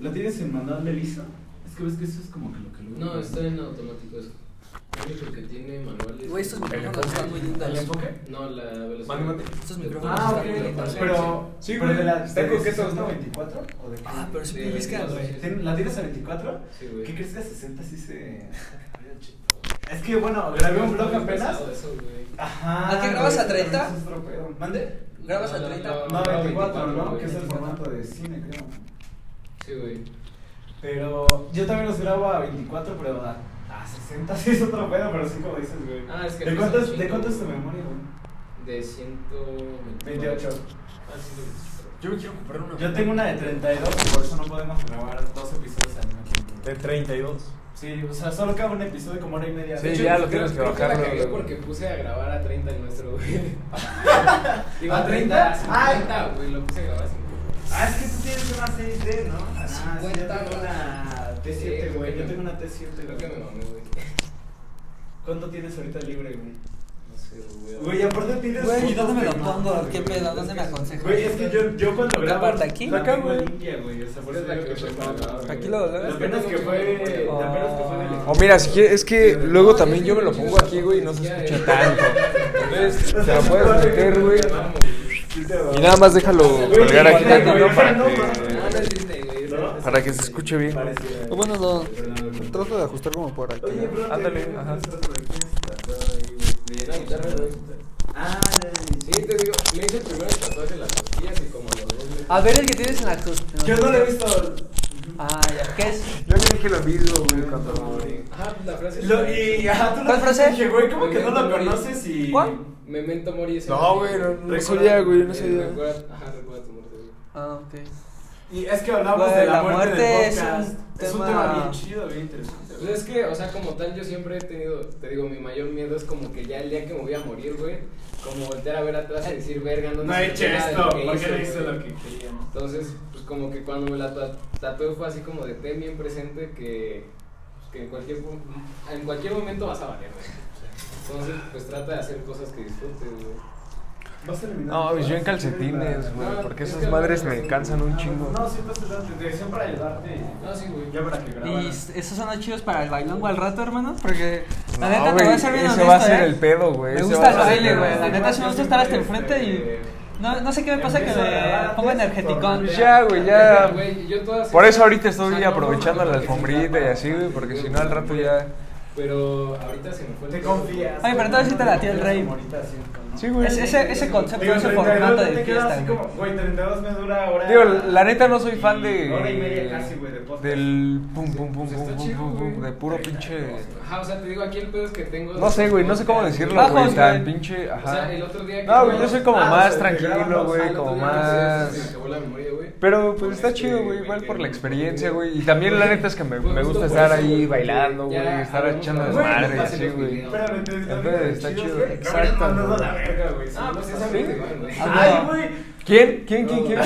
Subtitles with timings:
[0.00, 1.22] ¿Lo tienes en manual de liso?
[1.68, 2.90] Es que ves que eso es como que lo que lo.
[3.14, 4.30] No, está en automático eso.
[4.98, 6.28] Lo único que tiene manuales.
[6.28, 7.68] Güey, estos ¿El micrófonos están muy lindos.
[7.68, 8.14] ¿El enfoque?
[8.28, 9.06] No, la velocidad.
[9.08, 9.44] Mande, mande.
[9.44, 10.66] Estos micrófonos Ah, están muy ok.
[10.66, 10.96] lindos.
[10.98, 11.50] Pero.
[11.60, 11.96] Sí, pero güey.
[11.96, 12.26] de la.
[12.26, 13.06] De coquetos, ¿no?
[13.06, 14.02] 24 ¿O de qué?
[14.06, 15.34] Ah, pero sí De pellizcan, 22, güey.
[15.34, 15.40] sí.
[15.46, 16.60] ¿Tien- ¿La tienes a 24?
[16.78, 17.04] Sí, güey.
[17.04, 18.48] ¿Qué crees que a 60 sí se.?
[19.90, 21.60] Es que bueno, grabé un blog Está apenas.
[21.60, 21.94] eso.
[22.38, 22.96] Ajá.
[22.96, 23.86] ¿A qué grabas a güey, 30?
[23.88, 24.54] eso es otro pedo.
[24.58, 24.98] ¿Mande?
[25.24, 25.88] ¿Grabas a No, no, 30?
[25.90, 26.06] no.
[26.08, 27.18] No, 24, ¿no?
[27.18, 27.58] Que es el 24.
[27.76, 28.64] formato de cine, creo.
[29.70, 30.00] Sí, güey.
[30.80, 33.36] Pero yo también los grabo a 24, pero a,
[33.70, 36.02] a 60 sí es otro pedo, pero sí como dices, güey.
[36.10, 38.00] Ah, es que ¿De cuánto es, ¿de cuánto es tu memoria, güey?
[38.76, 40.04] De 128.
[40.06, 40.48] 28.
[40.48, 41.70] Ah, 128.
[42.02, 42.78] Yo me quiero comprar una.
[42.78, 46.22] Yo tengo una de 32 y por eso no podemos grabar dos episodios al mismo
[46.32, 46.54] tiempo.
[46.64, 47.42] De 32.
[47.74, 49.76] Sí, o sea, solo cabe un episodio como hora y media.
[49.76, 51.30] Sí, De hecho, ya lo Creo- tienes que creo bajar, la cagué güey.
[51.30, 53.40] porque puse a grabar a 30 el nuestro, güey.
[54.82, 55.52] Iba ¿A a 30?
[55.52, 55.92] 30, Ay.
[56.00, 56.50] 50, güey.
[56.52, 57.29] Lo puse a grabar a 50.
[57.72, 59.38] Ah, es que tú tienes una 6D, ¿no?
[59.56, 61.92] Ah, sí, yo 50, tengo una T7, Sí, güey.
[61.94, 62.18] güey.
[62.18, 63.44] Yo tengo una T7, Creo que me güey.
[63.44, 63.82] mamé, güey.
[65.24, 66.52] ¿Cuánto tienes ahorita libre, güey?
[67.10, 67.76] No sé, güey.
[67.84, 68.64] Güey, aparte tienes.
[68.64, 69.70] Güey, ¿y fotos dónde me lo pongo?
[69.74, 69.90] güey.
[69.92, 70.34] ¿Qué pedo?
[70.34, 71.02] ¿Dónde me aconsejas?
[71.04, 72.40] Güey, es que yo, yo cuando ¿Qué grabo.
[72.40, 72.86] parte, aquí?
[72.88, 73.38] La Acá, güey.
[73.38, 74.02] limpia, güey.
[74.02, 75.50] O sea, por Es eso la que güey.
[75.58, 76.14] Aquí lo Lo logras.
[76.14, 76.78] apenas que fue.
[76.78, 77.96] De apenas que fue.
[78.26, 81.02] O mira, si quieres, es que luego también yo me lo pongo aquí, güey, y
[81.02, 82.02] no se escucha tanto.
[82.64, 84.40] Entonces, te la puedes meter, güey.
[85.76, 88.16] Y nada más déjalo colgar aquí para no, que,
[89.50, 89.56] no.
[89.58, 89.78] ¿No?
[89.78, 90.76] para que se escuche bien.
[91.28, 91.88] O bueno, perdón.
[92.52, 93.62] trato de ajustar como por aquí.
[93.64, 94.78] Oye, bro, Ándale, ajá.
[98.14, 98.40] Ah,
[99.04, 102.24] Sí, te digo, me hice primero el tatuaje en las costillas y como los dos.
[102.28, 103.42] A ver el que tienes en la cruz.
[103.66, 104.54] yo no lo he visto.
[105.18, 105.74] Ah, ya.
[105.76, 106.02] ¿Qué es?
[106.26, 107.98] Yo me dije lo mismo, güey, cuando
[108.32, 109.02] Ajá, la frase.
[109.02, 110.50] Lo, y ajá, tú ¿Cuál frase?
[110.50, 111.50] dije, güey, ¿cómo que no mori.
[111.52, 112.30] conoces y.
[112.30, 112.58] ¿Cuál?
[112.86, 115.66] Memento mori es el- No, güey, no, no sabía, güey, no Eh, sabía.
[115.68, 117.10] Recuerda, ajá, recuerda tu muerte, güey.
[117.34, 117.74] Ah, ok.
[118.52, 120.70] Y es que hablamos Güey, de la, la muerte, muerte del es un podcast.
[121.00, 122.69] Es un tema- tema bien chido, bien interesante.
[122.80, 125.68] Pues es que, o sea, como tal, yo siempre he tenido, te digo, mi mayor
[125.68, 127.76] miedo es como que ya el día que me voy a morir, güey,
[128.24, 131.04] como voltear a ver atrás y decir, verga, no No he hecho esto, que porque
[131.04, 131.64] no hice, hice güey".
[131.76, 132.30] lo que quería.
[132.30, 135.98] Entonces, pues como que cuando me la ta- tatué fue así como de ten bien
[135.98, 137.04] presente que,
[137.58, 138.18] pues, que en, cualquier,
[138.90, 140.26] en cualquier momento vas a valer, güey.
[141.06, 143.49] Entonces, pues trata de hacer cosas que disfrutes, güey.
[144.26, 147.36] No, pues yo en ¿Vas a calcetines, güey, No, porque es esas madres no, me
[147.38, 148.30] no, cansan un chingo.
[148.36, 148.74] No, siempre
[149.50, 150.20] para ayudarte.
[150.46, 150.90] Ah, sí, güey.
[150.92, 151.90] Ya para que ¿Y grabaras.
[151.94, 153.96] esos son los chidos para el bailongo al rato, hermano?
[154.02, 154.44] Porque
[154.78, 156.24] la No, neta te voy a ser bien ese honesto, va a ser ¿eh?
[156.26, 156.94] el pedo, güey.
[156.96, 157.98] Me gusta el baile, güey.
[157.98, 159.78] La neta sí me gusta estar hasta enfrente y
[160.20, 162.66] no, no sé qué me pasa que me pongo energeticón.
[162.66, 163.72] Ya, güey, ya.
[164.52, 167.78] Por eso ahorita estoy no, aprovechando no, la alfombrita y así, güey, porque si no
[167.78, 168.46] al rato ya...
[168.94, 171.02] Pero ahorita se me fue Te confías.
[171.02, 172.28] Ay, pero entonces sí te latió el rey.
[173.20, 173.46] Sí, güey.
[173.46, 175.98] Ese, ese, ese concepto, Digo, ese 32 formato te de quedas fiesta, así güey.
[175.98, 177.48] como, Güey, 32 me dura hora.
[177.48, 179.12] Digo, la neta no soy fan de...
[179.12, 180.42] Hora y media casi, güey, de podcast.
[180.44, 183.36] Del pum, pum, pum, Pues pum, pum, pum, pum, de puro pinche...
[183.84, 185.34] Ajá, o sea, te digo, aquí el pedo es que tengo.
[185.34, 187.70] No sé, güey, no sé cómo decirlo, güey, tan pinche...
[187.70, 187.92] O Ajá.
[187.92, 188.66] sea, el otro día que.
[188.66, 191.72] No, güey, yo soy como Ah, o más tranquilo, güey, como más...
[191.72, 192.70] se me acabó la memoria, güey.
[192.80, 195.36] Pero pues está chido, güey, igual por la experiencia, güey.
[195.38, 199.04] Y también la neta es que me, justo gusta estar ahí bailando, güey, estar echando
[199.04, 200.14] desmadre así, güey.
[200.14, 200.34] video.
[200.34, 201.84] Espérame, te Entonces, está chido.
[201.84, 202.76] Exacto.
[203.10, 203.16] Güey.
[203.16, 203.48] verga, güey.
[203.56, 204.74] Ah, pues me igual, güey.
[204.80, 205.70] Ay, güey.
[205.84, 206.24] ¿Quién?
[206.26, 206.46] ¿Quién?
[206.46, 206.64] ¿Quién?
[206.66, 206.78] ¿Quién?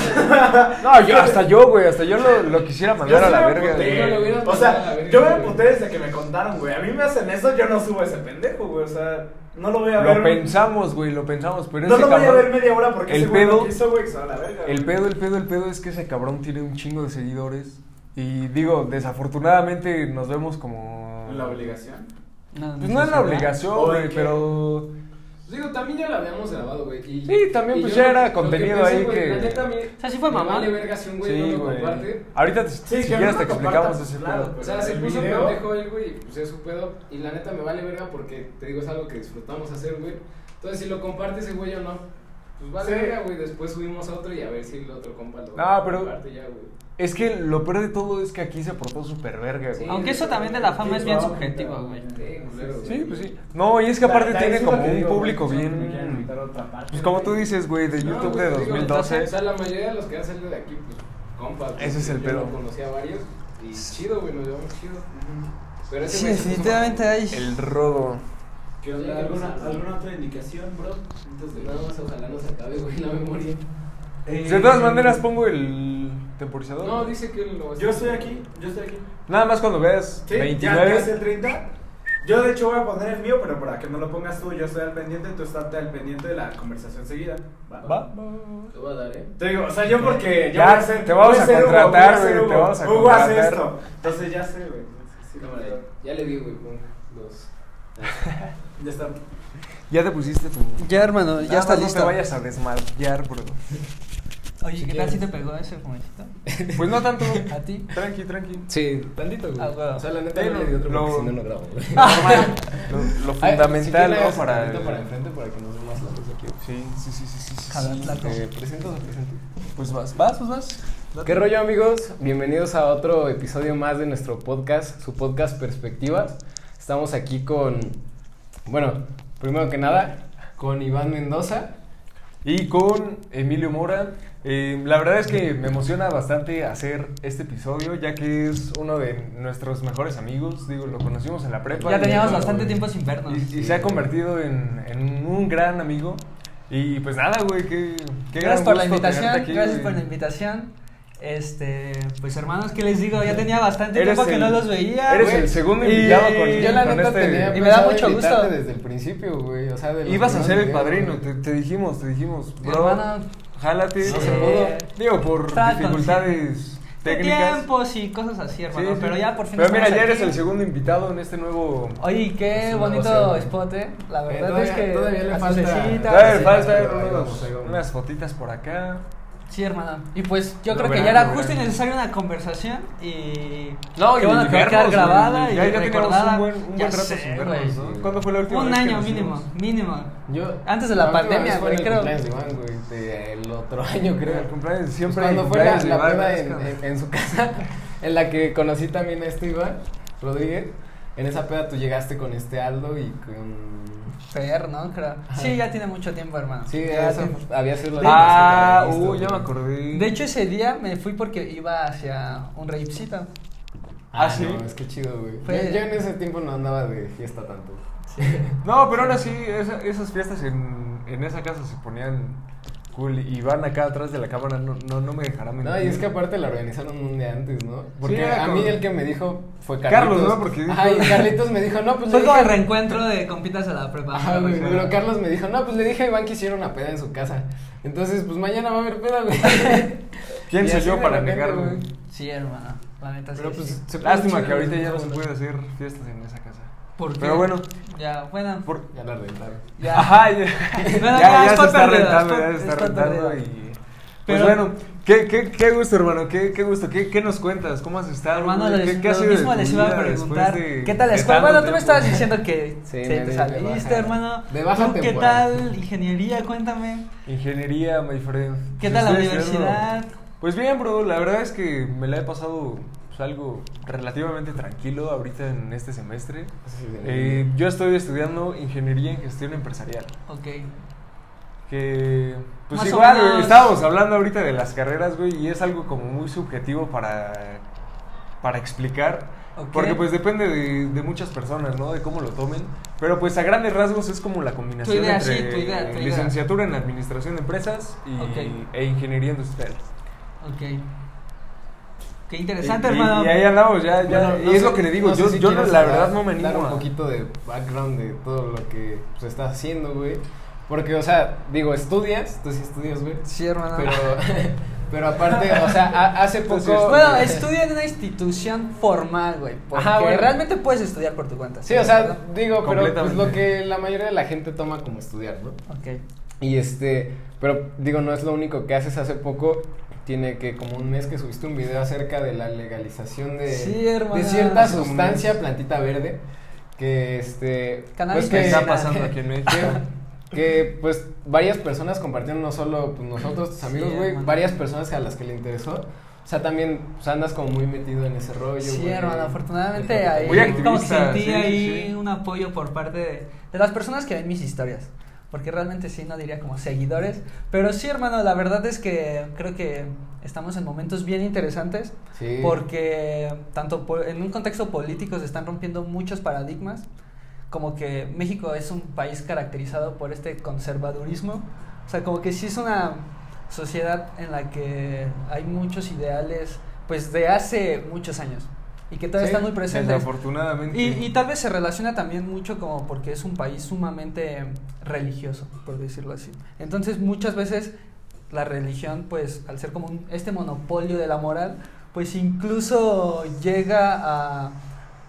[0.83, 3.75] No, yo, hasta yo, güey, hasta yo lo, lo quisiera mandar Yo a la verga,
[3.75, 4.33] güey.
[4.47, 5.41] O sea, yo me güey.
[5.41, 6.75] emputé desde que me contaron, güey.
[6.75, 8.85] A mí me hacen eso, yo no subo ese pendejo, güey.
[8.85, 9.27] O sea,
[9.57, 10.17] no lo voy a ver.
[10.17, 13.13] Lo pensamos, güey, lo pensamos, pero No ese lo voy a ver media hora porque
[13.17, 14.63] el ese güey pedo- no quiso, güey, que se va a la verga.
[14.69, 14.97] El güey.
[14.97, 17.81] pedo, el pedo, el pedo es que ese cabrón tiene un chingo de seguidores.
[18.17, 21.29] Y digo, desafortunadamente nos vemos como...
[21.37, 22.07] ¿La obligación?
[22.59, 24.89] No, Pues no es la obligación, ¿O de güey, pero...
[25.55, 26.99] Digo, también ya lo habíamos grabado, güey.
[27.01, 29.27] y- Sí, también, y pues yo ya lo- era lo contenido pensé, ahí güey, que-
[29.29, 30.55] La neta, a mí O sea, sí fue mamón.
[30.55, 31.77] vale verga si un güey Sí, no lo güey.
[31.77, 32.27] comparte.
[32.35, 34.61] Ahorita, Sí, si quieres, no te explicamos ese claro, pedo.
[34.61, 36.93] O sea, se puso video- pendejo él, güey, pues es su pedo.
[37.11, 40.15] Y la neta me vale verga porque, te digo, es algo que disfrutamos hacer, güey.
[40.57, 41.99] Entonces, si lo comparte ese güey o no,
[42.61, 42.95] pues vale Sí.
[43.01, 43.37] verga, güey.
[43.37, 46.33] Después subimos a otro y a ver si el otro compa lo No, pero- comparte
[46.33, 46.75] ya, güey.
[46.97, 49.75] Es que lo peor de todo es que aquí se portó súper verga, güey.
[49.81, 49.87] Sí.
[49.89, 52.03] Aunque eso también de la fama es bien subjetivo, güey.
[52.87, 53.37] Sí, pues sí.
[53.53, 56.25] No, y es que aparte Da- da- tiene como un digo, público bien...
[56.71, 59.23] parte, Pues como tú dices, güey, de No, YouTube pues, de te digo, 2012.
[59.23, 60.97] O sea, la mayoría de los que han salido de aquí, pues,
[61.37, 61.73] compas.
[61.81, 62.41] Ese es el yo pedo.
[62.47, 63.21] no conocía a varios.
[63.63, 64.95] Y chido, güey, nos llevamos chido.
[65.91, 67.29] Pero ese Sí, definitivamente hay.
[67.35, 68.17] El rodo.
[68.83, 69.19] ¿Qué onda?
[69.19, 70.91] ¿Alguna, ¿Alguna otra indicación, bro?
[70.95, 73.55] De Nada más, ojalá no se acabe, güey, la memoria.
[74.27, 76.04] Eh, De todas maneras pongo el
[76.39, 76.87] temporizador.
[76.87, 78.99] No, dice que lo va a Yo estoy aquí, yo estoy aquí.
[79.29, 80.35] Nada más cuando veas ¿Sí?
[80.37, 80.95] ¿Ya 29.
[80.97, 81.71] casi el 30?
[82.27, 84.51] Yo de hecho voy a poner el mío, pero para que no lo pongas tú,
[84.53, 87.37] yo estoy al pendiente, tú estás al pendiente de la conversación seguida.
[87.71, 87.83] ¿Va?
[87.83, 88.13] Va.
[88.73, 89.29] Te voy a dar, ¿eh?
[89.39, 92.21] Te digo, o sea, yo porque Ya, voy a hacer, te vamos voy a contratar,
[92.23, 93.53] güey, te vamos a Hugo hace contratar.
[93.53, 93.81] esto.
[93.97, 94.83] Entonces ya sé, güey.
[95.31, 95.39] Sí,
[96.03, 96.55] ya le di, güey,
[97.15, 97.49] dos.
[98.83, 99.09] Ya está.
[99.91, 100.61] Ya te pusiste tu.
[100.89, 102.01] Ya, hermano, ya Nada está listo.
[102.01, 103.43] No te vayas a desmayar, bro.
[104.65, 106.25] Oye, Si ¿qué tal si te pegó ese fumecito?
[106.79, 107.25] Pues no tanto.
[107.55, 107.87] ¿A ti?
[107.93, 108.59] Tranqui, tranqui.
[108.69, 109.61] Sí, tantito, güey.
[109.61, 109.97] Ah, huevo.
[109.97, 111.85] O sea, la neta no le di otro porque si no, no grabo, güey.
[112.91, 114.31] Lo, lo Ay, fundamental, si ¿no?
[114.31, 114.73] Para.
[114.73, 116.47] para enfrente para que nos den más la luz aquí.
[116.65, 117.55] Sí, sí, sí, sí, sí.
[117.59, 118.01] sí, Jalar sí.
[118.03, 118.29] plato.
[118.29, 119.35] Eh, ¿Presentas o presento?
[119.77, 120.69] Pues vas, vas, pues vas.
[121.15, 121.27] Date.
[121.27, 122.15] ¿Qué rollo amigos?
[122.21, 126.39] Bienvenidos a otro episodio más de nuestro podcast, su podcast Perspectivas.
[126.79, 127.81] Estamos aquí con,
[128.65, 129.05] bueno,
[129.41, 131.71] primero que nada, con Iván Mendoza.
[132.47, 134.13] Y con Emilio Mora.
[134.47, 138.99] Eh, la verdad es que me emociona bastante hacer este episodio, ya que es uno
[138.99, 140.69] de nuestros mejores amigos.
[140.69, 141.91] Digo, lo conocimos en la prepa.
[141.91, 143.33] Ya y- teníamos no, bastante tiempo sin vernos.
[143.53, 146.17] Y, y se ha convertido en, en un gran amigo.
[146.71, 147.97] Y pues nada, güey, qué,
[148.33, 149.83] qué Gracias gran por la invitación, aquí, gracias güey.
[149.83, 150.73] por la invitación.
[151.21, 153.23] Este, pues hermanos, ¿qué les digo?
[153.25, 155.15] Ya tenía bastante Eres tiempo que el- no los veía.
[155.15, 155.41] eres güey.
[155.43, 158.13] el segundo Y- invitado con- Yo la con neta este- tenía Y me da mucho
[158.13, 158.43] gusto.
[158.51, 162.01] desde el principio, güey, o sea, de Ibas a ser el padrino, te, te dijimos,
[162.01, 163.25] te dijimos, bro, hermano,
[163.65, 164.11] jálate.
[164.11, 164.67] No se pudo.
[164.99, 167.53] Digo, por dificultades de técnicas.
[167.55, 168.91] tiempos y cosas así, Sí, hermano.
[168.91, 168.97] sí.
[169.01, 170.25] Pero ya por fin Pero mira, ya eres aquí.
[170.25, 171.89] el segundo invitado en este nuevo...
[172.01, 173.91] Oye, qué bonito spot, eh.
[174.11, 174.87] La Eh, verdad todavía- es que.
[174.93, 175.63] todavía le falta-
[176.03, 176.75] Todavía me falta
[177.69, 178.99] unas fotitas por acá.
[179.55, 179.99] Sí, hermano.
[180.17, 183.71] Y pues yo Lo creo que verán, ya era justo y necesaria una conversación y.
[183.97, 186.33] No, qué y bueno que va a quedar grabada y Ya, ya recordada.
[186.33, 188.03] un buen, un buen rato sé, sin vernos, ¿no?
[188.03, 190.05] ¿Cuándo fue la última Un vez que año nos mínimo, mínimo.
[190.33, 191.95] Yo, Antes de la última pandemia, vez fue güey, creo.
[191.99, 194.39] cumpleaños de Iván, güey, de- el otro año, creo.
[194.41, 197.53] El cumpleaños, Pues siempre cuando fue la, la Iván, es en, en- en su casa,
[198.03, 199.77] en la que conocí también a este Iván
[200.21, 200.67] Rodríguez,
[201.17, 203.94] en esa peda tú llegaste con este Aldo y con...
[204.35, 204.91] Fer, ¿no?
[204.93, 205.15] Creo.
[205.41, 206.65] Sí, ya tiene mucho tiempo, hermano.
[206.67, 208.11] Sí, Ya eso tiene- había sido la
[208.83, 209.97] Ah, uh, ya me acordé.
[209.97, 213.17] De hecho, ese día me fui porque iba hacia un rapecito.
[214.13, 214.45] Ah, Ah, ¿sí?
[214.45, 215.39] No, es que chido, güey.
[215.45, 217.73] Fue- Yo, yo en ese tiempo no andaba de fiesta tanto.
[218.65, 222.35] No, pero ahora sí, esa- esas fiestas en, en esa casa se ponían
[222.97, 225.73] cool y van acá atrás de la cámara, no, no, no me dejará mentir.
[225.73, 227.85] No, y es que aparte la organizaron un día antes, ¿no?
[228.01, 230.09] Porque era a como- mí el que me dijo fue Carlitos.
[230.09, 230.39] Carlos, ¿no?
[230.41, 233.67] Porque Ajá, y Carlitos me dijo, no, pues Fue como el dije- reencuentro de compitas
[233.69, 234.39] a la prepa.
[234.41, 236.91] Güey, pero Carlos me dijo, no, pues le dije a Iván que hiciera una peda
[236.91, 237.45] en su casa.
[237.83, 239.39] Entonces, pues mañana va a haber peda, güey.
[240.51, 241.63] ¿Quién soy yo para negarlo?
[241.65, 241.79] güey.
[242.11, 242.77] Sí, hermano.
[243.03, 243.41] La neta sí.
[243.43, 243.99] Pero pues sí.
[243.99, 246.54] Lástima que ahorita ya no se ¿cómo puede hacer fiestas en esa casa.
[246.97, 247.21] ¿Por qué?
[247.21, 247.57] Pero bueno,
[247.99, 248.63] Ya, bueno.
[248.65, 248.83] por...
[248.95, 249.57] Ya la rentaron.
[249.81, 249.99] Ya.
[250.01, 250.39] Ajá, ya,
[251.01, 253.43] Bueno, ya, ya, ya es se está rentando, ya se está rentando y...
[254.27, 254.71] Pues Pero- bueno,
[255.05, 258.41] ¿qué, qué, qué gusto, hermano, qué, qué gusto, ¿Qué, qué nos cuentas, cómo has estado,
[258.41, 260.55] Hermano, les, ¿Qué, qué ha lo mismo les iba a preguntar.
[260.55, 261.41] de- ¿Qué tal la escuela?
[261.43, 263.97] Bueno, tú me estabas diciendo que Sí, te saliste, baja.
[263.97, 264.43] hermano.
[264.51, 266.43] De baja ¿Tú ¿Qué tal ingeniería?
[266.45, 267.05] Cuéntame.
[267.27, 268.57] Ingeniería, my friend.
[268.81, 270.05] ¿Qué Pues tal la universidad?
[270.41, 272.79] Pues bien, bro, la verdad es que me la he pasado
[273.17, 276.47] pues, algo relativamente tranquilo ahorita en este semestre.
[276.67, 280.05] Sí, sí, Eh, yo estoy estudiando Ingeniería en Gestión Empresarial.
[280.29, 280.47] Ok.
[281.71, 282.35] Que,
[282.69, 283.41] pues Más igual, menos.
[283.43, 287.33] estábamos hablando ahorita de las carreras, güey, y es algo como muy subjetivo para,
[288.43, 289.27] para explicar.
[289.57, 289.69] Ok.
[289.73, 291.93] Porque pues depende de, de muchas personas, ¿no?
[291.93, 292.63] De cómo lo tomen.
[293.01, 295.99] Pero pues a grandes rasgos es como la combinación idea, entre sí, tu idea, tu
[295.99, 296.01] idea.
[296.01, 299.73] licenciatura en Administración de Empresas y, e Ingeniería Industrial.
[300.47, 300.81] Ok.
[302.37, 303.25] Qué interesante, y, hermano.
[303.25, 304.19] Y ahí andamos, ya, ya.
[304.29, 305.83] Bueno, y no es sé- lo que le digo, no yo, si yo no- la
[305.83, 309.53] verdad no me animo Dar un poquito de background de todo lo que pues, estás
[309.53, 310.17] haciendo, güey.
[310.69, 313.15] Porque, o sea, digo, estudias, tú sí estudias, güey.
[313.25, 313.77] Sí, hermano.
[313.77, 313.93] Pero,
[314.91, 316.57] pero aparte, o sea, ha- hace poco...
[316.61, 319.55] Entonces, Bueno, estudia en una institución formal, güey.
[319.69, 320.17] Porque Ajá, bueno.
[320.17, 321.63] realmente puedes estudiar por tu cuenta.
[321.63, 322.19] Sí, o sea, ¿verdad?
[322.35, 323.25] digo, pero pues, Completamente.
[323.25, 325.51] lo que la mayoría de la gente toma como estudiar, ¿no?
[325.51, 326.01] Ok.
[326.41, 329.61] Y este, pero digo, no es lo único que haces hace poco.
[330.05, 333.87] Tiene que como un mes que subiste un video acerca de la legalización de, Sí,
[333.87, 334.17] hermano.
[334.17, 335.41] de cierta sustancia, mes.
[335.41, 336.19] plantita verde,
[336.79, 337.85] que este...
[337.97, 339.51] Cannabis que, ¿Qué está pasando aquí en México?
[340.31, 344.93] que, que, pues varias personas compartieron, no solo pues, nosotros, tus amigos, güey, varias personas
[344.93, 345.87] a las que le interesó.
[346.25, 348.61] O sea, también pues, andas como muy metido en ese rollo.
[348.61, 348.93] Sí, güey.
[348.93, 351.95] hermano, afortunadamente ahí Muy como que sentí sí, ahí sí.
[351.95, 354.89] un apoyo por parte de, de las personas que ven mis historias.
[355.35, 357.21] Porque realmente sí, no diría como seguidores.
[357.51, 359.85] Pero sí, hermano, la verdad es que creo que
[360.23, 361.93] estamos en momentos bien interesantes.
[362.17, 362.39] Sí.
[362.41, 366.85] Porque tanto en un contexto político se están rompiendo muchos paradigmas.
[367.51, 371.43] Como que México es un país caracterizado por este conservadurismo.
[371.85, 372.93] O sea, como que sí es una
[373.51, 378.45] sociedad en la que hay muchos ideales, pues de hace muchos años.
[378.95, 379.89] Y que todavía Sí, están muy presentes.
[379.89, 380.79] Desafortunadamente.
[380.81, 384.45] Y, y tal vez se relaciona también mucho como porque es un país sumamente
[384.85, 386.31] religioso, por decirlo así.
[386.59, 387.73] Entonces muchas veces
[388.31, 391.57] la religión, pues al ser como un- este monopolio de la moral,
[391.93, 394.51] pues incluso llega a,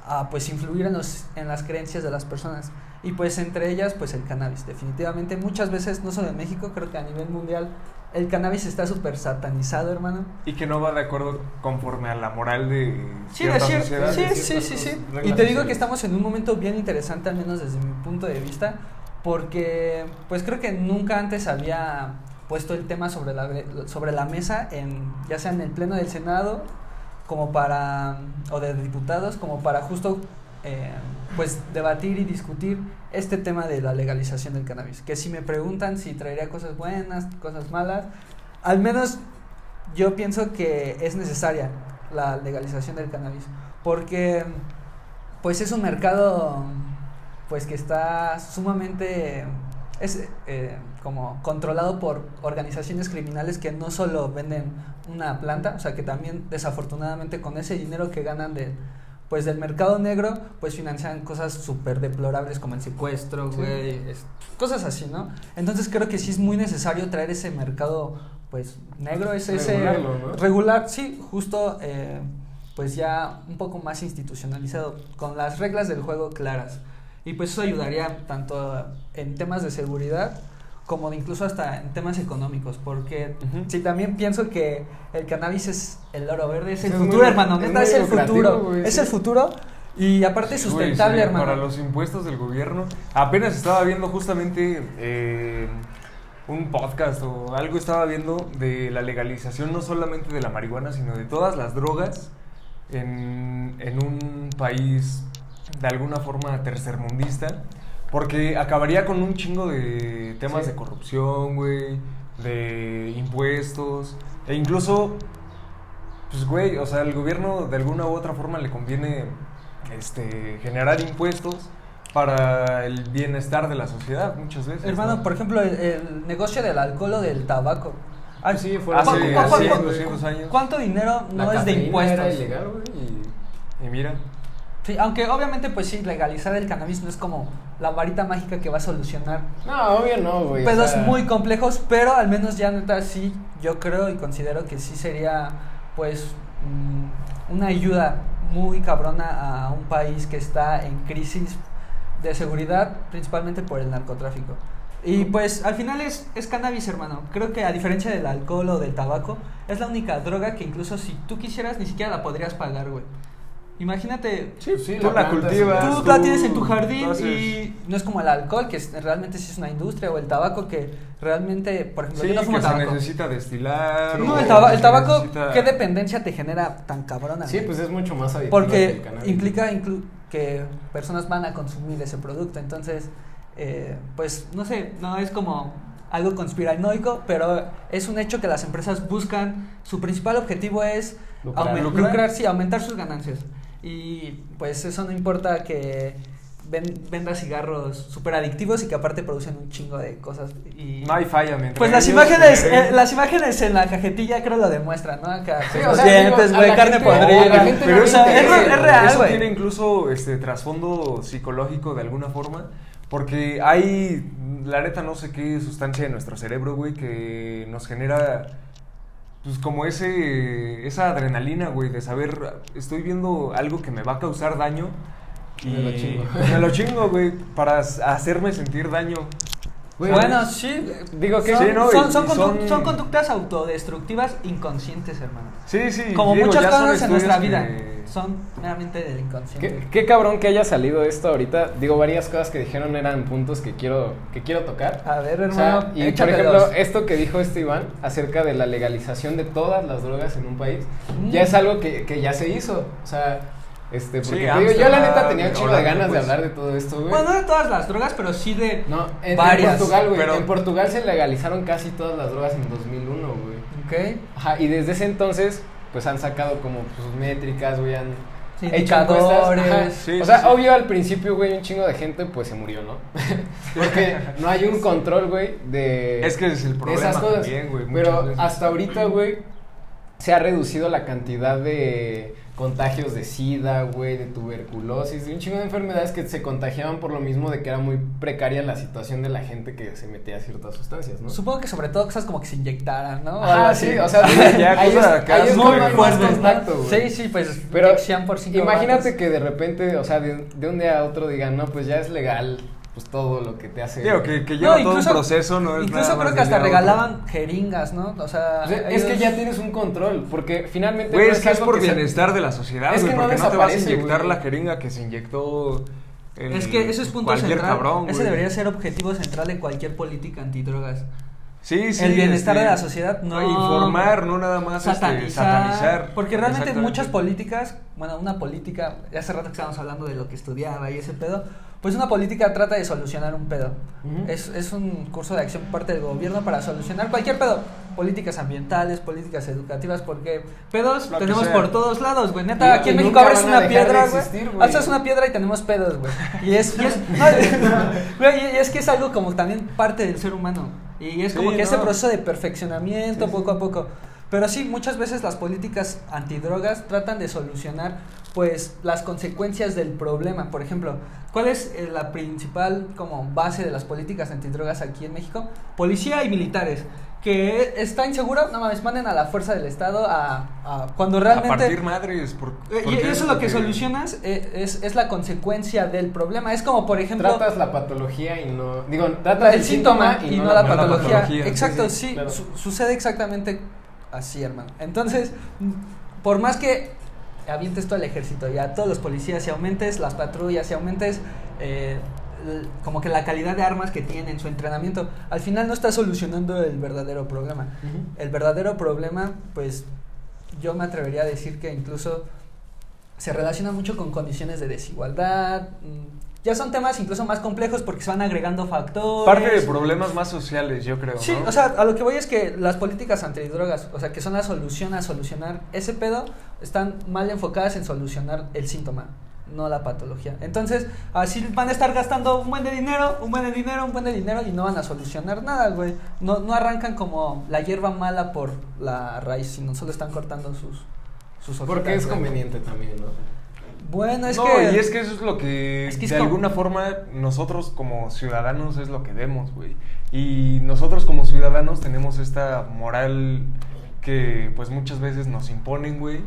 [0.07, 2.71] a, pues influir en, los, en las creencias de las personas.
[3.03, 4.65] Y pues entre ellas, pues el cannabis.
[4.65, 7.69] Definitivamente muchas veces, no solo en México, creo que a nivel mundial,
[8.15, 10.25] el cannabis está súper satanizado, hermano.
[10.45, 13.79] Y que no va de acuerdo conforme a la moral de Sí, de cierta cier-
[13.81, 14.11] sociedad.
[14.13, 15.05] sí, de sí, sí, sí.
[15.23, 18.25] Y te digo que estamos en un momento bien interesante, al menos desde mi punto
[18.27, 18.75] de vista,
[19.23, 22.13] porque pues creo que nunca antes había
[22.47, 23.49] puesto el tema sobre la,
[23.87, 26.63] sobre la mesa, en, ya sea en el Pleno del Senado,
[27.27, 28.19] como para,
[28.51, 30.19] o de diputados, como para justo
[30.65, 30.91] eh,
[31.37, 32.79] pues debatir y discutir
[33.11, 35.01] este tema de la legalización del cannabis.
[35.01, 38.05] Que si me preguntan si traería cosas buenas, cosas malas,
[38.63, 39.19] al menos
[39.95, 41.69] yo pienso que es necesaria
[42.13, 43.43] la legalización del cannabis
[43.83, 44.43] porque
[45.41, 46.63] pues es un mercado
[47.49, 49.45] pues que está sumamente
[49.99, 54.73] es eh, como controlado por organizaciones criminales que no solo venden
[55.07, 58.73] una planta, o sea que también desafortunadamente con ese dinero que ganan de
[59.29, 63.99] pues del mercado negro, pues financian cosas súper deplorables como el secuestro, güey,
[64.57, 65.29] cosas así, ¿no?
[65.55, 68.19] Entonces creo que sí es muy necesario traer ese mercado,
[68.51, 69.55] pues, negro, ese...
[69.55, 70.33] ese- Regularlo, ¿no?
[70.33, 72.19] Regular, sí, justo, eh,
[72.75, 76.79] pues ya un poco más institucionalizado, con las reglas del juego claras.
[77.23, 80.39] Y pues eso ayudaría tanto en temas de seguridad
[80.85, 83.65] como de incluso hasta en temas económicos, porque Ujú.
[83.67, 87.27] sí también pienso que el cannabis es el oro verde, es el Es futuro, muy-
[87.27, 88.99] hermano, es neta, es el futuro, es sí.
[88.99, 89.49] el futuro
[89.97, 91.45] y aparte sustentable, sí, hermano.
[91.45, 92.85] Para los impuestos del gobierno.
[93.13, 95.67] Apenas estaba viendo justamente eh,
[96.47, 101.15] un podcast o algo estaba viendo de la legalización no solamente de la marihuana, sino
[101.17, 102.29] de todas las drogas
[102.91, 105.23] en, en un país
[105.79, 107.63] de alguna forma tercermundista.
[108.15, 110.71] Porque acabaría con un chingo de temas Sí.
[110.71, 111.99] de corrupción, güey,
[112.41, 114.15] de impuestos,
[114.47, 115.17] e incluso
[116.31, 119.25] pues güey, o sea, al gobierno de alguna u otra forma le conviene
[119.99, 121.69] este generar impuestos
[122.13, 124.85] para el bienestar de la sociedad muchas veces.
[124.85, 125.23] Hermano, ¿no?
[125.23, 127.91] por ejemplo, el, el negocio del alcohol o del tabaco.
[128.41, 128.91] Ay, Sí, hace, ¿cu-
[129.33, 130.47] cu- hace cu- 200 años.
[130.49, 132.17] ¿Cuánto dinero La no es de impuestos?
[132.19, 134.13] Era ilegal, güey, y- Y mira,
[134.85, 137.47] Sí, aunque obviamente pues sí, legalizar el cannabis no es como
[137.79, 140.61] la varita mágica que va a solucionar No, obvio no, güey.
[140.63, 144.65] o pedos sea, muy complejos, pero al menos ya neta sí, yo creo y considero
[144.65, 145.49] que sí sería
[145.95, 146.27] pues
[147.49, 148.17] mm, una ayuda
[148.51, 151.55] muy cabrona a un país que está en crisis
[152.21, 154.55] de seguridad, principalmente por el narcotráfico.
[155.03, 157.21] Y pues al final es, es cannabis, hermano.
[157.31, 159.37] Creo que a diferencia del alcohol o del tabaco,
[159.67, 163.03] es la única droga que incluso si tú quisieras ni siquiera la podrías pagar, güey.
[163.77, 165.89] Imagínate, Sí, sí, tú la cultivas.
[165.95, 168.93] tú tú- la tienes en tu jardín y no es como el alcohol, que es-
[169.03, 172.43] realmente sí es una industria, o el tabaco que realmente, por ejemplo, sí, yo no
[172.43, 172.91] fumo que se tabaco.
[172.93, 174.17] necesita destilar.
[174.19, 177.47] No, el, taba- el se tabaco, necesita- ¿qué dependencia te genera tan cabrona?
[177.47, 180.63] Sí, pues es mucho más adictivo que Porque implica inclu- que
[180.93, 182.59] personas van a consumir ese producto.
[182.59, 183.09] Entonces,
[183.57, 185.73] eh, pues no sé, no es como
[186.11, 191.77] algo conspiranoico, pero es un hecho que las empresas buscan, su principal objetivo es Lucrar.
[191.81, 193.39] lucrar, sí, aumentar sus ganancias.
[193.87, 196.15] Y pues eso no importa que
[196.69, 200.51] ven- venda cigarros súper adictivos y que aparte producen un chingo de cosas.
[200.75, 201.03] Y...
[201.05, 204.69] No hay falla, mientras Pues las imágenes, eh, las imágenes en la cajetilla creo lo
[204.69, 205.29] demuestran, ¿no?
[205.29, 207.63] Acá, Sí, o los sea, dientes, güey, carne podrida.
[207.63, 209.29] no Pero o sea, es, real, eso güey.
[209.29, 212.71] tiene incluso este trasfondo psicológico de alguna forma.
[213.07, 214.27] Porque hay,
[214.65, 218.47] la neta, no sé qué sustancia en nuestro cerebro, güey, que nos genera,
[219.45, 224.19] pues como ese, esa adrenalina, güey, de saber, estoy viendo algo que me va a
[224.19, 224.89] causar daño.
[225.63, 226.23] Y Me lo chingo.
[226.33, 229.17] pues, me lo chingo, güey, para hacerme sentir daño.
[229.97, 230.85] Güey, bueno, sí.
[231.13, 235.47] digo que- son, Sí, no, son, son condu- son- son conductas autodestructivas inconscientes, hermano.
[235.65, 236.13] Sí, sí.
[236.13, 239.67] Como digo, muchas cosas en nuestra estudios vida, que- son meramente del inconsciente.
[239.67, 241.71] Qué, qué cabrón que haya salido esto ahorita.
[241.79, 245.01] Digo, varias cosas que dijeron eran puntos que quiero, que quiero tocar.
[245.05, 248.53] A ver, O sea, hermano, y por ejemplo, esto que dijo este Iván acerca de
[248.53, 250.85] la legalización de todas las drogas en un país,
[251.19, 251.31] Mm.
[251.31, 252.85] ya es algo que, que ya se hizo.
[253.03, 253.39] O sea,
[253.91, 256.21] este, Sí, porque te digo, yo la neta tenía un chingo de ganas de pues.
[256.21, 257.09] hablar de todo esto, güey.
[257.09, 259.35] Bueno, no de todas las drogas, pero sí de no, en.
[259.37, 260.19] Portugal, güey.
[260.19, 263.55] pero- En Portugal se legalizaron casi todas las drogas en 2001, güey.
[264.13, 264.17] ¿Ok?
[264.35, 265.61] Ajá, y desde ese entonces,
[265.93, 268.07] pues han sacado como sus métricas, güey, han
[268.59, 269.93] Sí, hecho encuestas.
[269.93, 270.45] Sí, o sí, sea, sí.
[270.49, 272.97] obvio al principio, güey, un chingo de gente pues se murió, ¿no?
[273.75, 277.41] Porque no hay un control, güey, de Es que es el problema esas cosas.
[277.41, 278.39] también, güey, Pero veces.
[278.39, 279.39] hasta ahorita, güey,
[280.19, 285.57] se ha reducido la cantidad de contagios de sida, güey, de tuberculosis, de un chingo
[285.57, 289.21] de enfermedades que se contagiaban por lo mismo de que era muy precaria la situación
[289.21, 291.29] de la gente que se metía a ciertas sustancias, ¿no?
[291.29, 293.43] Supongo que sobre todo cosas como que se inyectaran, ¿no?
[293.43, 294.21] Ah, sí, o sea,
[294.57, 295.95] Ya, ahí cosas acá ahí es muy ¿no?
[295.95, 297.09] contacto, güey.
[297.09, 297.95] Sí, sí, pues Pero
[298.25, 301.65] por Imagínate que de repente, o sea, de, de un día a otro digan, no,
[301.65, 302.59] pues ya es legal,
[302.95, 304.01] pues todo lo que te hace.
[304.01, 305.77] Digo, que, que lleva No, todo incluso- un proceso, ¿no?
[305.77, 306.65] Es Incluso nada creo que hasta otro.
[306.65, 308.15] regalaban jeringas, ¿no?
[308.17, 311.13] O sea, O sea, es que ya tienes un control, porque finalmente.
[311.15, 313.17] Güey, no es que es por que se- bienestar de la sociedad, Es güey, que
[313.17, 314.29] no porque no te vas a inyectar güey.
[314.29, 315.83] la jeringa que se inyectó
[316.37, 317.71] el- Es que ese es punto cualquier central.
[317.77, 321.03] cabrón, ese debería ser objetivo central de cualquier política antidrogas.
[321.61, 325.45] Sí, sí, el bienestar este, de la sociedad, no- Informar, no nada más este, satanizar,
[325.45, 326.11] satanizar.
[326.13, 330.35] Porque realmente muchas políticas, bueno, una política, hace rato que estábamos hablando de lo que
[330.35, 331.43] estudiaba y ese pedo,
[331.85, 333.73] pues una política trata de solucionar un pedo.
[334.03, 334.25] Ujú.
[334.27, 337.59] es, es un curso de acción por parte del gobierno para solucionar cualquier pedo.
[337.95, 342.43] Políticas ambientales, políticas educativas, porque pedos Lo tenemos por todos lados, güey.
[342.43, 344.23] Neta, Y- aquí en y México nunca abres una piedra, güey.
[344.59, 346.11] Alzas una piedra y tenemos pedos, güey.
[346.41, 346.97] Y es, y es,
[348.19, 350.69] no, y es que es algo como también parte del ser humano.
[350.99, 351.83] Y es como Sí, que ese no.
[351.83, 353.85] proceso de perfeccionamiento Sí, poco a poco.
[354.31, 357.97] Pero sí, muchas veces las políticas antidrogas tratan de solucionar
[358.35, 360.51] pues las consecuencias del problema.
[360.51, 360.97] Por ejemplo,
[361.31, 365.49] ¿cuál es eh, la principal como base de las políticas antidrogas aquí en México?
[365.77, 366.83] Policía y militares.
[367.23, 371.47] Que está inseguro, no mames, manden a la fuerza del Estado a, a- cuando realmente...
[371.55, 372.33] A partir madres.
[372.33, 376.53] Por, Eh, y eso lo que solucionas eh, es, es la consecuencia del problema.
[376.53, 378.83] Es como, por ejemplo, Tratas la patología y no.
[378.83, 381.21] Digo, tratas el síntoma y, no, la, patología.
[381.21, 381.47] patología.
[381.47, 382.29] Exacto, Sí, sí, sí, claro.
[382.29, 383.59] su- sucede exactamente
[384.11, 384.69] así, hermano.
[384.77, 385.31] Entonces,
[386.21, 386.91] por más que
[387.47, 391.19] avientes todo el ejército y a todos los policías y aumentes las patrullas y aumentes
[391.59, 391.97] eh,
[392.83, 396.63] como que la calidad de armas que tienen, su entrenamiento, al final no está solucionando
[396.63, 397.67] el verdadero problema.
[398.17, 399.85] El verdadero problema, pues
[400.61, 402.25] yo me atrevería a decir que incluso
[403.17, 405.69] se relaciona mucho con condiciones de desigualdad.
[406.45, 409.25] Ya son temas incluso más complejos porque se van agregando factores.
[409.25, 411.17] Parte de problemas más sociales, yo creo.
[411.17, 411.49] Sí, ¿no?
[411.49, 414.33] o sea, a lo que voy es que las políticas antidrogas, o sea, que son
[414.33, 416.25] la solución a solucionar ese pedo,
[416.61, 419.07] están mal enfocadas en solucionar el síntoma,
[419.55, 420.37] no la patología.
[420.39, 423.91] Entonces, así van a estar gastando un buen de dinero, un buen de dinero, un
[423.91, 425.95] buen de dinero y no van a solucionar nada, güey.
[426.19, 430.85] No, no arrancan como la hierba mala por la raíz, sino solo están cortando sus,
[431.43, 432.17] sus hojitas, Porque es güey.
[432.19, 433.34] conveniente también, ¿no?
[433.91, 434.71] Bueno, es no, que...
[434.73, 437.71] y es que eso es lo que, Es que es de como- alguna forma, nosotros
[437.75, 439.75] como ciudadanos es lo que vemos, güey.
[440.11, 443.41] Y nosotros como ciudadanos tenemos esta moral
[444.01, 446.21] que, pues, muchas veces nos imponen, güey.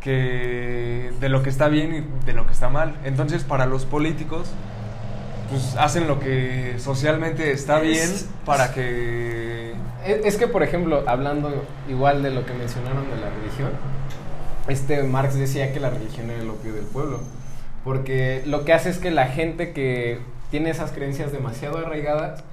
[0.00, 2.94] Que de lo que está bien y de lo que está mal.
[3.04, 4.50] Entonces, para los políticos,
[5.48, 8.10] pues, hacen lo que socialmente está Es- bien
[8.44, 9.74] para que...
[10.04, 13.70] Es, es que, por ejemplo, hablando igual de lo que mencionaron de la religión,
[14.68, 17.20] este Marx decía que la religión era el opio del pueblo.
[17.84, 20.20] Porque lo que hace es que la gente que
[20.50, 22.44] tiene esas creencias demasiado arraigadas,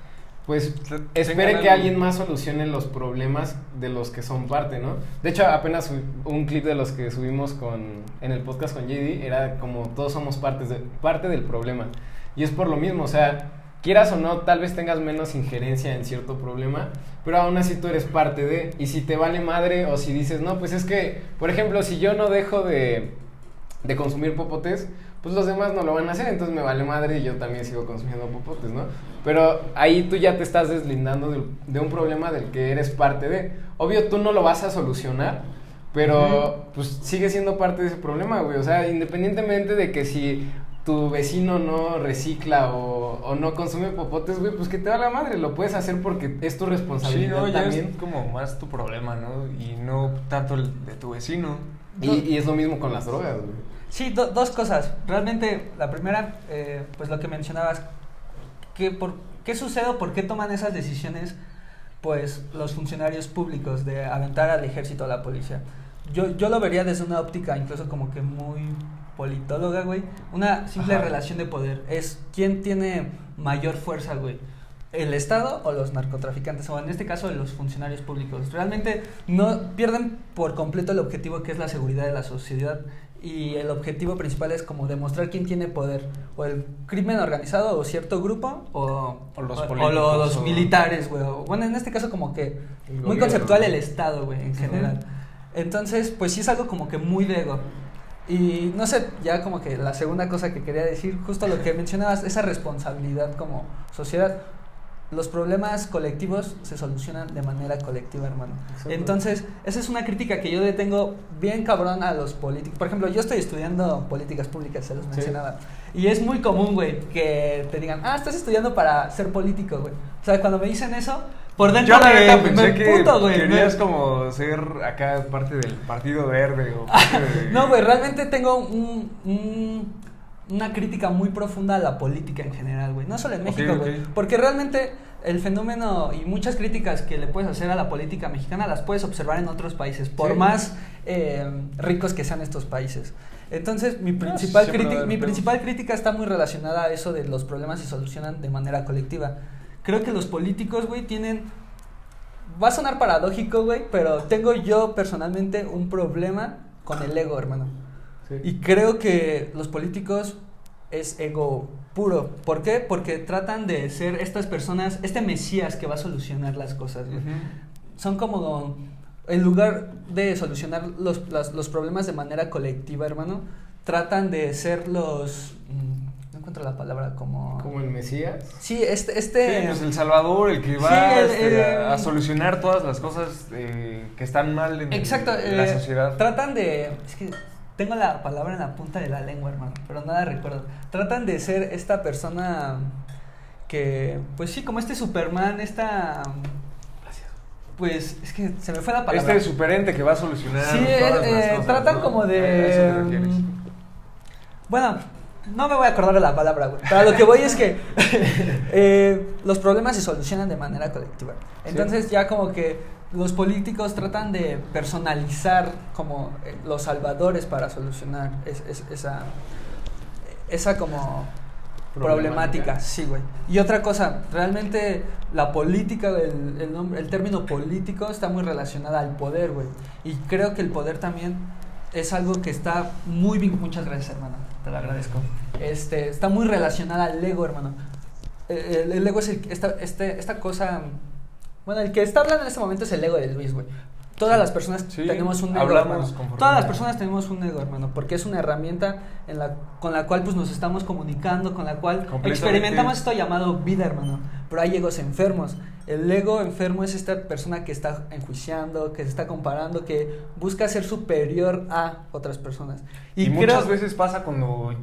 [0.47, 0.73] pues
[1.13, 4.95] espere que alguien más solucione los problemas de los que son parte, ¿no?
[5.21, 5.93] De hecho, apenas
[6.25, 10.13] un clip de los que subimos con, en el podcast con JD era como todos
[10.13, 11.87] somos partes de, parte del problema.
[12.35, 13.51] Y es por lo mismo, o sea,
[13.83, 16.89] quieras o no, tal vez tengas menos injerencia en cierto problema,
[17.25, 18.73] pero aún así tú eres parte de.
[18.79, 21.99] Y si te vale madre o si dices, no, pues es que, por ejemplo, si
[21.99, 23.12] yo no dejo de,
[23.84, 24.88] de consumir popotes,
[25.21, 27.65] pues los demás no lo van a hacer, entonces me vale madre y yo también
[27.65, 28.84] sigo consumiendo popotes, ¿no?
[29.25, 33.27] Pero ahí tú ya te estás deslindando de, de un problema del que eres parte
[33.27, 33.51] de.
[33.77, 35.43] Obvio, tú no lo vas a solucionar,
[35.93, 38.58] pero pues sigue siendo parte de ese problema, güey.
[38.58, 40.49] O sea, independientemente de que si
[40.89, 45.12] tu vecino no recicla o, o no consume popotes, güey, pues que te va la
[45.12, 47.89] madre, lo puedes hacer porque es tu Sí, responsabilidad no, ya también.
[47.91, 49.45] es como más tu problema, ¿no?
[49.63, 51.58] Y no tanto el de tu vecino.
[52.02, 53.52] Y, y es lo mismo con las drogas, güey.
[53.89, 54.93] Sí, do- dos cosas.
[55.06, 57.84] Realmente, la primera, eh, pues lo que mencionabas,
[58.73, 59.13] que por,
[59.45, 61.36] ¿qué sucede o por qué toman esas decisiones
[62.02, 65.62] pues los funcionarios públicos de aventar al ejército a la policía?
[66.13, 68.62] Yo, yo lo vería desde una óptica incluso como que muy
[69.23, 70.01] politóloga, güey.
[70.32, 71.03] Una simple Ajá.
[71.03, 71.84] relación de poder.
[71.89, 74.39] Es quién tiene mayor fuerza, güey.
[74.93, 76.69] ¿El Estado o los narcotraficantes?
[76.69, 78.53] O en este caso, los funcionarios públicos.
[78.53, 82.79] Realmente no pierden por completo el objetivo que es la seguridad de la sociedad.
[83.21, 86.08] Y el objetivo principal es como demostrar quién tiene poder.
[86.38, 91.10] O el crimen organizado o cierto grupo o, O los o- o los o- militares,
[91.10, 91.21] güey.
[91.45, 92.58] Bueno, en este caso como que
[93.03, 95.01] muy conceptual el Estado, güey, en general.
[95.53, 97.60] Entonces, pues sí es algo como que muy de ego.
[98.29, 101.73] Y no sé, ya como que la segunda cosa que quería decir, justo lo que
[101.73, 104.37] mencionabas, esa responsabilidad como sociedad.
[105.11, 108.53] los problemas colectivos se solucionan de manera colectiva, hermano.
[108.87, 112.77] Entonces, esa es una crítica que yo le tengo bien cabrón a los políticos.
[112.77, 115.09] Por ejemplo, yo estoy estudiando políticas públicas, se los Sí.
[115.15, 115.57] mencionaba.
[115.95, 119.93] Y es muy común, güey, que te digan, ah, estás estudiando para ser político, güey.
[120.21, 121.23] O sea, cuando me dicen eso,
[121.59, 123.35] por dentro Yo la me, neta pensé que güey.
[123.37, 128.25] querías Me- como ser acá parte del Partido Verde o parte de- No, güey, realmente
[128.27, 129.93] tengo un- un-
[130.51, 133.05] una crítica muy profunda a la política en general, güey.
[133.07, 133.97] No solo en México, güey.
[134.15, 134.93] Porque realmente
[135.25, 139.03] el fenómeno y muchas críticas que le puedes hacer a la política mexicana las puedes
[139.03, 140.37] observar en otros países, por Sí.
[140.37, 141.43] más eh,
[141.77, 143.13] ricos que sean estos países.
[143.51, 146.93] Entonces, mi principal, siempre va a criti- haber mi principal crítica está muy relacionada a
[146.93, 149.37] eso de los problemas se solucionan de manera colectiva.
[149.89, 151.52] Creo que los políticos, güey, tienen
[152.62, 157.65] Va a sonar paradójico, güey, pero tengo yo personalmente un problema con el ego, hermano.
[158.28, 158.36] Sí.
[158.43, 160.38] Y creo que los políticos
[160.91, 162.32] es ego puro.
[162.45, 162.80] ¿Por qué?
[162.82, 167.06] Porque tratan de ser estas personas, este mesías que va a solucionar las cosas.
[167.08, 167.17] güey.
[167.19, 167.30] Ujú.
[167.95, 168.78] Son como,
[169.28, 173.41] en lugar de solucionar los, las- los problemas de manera colectiva, hermano,
[173.86, 175.56] tratan de ser los...
[176.49, 177.59] encuentro la palabra como...
[177.62, 178.43] Como el Mesías.
[178.59, 179.13] Sí, este...
[179.13, 182.59] Sí, este pues el Salvador, el que va Sí, el- este, el- a, a solucionar
[182.59, 186.17] todas las cosas eh, que están mal en, Exacto, en la eh, sociedad.
[186.17, 186.91] Tratan de.
[187.05, 187.29] Es que
[187.77, 190.65] tengo la palabra en la punta de la lengua, hermano, pero nada recuerdo.
[190.91, 192.77] Tratan de ser esta persona
[193.67, 196.23] que, pues sí, como este Superman, esta.
[197.77, 199.33] Pues es que se me fue la palabra.
[199.35, 202.01] Este superente que va a solucionar Sí, todas eh, las eh, cosas, tratan ¿no?
[202.01, 202.41] como A eso de.
[202.41, 203.27] te refieres.
[203.29, 203.43] mm,
[204.67, 204.97] Bueno,
[205.56, 206.82] no me voy a acordar de la palabra, güey.
[206.88, 207.78] Pero a lo que voy es que
[208.71, 211.34] eh, los problemas se solucionan de manera colectiva.
[211.65, 212.80] Entonces ya como que
[213.13, 219.23] los políticos tratan de personalizar como eh, los salvadores para solucionar es- es- esa,
[220.49, 221.25] esa como
[221.95, 222.80] problemática, Problemática.
[222.80, 223.21] sí, güey.
[223.47, 228.99] Y otra cosa, realmente la política, el, el, nombre- el término político está muy relacionada
[228.99, 229.65] al poder, güey.
[230.04, 231.38] Y creo que el poder también
[231.93, 233.60] es algo que está muy bien.
[233.60, 234.36] Muchas gracias, hermano.
[234.63, 235.19] Te lo agradezco.
[235.60, 237.73] Este, está muy relacionada al ego, hermano.
[238.49, 240.82] Eh, El, el ego es el, esta, este, esta cosa.
[241.65, 243.65] Bueno, el que está hablando en este momento es el ego de Luis, güey.
[244.17, 246.36] Todas las personas Sí, tenemos un ego, hablamos hermano.
[246.38, 248.97] Todas las personas tenemos un ego, hermano, porque es una herramienta
[249.28, 253.60] en la, con la cual pues nos estamos comunicando, con la cual experimentamos esto llamado
[253.60, 254.19] vida, hermano.
[254.49, 255.56] Pero hay egos enfermos.
[255.89, 260.67] El ego enfermo es esta persona que está enjuiciando, que se está comparando, que busca
[260.67, 262.84] ser superior a otras personas.
[263.15, 264.75] Y, creo- muchas veces pasa cuando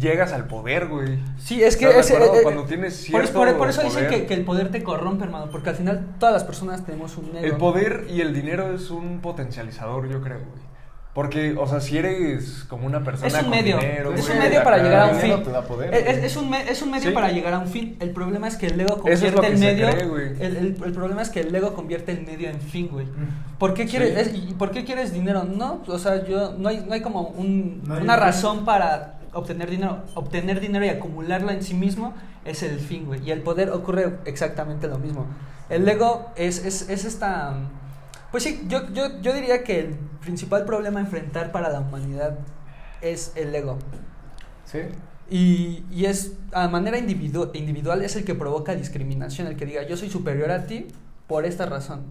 [0.00, 1.18] llegas al poder, güey.
[1.38, 4.34] Sí, es que eh, eh, Cuando tienes por, cierto por- por eso dicen que, que
[4.34, 7.40] el poder te corrompe, hermano, porque al final todas las personas tenemos un ego.
[7.46, 10.67] El poder y el dinero es un potencializador, yo creo, güey.
[11.18, 14.44] Porque, o sea, si eres como una persona Es un medio, dinero, es güey, un
[14.44, 15.42] medio para acá, llegar a un fin.
[15.42, 17.12] te da poder, Es, es- es un, me- es un medio Sí.
[17.12, 17.96] para llegar a un fin.
[17.98, 19.90] El problema es que el ego es convierte que el medio.
[19.90, 23.08] cree, el, el- el problema es que el ego convierte el medio en fin, güey.
[23.58, 23.88] ¿Por qué Sí.
[23.90, 25.42] quieres es- y por qué quieres dinero?
[25.42, 29.18] No, o sea, yo no hay no hay como un- No hay una razón para
[29.32, 30.04] obtener dinero.
[30.14, 33.26] Obtener dinero y acumularlo en sí mismo es el fin, güey.
[33.26, 35.26] Y el poder ocurre exactamente lo mismo.
[35.68, 37.54] El ego es, es, es esta
[38.30, 42.38] pues sí, yo, yo, yo diría que el principal problema a enfrentar para la humanidad
[43.00, 43.78] es el ego.
[44.64, 44.80] Sí.
[45.30, 49.82] Y, y es a manera individu- individual es el que provoca discriminación, el que diga
[49.86, 50.86] yo soy superior a ti
[51.26, 52.02] por esta razón.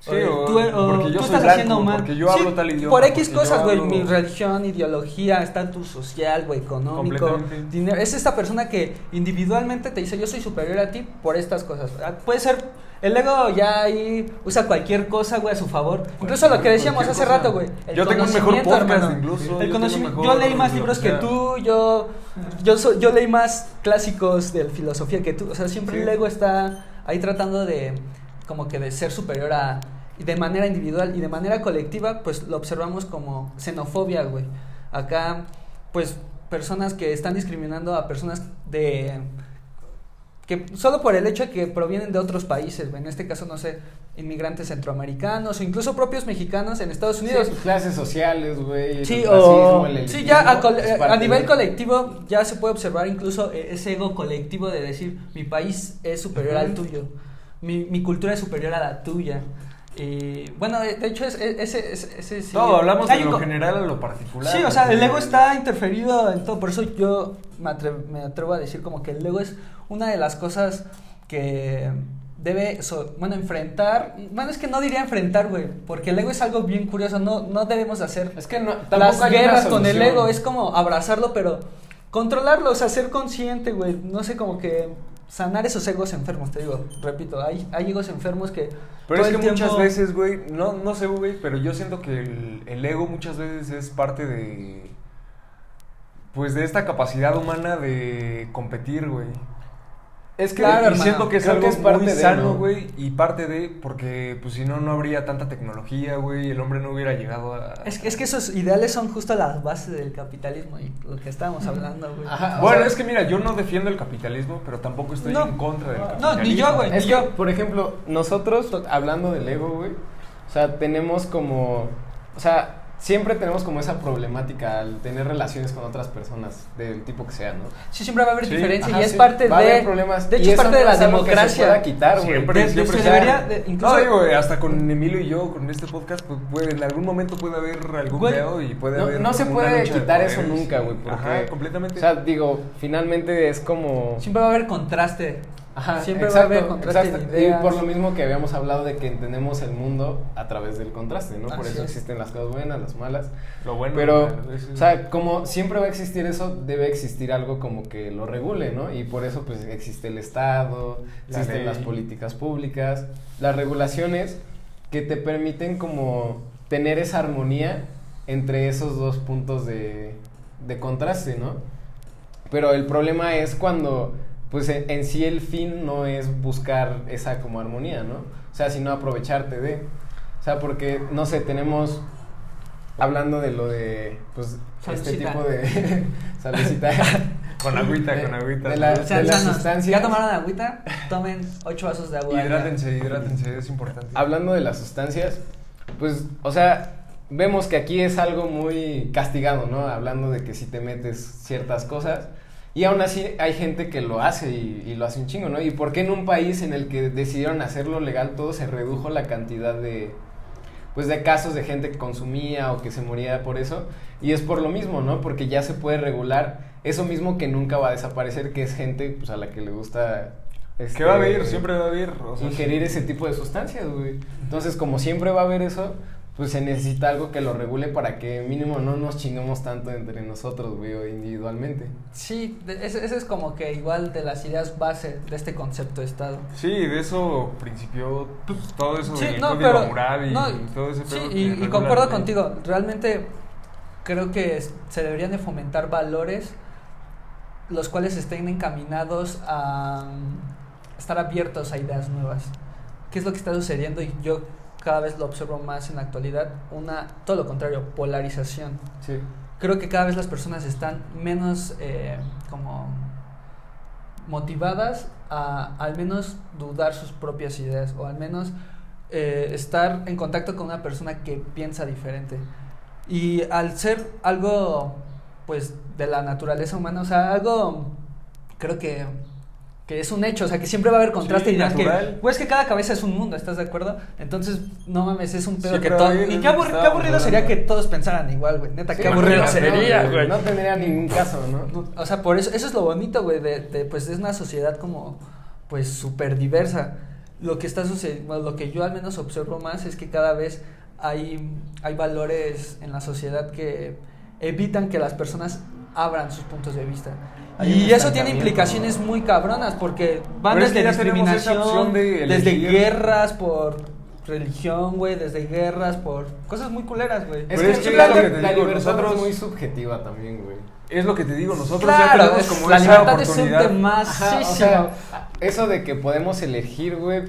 [0.00, 1.96] Sí, o tú, o porque yo tú soy estás blanco, haciendo mal.
[1.98, 6.44] porque yo hablo tal idioma, Por X cosas, güey, hablo- mi religión, ideología, estatus social,
[6.44, 7.38] güey, económico,
[7.70, 7.96] dinero.
[8.00, 11.92] Es esta persona que individualmente te dice yo soy superior a ti por estas cosas.
[12.04, 12.56] Ah, Puede ser,
[13.02, 16.04] el ego ya ahí usa cualquier cosa, güey, a su favor.
[16.20, 17.36] Incluso lo que decíamos hace cosa.
[17.38, 17.68] rato, güey.
[17.88, 19.18] el Yo tengo un mejor conocimiento, podcast hermano.
[19.18, 20.16] incluso, yo El tengo conocimiento.
[20.20, 22.08] mejor Yo leí más libros que tú, yo,
[22.62, 25.50] yo, so- yo leí más clásicos de filosofía que tú.
[25.50, 26.02] O sea, siempre Sí.
[26.02, 27.94] el ego está ahí tratando de,
[28.46, 29.80] como que de ser superior a,
[30.18, 34.44] de manera individual y de manera colectiva, pues lo observamos como xenofobia, güey.
[34.92, 35.46] Acá,
[35.92, 36.16] pues,
[36.50, 39.20] personas que están discriminando a personas de
[40.46, 42.92] que solo por el hecho de que provienen de otros países.
[42.92, 43.78] En este caso, no sé,
[44.16, 47.46] inmigrantes centroamericanos o incluso propios mexicanos en Estados Unidos.
[47.48, 49.04] Sí, clases sociales, güey.
[49.04, 53.06] Sí, o racismo, sí, ya a, es parte nivel de- colectivo ya se puede observar
[53.06, 57.04] incluso eh, ese ego colectivo de decir mi país es superior al tuyo,
[57.60, 59.42] mi, mi cultura es superior a la tuya.
[59.94, 63.76] Y bueno, de, de hecho es, es- ese, ese, ese sí- hablamos de lo general
[63.76, 64.50] a lo particular.
[64.54, 67.70] Sí, o sea, el ego está interferido en todo, por eso yo me
[68.10, 69.54] me atrevo a decir como que el ego es
[69.92, 70.84] una de las cosas
[71.28, 71.90] que
[72.38, 76.42] debe, so- bueno, enfrentar, bueno, es que no diría enfrentar, güey, porque el ego es
[76.42, 80.26] algo bien curioso, no, no debemos hacer Es que no, las guerras con el ego,
[80.28, 81.60] es como abrazarlo, pero
[82.10, 84.88] controlarlo, o sea, ser consciente, güey, no sé, como que
[85.28, 88.68] sanar esos egos enfermos, te digo, repito, hay, hay egos enfermos que...
[89.08, 92.62] Pero es que muchas veces, güey, no, no sé, güey, pero yo siento que el,
[92.66, 94.90] el ego muchas veces es parte de.
[96.34, 99.26] Pues de esta capacidad humana de competir, güey.
[100.42, 102.20] Es que Claro, y hermano, siento que es creo algo que es parte muy de,
[102.20, 102.54] sano, ¿no?
[102.54, 106.80] güey, y parte de, porque pues si no, no habría tanta tecnología, güey, el hombre
[106.80, 107.74] no hubiera llegado a...
[107.84, 111.28] Es, que- es que esos ideales son justo las bases del capitalismo y lo que
[111.28, 112.28] estábamos hablando, güey.
[112.60, 115.46] Bueno, sea, es que mira, yo no defiendo el capitalismo, pero tampoco estoy No.
[115.46, 116.42] en contra del No, capitalismo.
[116.44, 116.96] ni yo, güey.
[116.96, 121.88] Es que, yo- por ejemplo, nosotros, hablando del ego, güey, o sea, tenemos como,
[122.36, 127.26] o sea, siempre tenemos como esa problemática al tener relaciones con otras personas del tipo
[127.26, 127.64] que sea, ¿no?
[127.90, 128.54] Sí, siempre va a haber Sí.
[128.54, 129.72] diferencia Ajá, y es sí, parte va a de...
[129.72, 130.30] haber problemas.
[130.30, 131.82] De hecho, es parte de no la es algo que se democracia.
[131.82, 132.28] quitar, güey.
[132.30, 135.26] Siempre, De- de- siempre se se- debería de- incluso- No, digo, hasta con Emilio y
[135.28, 138.98] yo, con este podcast, pues puede, en algún momento puede haber algún Güey, y puede
[138.98, 139.20] no- haber.
[139.20, 141.96] no se puede de quitar eso nunca, güey, porque- Ajá, completamente.
[141.96, 144.16] O sea, digo, finalmente es como...
[144.20, 145.40] Siempre va a haber contraste.
[145.74, 147.32] Ajá, siempre exacto, va a haber contraste exacto.
[147.32, 147.48] de.
[147.48, 150.92] Y por lo mismo que habíamos hablado de que entendemos el mundo a través del
[150.92, 151.48] contraste, ¿no?
[151.48, 151.90] por Así eso es.
[151.90, 153.30] existen las cosas buenas, las malas.
[153.64, 153.94] lo bueno.
[153.96, 157.84] Pero, a veces- o sea, como siempre va a existir eso, debe existir algo como
[157.88, 158.92] que lo regule, ¿no?
[158.92, 161.64] Y por eso, pues, existe el Estado, La existen ley.
[161.66, 163.06] las políticas públicas,
[163.40, 164.38] las regulaciones
[164.90, 167.84] que te permiten como tener esa armonía
[168.26, 170.14] entre esos dos puntos de,
[170.66, 171.56] de contraste, ¿no?
[172.50, 174.12] Pero el problema es cuando,
[174.52, 178.14] pues, en, en sí el fin no es buscar esa como armonía, ¿no?
[178.18, 179.84] O sea, sino aprovecharte de...
[180.40, 182.00] O sea, porque, no sé, tenemos
[182.98, 185.32] hablando de lo de pues este Saludcita.
[185.32, 186.04] tipo de
[186.42, 186.90] saludcita
[187.62, 188.68] Con agüita, de- con agüita.
[188.70, 189.04] de la- ¿no?
[189.04, 189.54] Sean las sanos.
[189.54, 189.86] sustancias.
[189.90, 190.82] ¿Ya tomaron agüita?
[191.08, 192.42] Tomen ocho vasos de agua.
[192.44, 194.08] Hidrátense, hidrátense, es importante.
[194.14, 195.38] hablando de las sustancias
[195.98, 200.66] pues o sea vemos que aquí es algo muy castigado no hablando de que si
[200.66, 202.26] te metes ciertas cosas
[202.74, 205.60] y aún así hay gente que lo hace y, y lo hace un chingo no
[205.60, 209.10] y por qué en un país en el que decidieron hacerlo legal todo se redujo
[209.10, 210.10] la cantidad de
[210.94, 213.86] pues de casos de gente que consumía o que se moría por eso
[214.20, 217.78] y es por lo mismo no porque ya se puede regular eso mismo que nunca
[217.78, 220.34] va a desaparecer que es gente pues a la que le gusta
[220.78, 222.10] este, Que va a haber, siempre va a haber.
[222.24, 224.18] o sea, ingerir ese tipo de sustancias, güey.
[224.42, 225.94] Entonces, como siempre va a haber eso,
[226.36, 230.22] pues se necesita algo que lo regule para que mínimo no nos chingamos tanto entre
[230.22, 231.88] nosotros, güey, o individualmente.
[232.12, 236.38] Sí, ese es como que igual de las ideas base de este concepto de Estado.
[236.56, 240.46] Sí, de eso principió pues, todo eso Sí, del no, código pero- moral y no,
[240.74, 242.54] todo ese Sí, y, y concuerdo contigo.
[242.64, 243.26] Realmente
[244.04, 246.54] creo que se deberían de fomentar valores
[247.68, 252.44] los cuales estén encaminados a mm, estar abiertos a ideas nuevas.
[253.10, 254.00] ¿Qué es lo que está sucediendo?
[254.02, 254.40] Y yo
[254.82, 256.48] cada vez lo observo más en la actualidad.
[256.70, 258.78] Una, todo lo contrario, polarización.
[259.00, 259.20] Sí.
[259.58, 262.18] Creo que cada vez las personas están menos eh,
[262.50, 262.88] como
[264.26, 268.52] motivadas a al menos dudar sus propias ideas o al menos
[269.10, 272.38] eh, estar en contacto con una persona que piensa diferente.
[273.08, 274.96] Y al ser algo
[275.46, 277.86] pues de la naturaleza humana, o sea, algo
[278.58, 279.06] creo que
[279.86, 281.74] que es un hecho, o sea, que siempre va a haber contraste Sí, y dirás
[281.74, 281.84] que,
[282.22, 283.96] pues que cada cabeza es un mundo, ¿estás de acuerdo?
[284.18, 286.14] Entonces, no mames, es un pedo que todo...
[286.14, 288.70] Y qué, aburri- aburrido sería que todos pensaran igual, güey.
[288.72, 290.12] Neta, Sí, qué aburrido sería, ¿no?
[290.12, 290.28] güey.
[290.28, 291.84] No tendría ningún caso, ¿no?
[291.96, 294.76] O sea, por eso, eso es lo bonito, güey, de, de, pues es una sociedad
[294.76, 295.18] como,
[295.68, 296.94] pues, súper diversa.
[297.40, 300.32] Lo que está sucediendo, bueno, lo que yo al menos observo más es que cada
[300.32, 300.62] vez
[300.98, 301.50] hay,
[301.82, 303.96] hay valores en la sociedad que
[304.38, 305.58] evitan que las personas
[305.96, 307.10] abran sus puntos de vista.
[307.62, 311.32] Hay y eso tiene implicaciones muy cabronas porque van Pero es desde que ya tenemos
[311.32, 313.76] discriminación, de desde guerras por
[314.26, 317.44] religión, güey, desde guerras por cosas muy culeras, güey.
[317.48, 320.02] Es que, es que la, lo que te la digo, libertad nosotros- es muy subjetiva
[320.04, 320.56] también, güey.
[320.90, 323.28] Es lo que te digo, nosotros ya Claro, tenemos es- como la esa libertad es
[323.28, 323.66] un oportunidad.
[323.68, 324.90] tema Ajá, o sea,
[325.40, 327.22] eso de que podemos elegir, güey.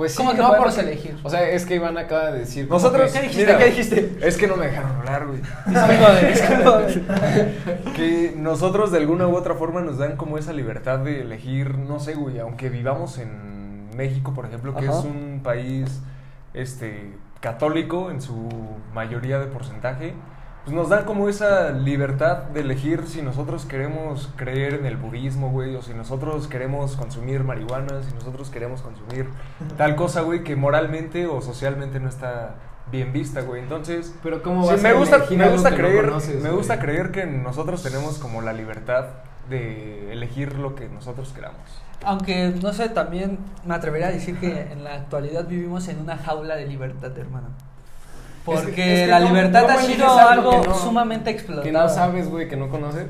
[0.00, 1.18] Pues sí, ¿Cómo que no, podemos porque- elegir?
[1.22, 2.66] O sea, es que Iván acaba de decir.
[2.70, 3.44] Nosotros, que- ¿Qué dijiste?
[3.44, 4.18] mira, ¿Qué dijiste?
[4.22, 5.40] Es que no me dejaron hablar, güey.
[7.94, 12.00] Que nosotros de alguna u otra forma nos dan como esa libertad de elegir, no
[12.00, 15.00] sé, güey, aunque vivamos en México, por ejemplo, que Ajá.
[15.00, 16.00] es un país
[16.54, 18.48] este católico en su
[18.94, 20.14] mayoría de porcentaje,
[20.64, 25.50] pues nos dan como esa libertad de elegir si nosotros queremos creer en el budismo,
[25.50, 29.28] güey, o si nosotros queremos consumir marihuana, si nosotros queremos consumir
[29.76, 32.56] tal cosa, güey, que moralmente o socialmente no está
[32.90, 33.62] bien vista, güey.
[33.62, 36.50] Entonces, Pero cómo Sí, vas me a gusta, me gusta que no creer, conoces, me
[36.50, 36.52] güey?
[36.52, 39.06] gusta creer que nosotros tenemos como la libertad
[39.48, 41.84] de elegir lo que nosotros queramos.
[42.02, 46.16] Aunque, no sé, también me atrevería a decir que en la actualidad vivimos en una
[46.18, 47.48] jaula de libertad, hermano.
[48.44, 51.30] Porque Es que- es que la ¿cómo- libertad ha sido algo algo que no- sumamente
[51.30, 51.62] explotado.
[51.64, 53.06] Que no sabes, güey, que no conoces.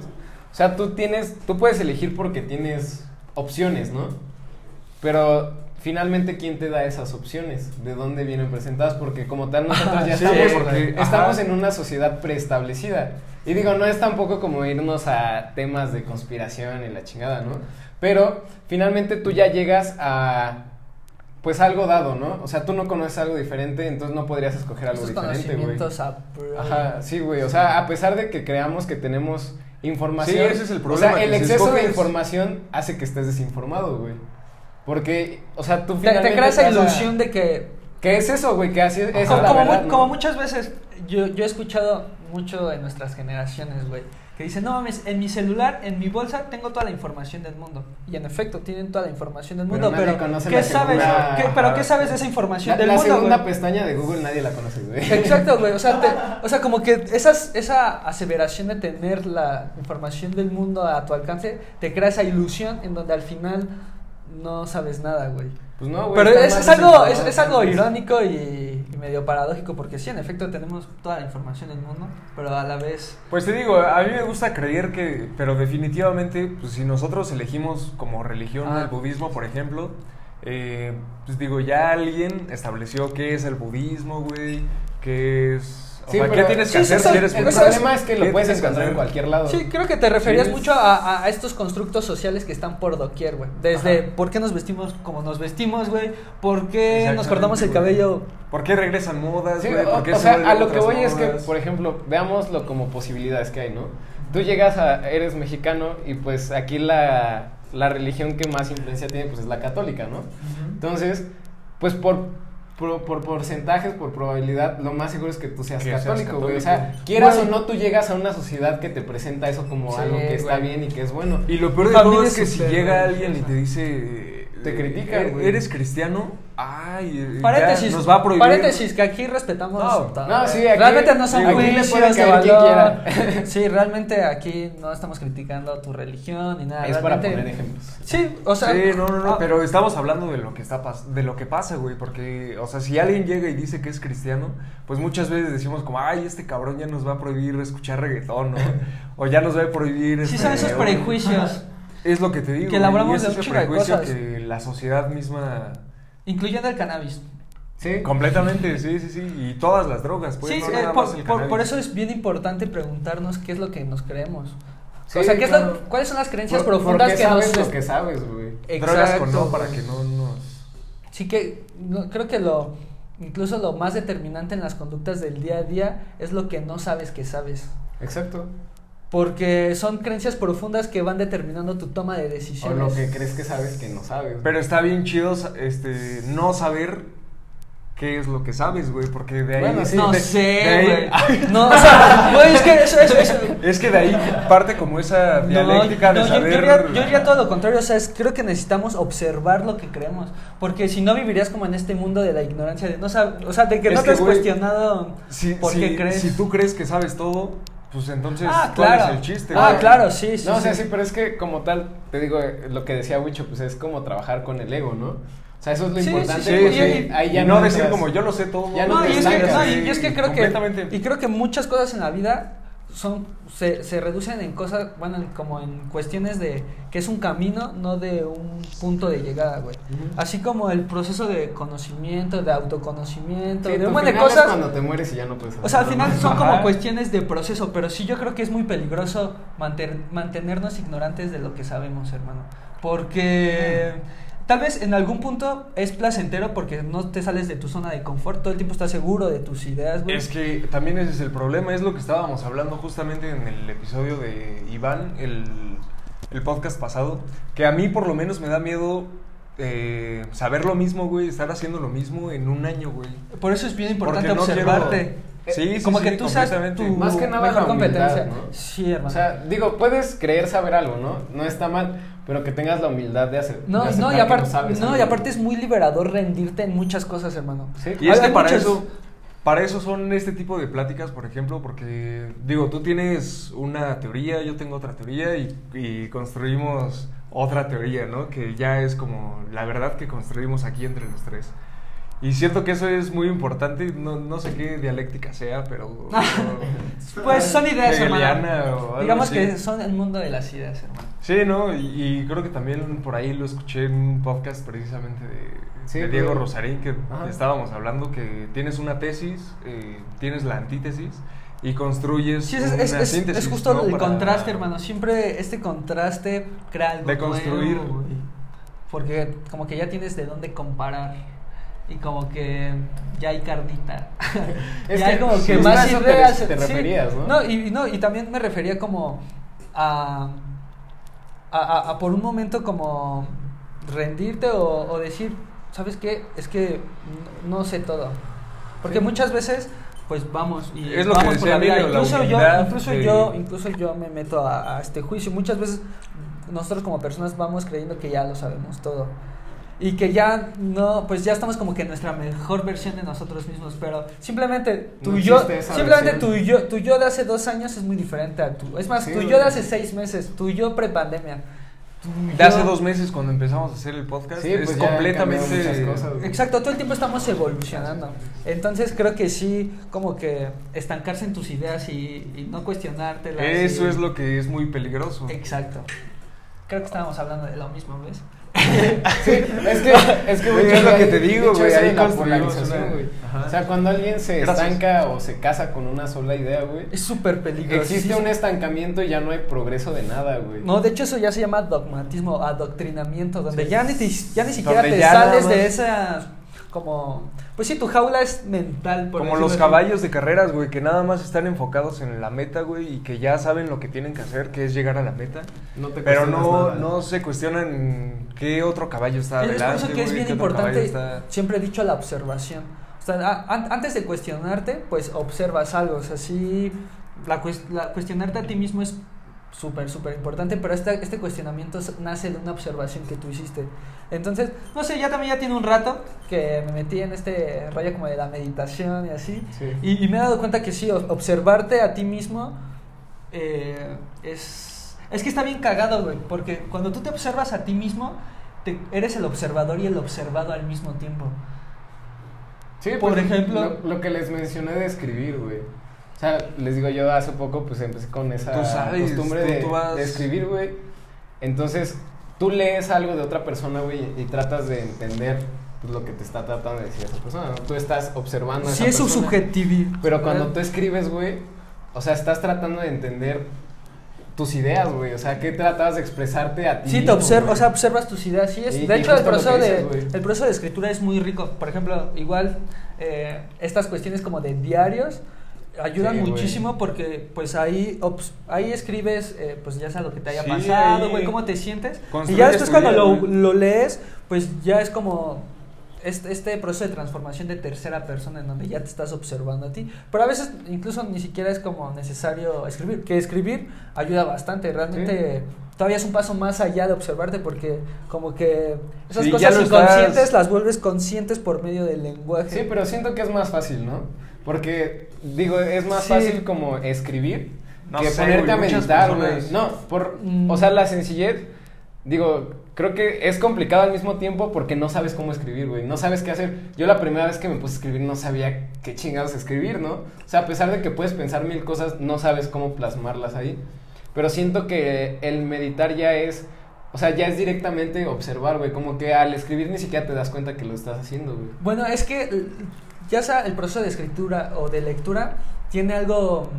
[0.52, 4.08] O sea, tú tienes, tú puedes elegir porque tienes opciones, ¿no?
[5.00, 7.84] Pero finalmente, ¿quién te da esas opciones?
[7.84, 8.94] ¿De dónde vienen presentadas?
[8.94, 13.12] Porque como tal, nosotros ya Sí, estamos, porque- estamos en una sociedad preestablecida.
[13.46, 17.52] Y digo, no es tampoco como irnos a temas de conspiración y la chingada, ¿no?
[17.98, 20.64] Pero finalmente tú ya llegas a
[21.42, 22.38] pues algo dado, ¿no?
[22.42, 25.02] O sea, tú no conoces algo diferente, entonces no podrías escoger algo
[25.40, 25.76] diferente, güey.
[26.58, 27.42] Ajá, sí, güey.
[27.42, 30.36] O sea, a pesar de que creamos que tenemos información.
[30.36, 33.98] Sí, ese es el problema, O sea, el exceso de información hace que estés desinformado,
[33.98, 34.14] güey.
[34.84, 36.30] Porque, o sea, tú Te, finalmente.
[36.30, 38.72] te crea esa a- ilusión de que ¿Qué es eso, güey?
[38.72, 40.72] Que así, esa es como, la verdad, como muchas veces,
[41.06, 44.02] yo, yo he escuchado mucho en nuestras generaciones, güey,
[44.40, 47.56] que dicen, no mames, en mi celular, en mi bolsa, tengo toda la información del
[47.56, 47.84] mundo.
[48.10, 50.16] Y en efecto, tienen toda la información del mundo, pero,
[50.48, 50.98] ¿qué sabes?
[51.02, 53.48] segunda- ¿Qué- ¿Pero qué sabes de esa información La, del la mundo, segunda güey?
[53.48, 55.12] pestaña de Google nadie la conoce, güey.
[55.12, 55.72] Exacto, güey.
[55.72, 56.06] O sea, te-
[56.42, 61.12] o sea, como que esas, esa aseveración de tener la información del mundo a tu
[61.12, 63.68] alcance te crea esa ilusión en donde al final
[64.42, 65.48] no sabes nada, güey.
[65.78, 66.24] Pues no, güey.
[66.24, 70.50] Pero es, es algo, es, es algo irónico y medio paradójico porque sí, en efecto
[70.50, 73.18] tenemos toda la información del mundo, pero a la vez...
[73.30, 77.92] Pues te digo, a mí me gusta creer que, pero definitivamente, pues si nosotros elegimos
[77.96, 78.82] como religión Ah.
[78.82, 79.90] el budismo, por ejemplo,
[80.42, 80.92] eh,
[81.26, 84.60] pues digo, ya alguien estableció qué es el budismo, güey,
[85.00, 85.89] qué es...
[86.10, 88.02] O Sí, sea, ¿qué pero- tienes que sí, hacer sí, si eres El problema es
[88.02, 89.48] que lo ¿Qué puedes encontrar en cualquier lado.
[89.48, 90.52] Sí, creo que te referías Sí.
[90.52, 93.48] mucho a, estos constructos sociales que están por doquier, güey.
[93.62, 94.08] Desde Ajá.
[94.16, 98.64] por qué nos vestimos como nos vestimos, güey, por qué nos cortamos el cabello ¿Por
[98.64, 99.86] qué regresan modas, Sí, güey?
[99.86, 102.66] o, ¿Por qué o se sea, a lo que voy es que, por ejemplo, veámoslo
[102.66, 103.86] como posibilidades que hay, ¿no?
[104.32, 109.26] Tú llegas a, eres mexicano y pues aquí la, la religión que más influencia tiene
[109.26, 110.24] pues es la católica, ¿no?
[110.72, 111.26] Entonces,
[111.78, 112.26] pues por,
[112.80, 116.40] por, por porcentajes, por probabilidad, lo más seguro es que tú seas Que seas católico,
[116.40, 116.56] güey.
[116.56, 117.46] O sea, quieras Güey.
[117.46, 120.34] o no, tú llegas a una sociedad que te presenta eso como Sí, algo que
[120.34, 120.68] está güey.
[120.70, 121.40] bien y que es bueno.
[121.46, 124.48] Y lo peor de todo es que si llega alguien y te dice...
[124.64, 125.46] Te eh, critican, "¿E- güey.
[125.46, 126.32] ¿Eres cristiano?
[126.62, 128.40] Ay, ya Paréntesis, nos va a prohibir.
[128.40, 130.26] paréntesis, que aquí respetamos No, todo.
[130.26, 132.42] no, sí, aquí- realmente no son juicios de valor.
[132.42, 133.04] quiera.
[133.46, 136.86] Sí, realmente aquí no estamos criticando tu religión ni nada.
[136.86, 137.84] es para realmente- poner ejemplos.
[138.04, 138.72] Sí, o sea.
[138.72, 141.36] sí, no, no, no, ah, pero estamos hablando de lo que está pas- de lo
[141.36, 144.48] que pasa, güey, porque, o sea, si alguien llega y dice que es cristiano,
[144.86, 148.52] pues muchas veces decimos como, ay, este cabrón ya nos va a prohibir escuchar reggaetón,
[148.52, 148.58] ¿no?
[149.16, 150.26] o ya nos va a prohibir...
[150.26, 151.64] Sí, este, son esos prejuicios,
[152.02, 153.96] Es lo que te digo, Que elaboramos y es de un ese chingo de prejuicio
[153.98, 154.10] cosas.
[154.14, 155.72] que la sociedad misma...
[156.26, 157.20] incluyendo el cannabis.
[157.78, 158.02] Sí.
[158.02, 161.14] Completamente, sí, sí, sí, y todas las drogas, pues, sí, no eh, nada por, más
[161.14, 164.50] el por- por eso es bien importante preguntarnos qué es lo que nos creemos.
[165.06, 165.80] Sí, o sea, ¿qué es lo- claro.
[165.88, 167.66] ¿cuáles son las creencias Por- profundas que sabes nos...
[167.66, 168.80] lo que sabes, güey.
[168.80, 170.38] Drogas con no para que no nos...
[171.10, 172.76] Sí que no, creo que lo
[173.18, 176.78] incluso lo más determinante en las conductas del día a día es lo que no
[176.78, 177.66] sabes que sabes.
[178.00, 178.46] Exacto.
[179.10, 182.78] Porque son creencias profundas que van determinando tu toma de O decisiones.
[182.78, 184.36] lo que crees que sabes que no sabes.
[184.42, 187.02] Pero está bien chido este, no saber
[187.96, 189.60] qué es lo que sabes, güey, porque de ahí...
[189.60, 191.40] Bueno, sí, no de- de sé, ahí- güey.
[191.52, 194.98] No, o sea, güey, es que eso, eso, eso- Es que de ahí parte como
[195.00, 196.50] esa No, dialéctica no, de yo- saber...
[196.52, 199.76] yo, diría, yo diría todo lo contrario, o sea, es- creo que necesitamos observar lo
[199.76, 203.06] que creemos, porque si no vivirías como en este mundo de la ignorancia, de no
[203.06, 206.20] o sea, de que Es no te has güey, cuestionado Si, por si- qué crees.
[206.22, 207.56] si tú crees que sabes todo,
[207.92, 209.04] pues entonces, ah, ¿cuál claro.
[209.04, 209.54] es el chiste?
[209.56, 209.80] ah, güey?
[209.80, 210.46] claro, sí, sí.
[210.48, 210.82] no, o sea, sí.
[210.82, 213.74] sí, pero es que como tal, te digo, eh, lo que decía Wicho, pues es
[213.76, 215.06] como trabajar con el ego, ¿no?
[215.08, 216.42] O sea, eso es lo Sí, importante.
[216.42, 218.74] sí, sí, porque y- ahí ya no, no decir entras- como yo lo sé todo.
[218.74, 220.52] Ya No, y es que, estancas, no, y sí, es que creo que
[220.96, 222.59] y creo que muchas cosas en la vida
[222.94, 227.18] son se, se reducen en cosas, bueno, en- como en cuestiones de que es un
[227.18, 229.76] camino, no de un punto de llegada, güey.
[230.16, 234.44] Así como el proceso de conocimiento, de autoconocimiento, Sí, de un montón de es cosas.
[234.46, 236.62] cuando te mueres y ya no puedes O sea, al hacer final son como Ajá.
[236.62, 241.38] cuestiones de proceso, pero sí yo creo que es muy peligroso manter- mantenernos ignorantes de
[241.38, 242.42] lo que sabemos, hermano.
[242.82, 243.92] Porque
[244.50, 248.02] tal vez en algún punto es placentero porque no te sales de tu zona de
[248.02, 250.16] confort, todo el tiempo estás seguro de tus ideas, güey.
[250.16, 253.70] Es que también ese es el problema, es lo que estábamos hablando justamente en el
[253.70, 255.44] episodio de Iván, el,
[256.32, 257.20] el podcast pasado,
[257.54, 259.04] que a mí por lo menos me da miedo
[259.56, 263.08] eh, saber lo mismo, güey, estar haciendo lo mismo en un año, güey.
[263.40, 265.30] Por eso es bien importante no observarte.
[265.46, 266.84] Sí, sí, como sí, que tú completamente.
[266.84, 268.24] tu Más que nada mejor la humildad, competencia.
[268.26, 268.52] ¿no?
[268.52, 269.08] Sí, hermano.
[269.08, 271.18] O sea, digo, puedes creer saber algo, ¿no?
[271.34, 272.00] No está mal,
[272.30, 273.60] pero que tengas la humildad de hacer.
[273.66, 276.76] no, de no, y que aparte, sabes no, y aparte es muy liberador rendirte en
[276.76, 277.66] muchas cosas, hermano.
[277.82, 277.90] Sí.
[278.00, 278.86] Y es Hay- que hay para muchas- eso,
[279.42, 284.42] para eso son este tipo de pláticas, por ejemplo, porque, digo, tú tienes una teoría,
[284.42, 288.28] yo tengo otra teoría y, y construimos otra teoría, ¿no?
[288.28, 291.48] Que ya es como la verdad que construimos aquí entre los tres.
[292.22, 296.08] Y siento que eso es muy importante, no, no sé qué dialéctica sea, pero...
[297.24, 298.76] Pues son ideas, hermano.
[298.76, 299.34] o algo Digamos así.
[299.34, 301.08] que son el mundo de las ideas, hermano.
[301.20, 301.74] Sí, ¿no?
[301.74, 305.50] Y, y creo que también por ahí lo escuché en un podcast precisamente de,
[305.86, 307.28] Sí, de pero- Diego Rosarín, que Ajá.
[307.28, 311.08] estábamos hablando que tienes una tesis, eh, tienes la antítesis
[311.62, 313.44] y construyes Sí, es, una es, es- síntesis.
[313.46, 313.84] es justo ¿no?
[313.84, 314.78] el Para- contraste, hermano.
[314.78, 317.76] Siempre este contraste crea algo De construir.
[317.76, 318.04] nuevo.
[318.90, 321.14] Porque como que ya tienes de dónde comparar.
[321.90, 322.72] Y como que
[323.18, 324.08] ya hay carnita.
[324.88, 326.38] Es ya que hay como que más eso te ideas.
[326.38, 326.54] te sí.
[326.54, 327.26] referías, ¿no?
[327.26, 329.20] No y, y no, y también me refería como
[329.74, 330.30] a,
[331.50, 333.26] a, a- a por un momento como
[333.92, 335.36] rendirte o, o decir,
[335.72, 336.24] ¿sabes qué?
[336.36, 336.80] Es que
[337.48, 338.08] no, no sé todo.
[338.82, 339.04] Porque Sí.
[339.04, 339.68] muchas veces
[340.08, 341.74] pues vamos y Es lo que vamos por la vida.
[341.78, 345.30] Emilio, la Incluso yo, incluso de- yo, incluso yo me meto a, a este juicio.
[345.30, 345.82] Muchas veces
[346.50, 349.06] nosotros como personas vamos creyendo que ya lo sabemos todo.
[349.82, 353.48] Y que ya no, pues ya estamos como que en nuestra mejor versión de nosotros
[353.48, 357.74] mismos, pero simplemente tu No yo, simplemente tu yo, tu yo de hace dos años
[357.76, 360.50] es muy diferente a tu, es más, Sí, tu yo de hace seis meses, tu
[360.50, 361.40] yo prepandemia,
[362.36, 365.84] De hace dos meses cuando empezamos a hacer el podcast, Sí, es pues han completamente...
[365.86, 366.12] cosas.
[366.24, 368.10] Exacto, todo el tiempo estamos evolucionando.
[368.44, 373.42] Entonces creo que sí, como que estancarse en tus ideas y, y no cuestionártelas.
[373.44, 375.26] Eso y- es lo que es muy peligroso.
[375.30, 375.80] Exacto.
[376.68, 378.20] Creo que estábamos hablando de lo mismo, ¿ves?
[379.24, 379.92] Sí, es que,
[380.28, 383.06] es que mucho es lo que te digo, güey, ahí la polarización, güey.
[383.26, 383.44] Ajá.
[383.46, 384.66] O sea, cuando alguien se Gracias.
[384.66, 387.82] estanca o se casa con una sola idea, güey, Es súper peligroso.
[387.82, 390.62] existe un estancamiento y ya no hay progreso de nada, güey.
[390.62, 393.70] No, de hecho eso ya se llama dogmatismo, adoctrinamiento, donde Sí.
[393.70, 396.26] ya ni, te- ya ni siquiera Donde te ya sales de esa
[396.70, 399.10] como pues sí, tu jaula es mental.
[399.10, 399.58] por Como los así.
[399.58, 403.18] caballos de carreras, güey, que nada más están enfocados en la meta, güey, y que
[403.18, 405.42] ya saben lo que tienen que hacer, que es llegar a la meta.
[405.76, 406.74] No te Pero no, nada.
[406.76, 410.84] no se cuestionan qué otro caballo está Es por adelante, eso que es bien importante,
[410.84, 412.62] está- siempre he dicho la observación.
[413.00, 415.96] O sea, a- antes de cuestionarte, pues observas algo.
[415.96, 416.70] O sea, sí,
[417.26, 418.94] la, la- cuestionarte a ti mismo es
[419.52, 423.64] súper, súper importante, pero este, este cuestionamiento nace de una observación que tú hiciste.
[424.10, 427.92] Entonces, no sé, ya también ya tiene un rato que me metí en este rollo
[427.92, 429.42] como de la meditación y así.
[429.58, 429.72] Sí.
[429.82, 432.56] Y, y me he dado cuenta que sí, observarte a ti mismo
[433.32, 434.96] eh, es...
[435.10, 438.14] Es que está bien cagado, güey, porque cuando tú te observas a ti mismo,
[438.64, 441.26] te- eres el observador y el observado al mismo tiempo.
[442.78, 445.58] Sí, Por pues, ejemplo- Lo, lo que les mencioné de escribir, güey.
[446.20, 449.48] O sea, les digo, yo hace poco pues empecé con esa Tú sabes, costumbre tú-
[449.52, 450.70] de, tú has- de escribir, güey.
[451.40, 451.94] Entonces,
[452.38, 455.38] tú lees algo de otra persona, güey, y tratas de entender
[455.80, 457.54] pues, lo que te está tratando de decir esa persona, ¿no?
[457.66, 459.22] Tú estás observando a Sí, esa es su persona.
[459.24, 459.98] subjetividad.
[460.02, 461.38] Pero cuando tú escribes, güey,
[461.94, 463.46] o sea, estás tratando de entender
[464.36, 465.14] tus ideas, güey.
[465.14, 466.90] O sea, ¿qué tratabas de expresarte a ti?
[466.90, 468.52] Sí, te observas, o sea, observas tus ideas.
[468.52, 470.00] Sí, es, Y- de hecho, el proceso, de, dices, güey.
[470.12, 471.52] el proceso de escritura es muy rico.
[471.58, 472.58] Por ejemplo, igual
[472.98, 475.22] eh, estas cuestiones como de diarios
[475.82, 476.30] ayudan Sí, güey.
[476.32, 480.42] muchísimo porque pues ahí, obs- ahí escribes pues pues ya sea lo que te haya
[480.44, 482.00] Sí, pasado, güey, cómo te sientes.
[482.28, 485.42] Y ya después cuando lo, lo lees, pues ya es como
[486.04, 489.72] este, este proceso de transformación de tercera persona en donde ya te estás observando a
[489.72, 489.90] ti.
[490.10, 495.42] Pero a veces incluso ni siquiera es como necesario escribir, que escribir ayuda bastante, realmente
[495.76, 497.78] todavía es un paso más allá de observarte porque
[498.08, 498.76] como que
[499.08, 502.50] esas Sí, cosas lo estás- inconscientes las vuelves conscientes por medio del lenguaje.
[502.50, 504.02] Sí, pero siento que es más fácil, ¿no?
[504.44, 506.08] Porque, digo, es más Sí.
[506.10, 507.52] fácil como escribir
[507.90, 509.50] No que sé, ponerte a meditar, güey.
[509.50, 510.50] No, por, Mm.
[510.50, 511.44] o sea, la sencillez,
[512.04, 515.84] digo, creo que es complicado al mismo tiempo porque no sabes cómo escribir, güey.
[515.84, 516.58] No sabes qué hacer.
[516.76, 519.92] Yo la primera vez que me puse a escribir no sabía qué chingados escribir, ¿no?
[519.92, 523.58] O sea, a pesar de que puedes pensar mil cosas, no sabes cómo plasmarlas ahí.
[524.14, 526.46] Pero siento que el meditar ya es...
[526.92, 528.72] O sea, ya es directamente observar, güey.
[528.72, 531.48] Como que al escribir ni siquiera te das cuenta que lo estás haciendo, güey.
[531.60, 532.48] Bueno, es que
[533.08, 535.36] ya sea el proceso de escritura o de lectura
[535.70, 536.50] tiene algo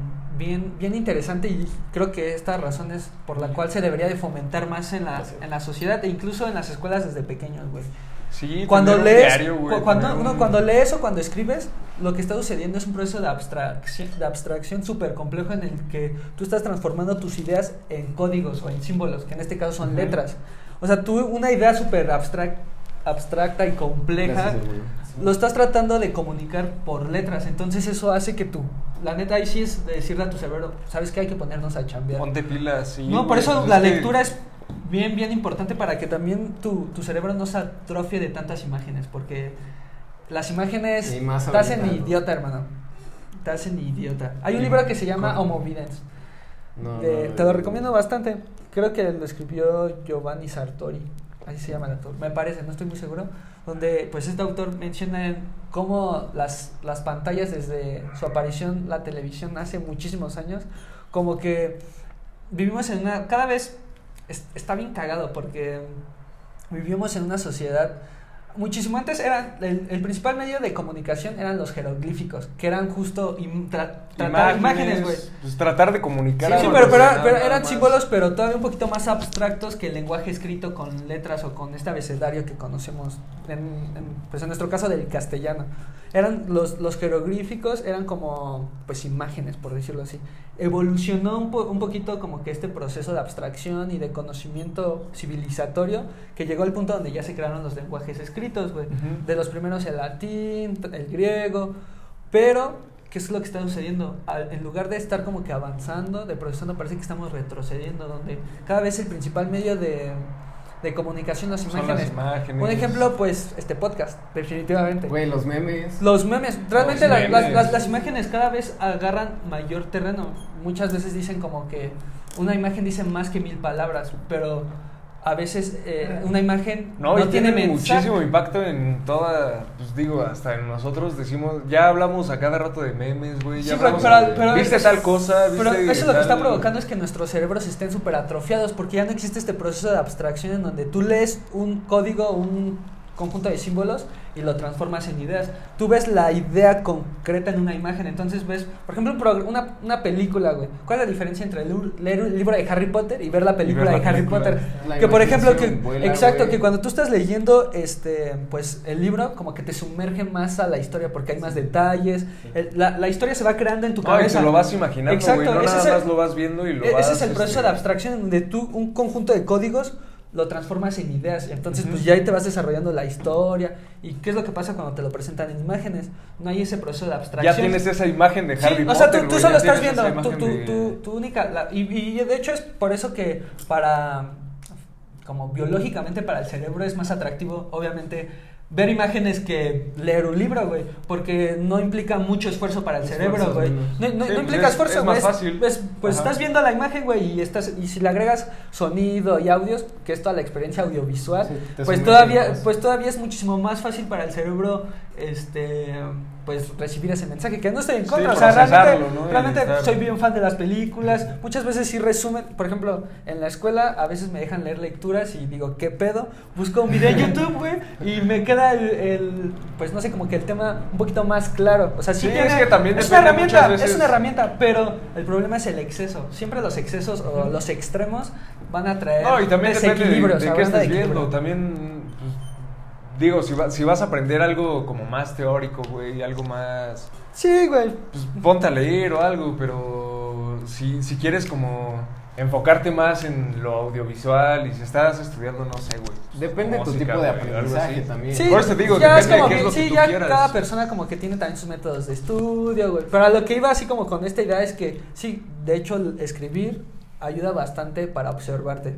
[0.46, 4.16] bien, bien interesante y creo que esta razón es por la cual se debería de
[4.16, 7.84] fomentar más en la, en la sociedad e incluso en las escuelas desde pequeños, güey.
[8.32, 11.68] Sí, Cuando lees, diario, güey, cu- cuando, no, un- cuando lees o cuando escribes,
[12.02, 15.80] lo que está sucediendo es un proceso de abstracción, de abstracción súper complejo en el
[15.92, 19.74] que tú estás transformando tus ideas en códigos o en símbolos, que en este caso
[19.74, 20.38] son letras.
[20.80, 22.56] O sea, tú una idea súper abstrac-
[23.04, 24.64] abstracta y compleja, Gracias.
[25.22, 27.48] Lo estás tratando de comunicar por letras.
[27.48, 28.62] Entonces eso hace que tú,
[29.04, 31.76] la neta ahí sí es de decirle a tu cerebro, sabes que hay que ponernos
[31.76, 32.20] a chambear.
[32.20, 33.08] Ponte pilas, sí.
[33.08, 34.38] No, por eso pues la es que- lectura es
[34.90, 39.08] bien, bien importante para que también tu, tu cerebro no se atrofie de tantas imágenes,
[39.08, 39.54] porque
[40.30, 42.06] las imágenes te hacen ahorita, ¿no?
[42.08, 42.62] idiota, hermano.
[43.44, 44.36] Te hacen idiota.
[44.44, 46.02] Hay un libro que se llama con- Homo Videns.
[46.82, 48.38] No, de- no, te lo recomiendo bastante.
[48.74, 51.02] Creo que lo escribió Giovanni Sartori.
[51.48, 53.28] Así se llama el autor, me parece, no estoy muy seguro,
[53.66, 55.36] donde pues este autor menciona
[55.72, 60.64] cómo las, las pantallas desde su aparición la televisión hace muchísimos años,
[61.12, 61.80] como que
[62.52, 63.78] vivimos en una, cada vez
[64.28, 65.82] es- está bien cagado porque
[66.70, 67.98] vivimos en una sociedad
[68.56, 73.38] muchísimo antes era el, el principal medio de comunicación eran los jeroglíficos que eran justo
[73.38, 77.38] im- tra- tratar imágenes güey Pues tratar de comunicar Sí, sí, pero, pero, nada pero
[77.38, 81.54] eran símbolos, pero todavía un poquito más abstractos que el lenguaje escrito con letras o
[81.56, 85.66] con este abecedario que conocemos, en, en- pues en nuestro caso del castellano.
[86.14, 90.20] Eran los, los jeroglíficos, eran como pues imágenes, por decirlo así.
[90.58, 96.04] Evolucionó un, po- un poquito como que este proceso de abstracción y de conocimiento civilizatorio
[96.36, 98.88] que llegó al punto donde ya se crearon los lenguajes escritos, güey.
[99.26, 101.74] De los primeros el latín, el griego,
[102.30, 102.74] pero,
[103.10, 104.18] ¿qué es lo que está sucediendo?
[104.26, 108.38] Al- en lugar de estar como que avanzando, de progresando, parece que estamos retrocediendo, donde
[108.68, 110.12] cada vez el principal medio de,
[110.84, 112.10] de comunicación las Son las imágenes.
[112.12, 112.64] imágenes.
[112.64, 115.08] Un ejemplo, pues, este podcast, definitivamente.
[115.08, 116.02] Güey, los memes.
[116.02, 117.52] Los memes, realmente Los la- las-.
[117.52, 120.28] Las, las imágenes cada vez agarran mayor terreno.
[120.64, 121.92] Muchas veces dicen como que
[122.38, 124.64] una imagen dice más que mil palabras, pero
[125.24, 130.22] a veces eh, una imagen No, no, y tiene muchísimo impacto en toda, pues digo,
[130.24, 133.96] hasta en nosotros decimos, ya hablamos a cada rato de memes, güey, ya Sí, pero-
[133.98, 136.86] hablamos pero- de- pero- viste tal cosa, viste Pero eso lo que está provocando es
[136.86, 140.64] que nuestros cerebros estén súper atrofiados porque ya no existe este proceso de abstracción en
[140.64, 142.80] donde tú lees un código, un
[143.22, 144.06] conjunto de símbolos
[144.36, 145.50] y lo transformas en ideas.
[145.78, 150.02] Tú ves la idea concreta en una imagen, entonces ves, por ejemplo, un una, una
[150.04, 150.68] película, güey.
[150.86, 153.86] ¿Cuál es la diferencia entre leer- un libro de Harry Potter y ver la película
[153.86, 154.40] la de Harry película?
[154.40, 154.60] Potter?
[154.88, 156.50] La que por ejemplo, que, vuela, exacto, güey.
[156.52, 160.68] que cuando tú estás leyendo este, pues, el libro, como que te sumerge más a
[160.68, 162.26] la historia porque hay más detalles.
[162.54, 164.40] El- la, la historia se va creando en tu cabeza.
[164.40, 166.68] te lo vas imaginando, Exacto, güey, no ese nada es el- más lo vas viendo
[166.68, 167.06] y lo e- vas...
[167.06, 169.94] Ese es el proceso este, de abstracción donde tú un conjunto de códigos
[170.34, 171.50] lo transformas en ideas.
[171.50, 171.94] Entonces, Ujú.
[171.94, 173.76] pues ya ahí te vas desarrollando la historia.
[174.02, 176.10] ¿Y qué es lo que pasa cuando te lo presentan en imágenes?
[176.40, 177.54] No hay ese proceso de abstracción.
[177.54, 180.02] Ya tienes esa imagen de Sí, Harry o sea, Potter, tú, tú solo estás viendo
[180.02, 181.50] tu, imagen de- tu única...
[181.50, 184.32] la- y, y de hecho es por eso que para...
[185.26, 188.30] Como biológicamente para el cerebro es más atractivo, obviamente,
[188.74, 190.86] ver imágenes que leer un libro, güey.
[191.08, 193.70] Porque no implica mucho esfuerzo para el Esfuerzo, cerebro, güey.
[193.70, 195.16] No, no- Sí, no implica es- esfuerzo, es güey.
[195.18, 195.62] más fácil.
[195.64, 196.24] es- pues Ajá.
[196.24, 200.14] estás viendo la imagen, güey, y estás y si le agregas sonido y audios, que
[200.14, 202.60] es toda la experiencia audiovisual, Sí, pues todavía más.
[202.60, 204.86] pues todavía es muchísimo más fácil para el cerebro
[205.18, 205.94] este
[206.52, 209.28] pues recibir ese mensaje, que no estoy en Sí, contra, o sea, realmente, ¿no?
[209.30, 213.48] Realmente soy bien fan de las películas, muchas veces sí resumen, por ejemplo, en la
[213.48, 216.28] escuela a veces me dejan leer lecturas y digo, ¿qué pedo?
[216.56, 217.74] Busco un video en YouTube, güey,
[218.04, 221.50] y me queda el, el, pues no sé, como que el tema un poquito más
[221.50, 224.06] claro, o sea, sí, Sí, tiene- es que también es una herramienta, veces- es una
[224.06, 228.32] herramienta, pero el problema es el exceso, siempre los excesos o los extremos
[228.72, 231.28] van a traer No, y también depende de, desequilibrios, de qué de estés viendo.
[231.28, 232.01] También,
[233.22, 237.10] digo, si, va- si vas a aprender algo como más teórico, güey, algo más...
[237.34, 237.94] Sí, güey.
[238.12, 241.96] Pues ponte a leer o algo, pero si, si quieres como
[242.38, 246.12] enfocarte más en lo audiovisual y si estás estudiando, no sé, güey.
[246.30, 248.36] pues, Depende de tu tipo de aprendizaje también.
[248.36, 249.82] Sí, Por eso te digo, ya depende es de como qué es que- lo que
[249.84, 250.30] sí, tú ya quieras.
[250.30, 253.06] cada persona como que tiene también sus métodos de estudio, güey.
[253.10, 255.96] Pero a lo que iba así como con esta idea es que sí, de hecho
[255.98, 256.84] el escribir
[257.20, 258.96] ayuda bastante para observarte.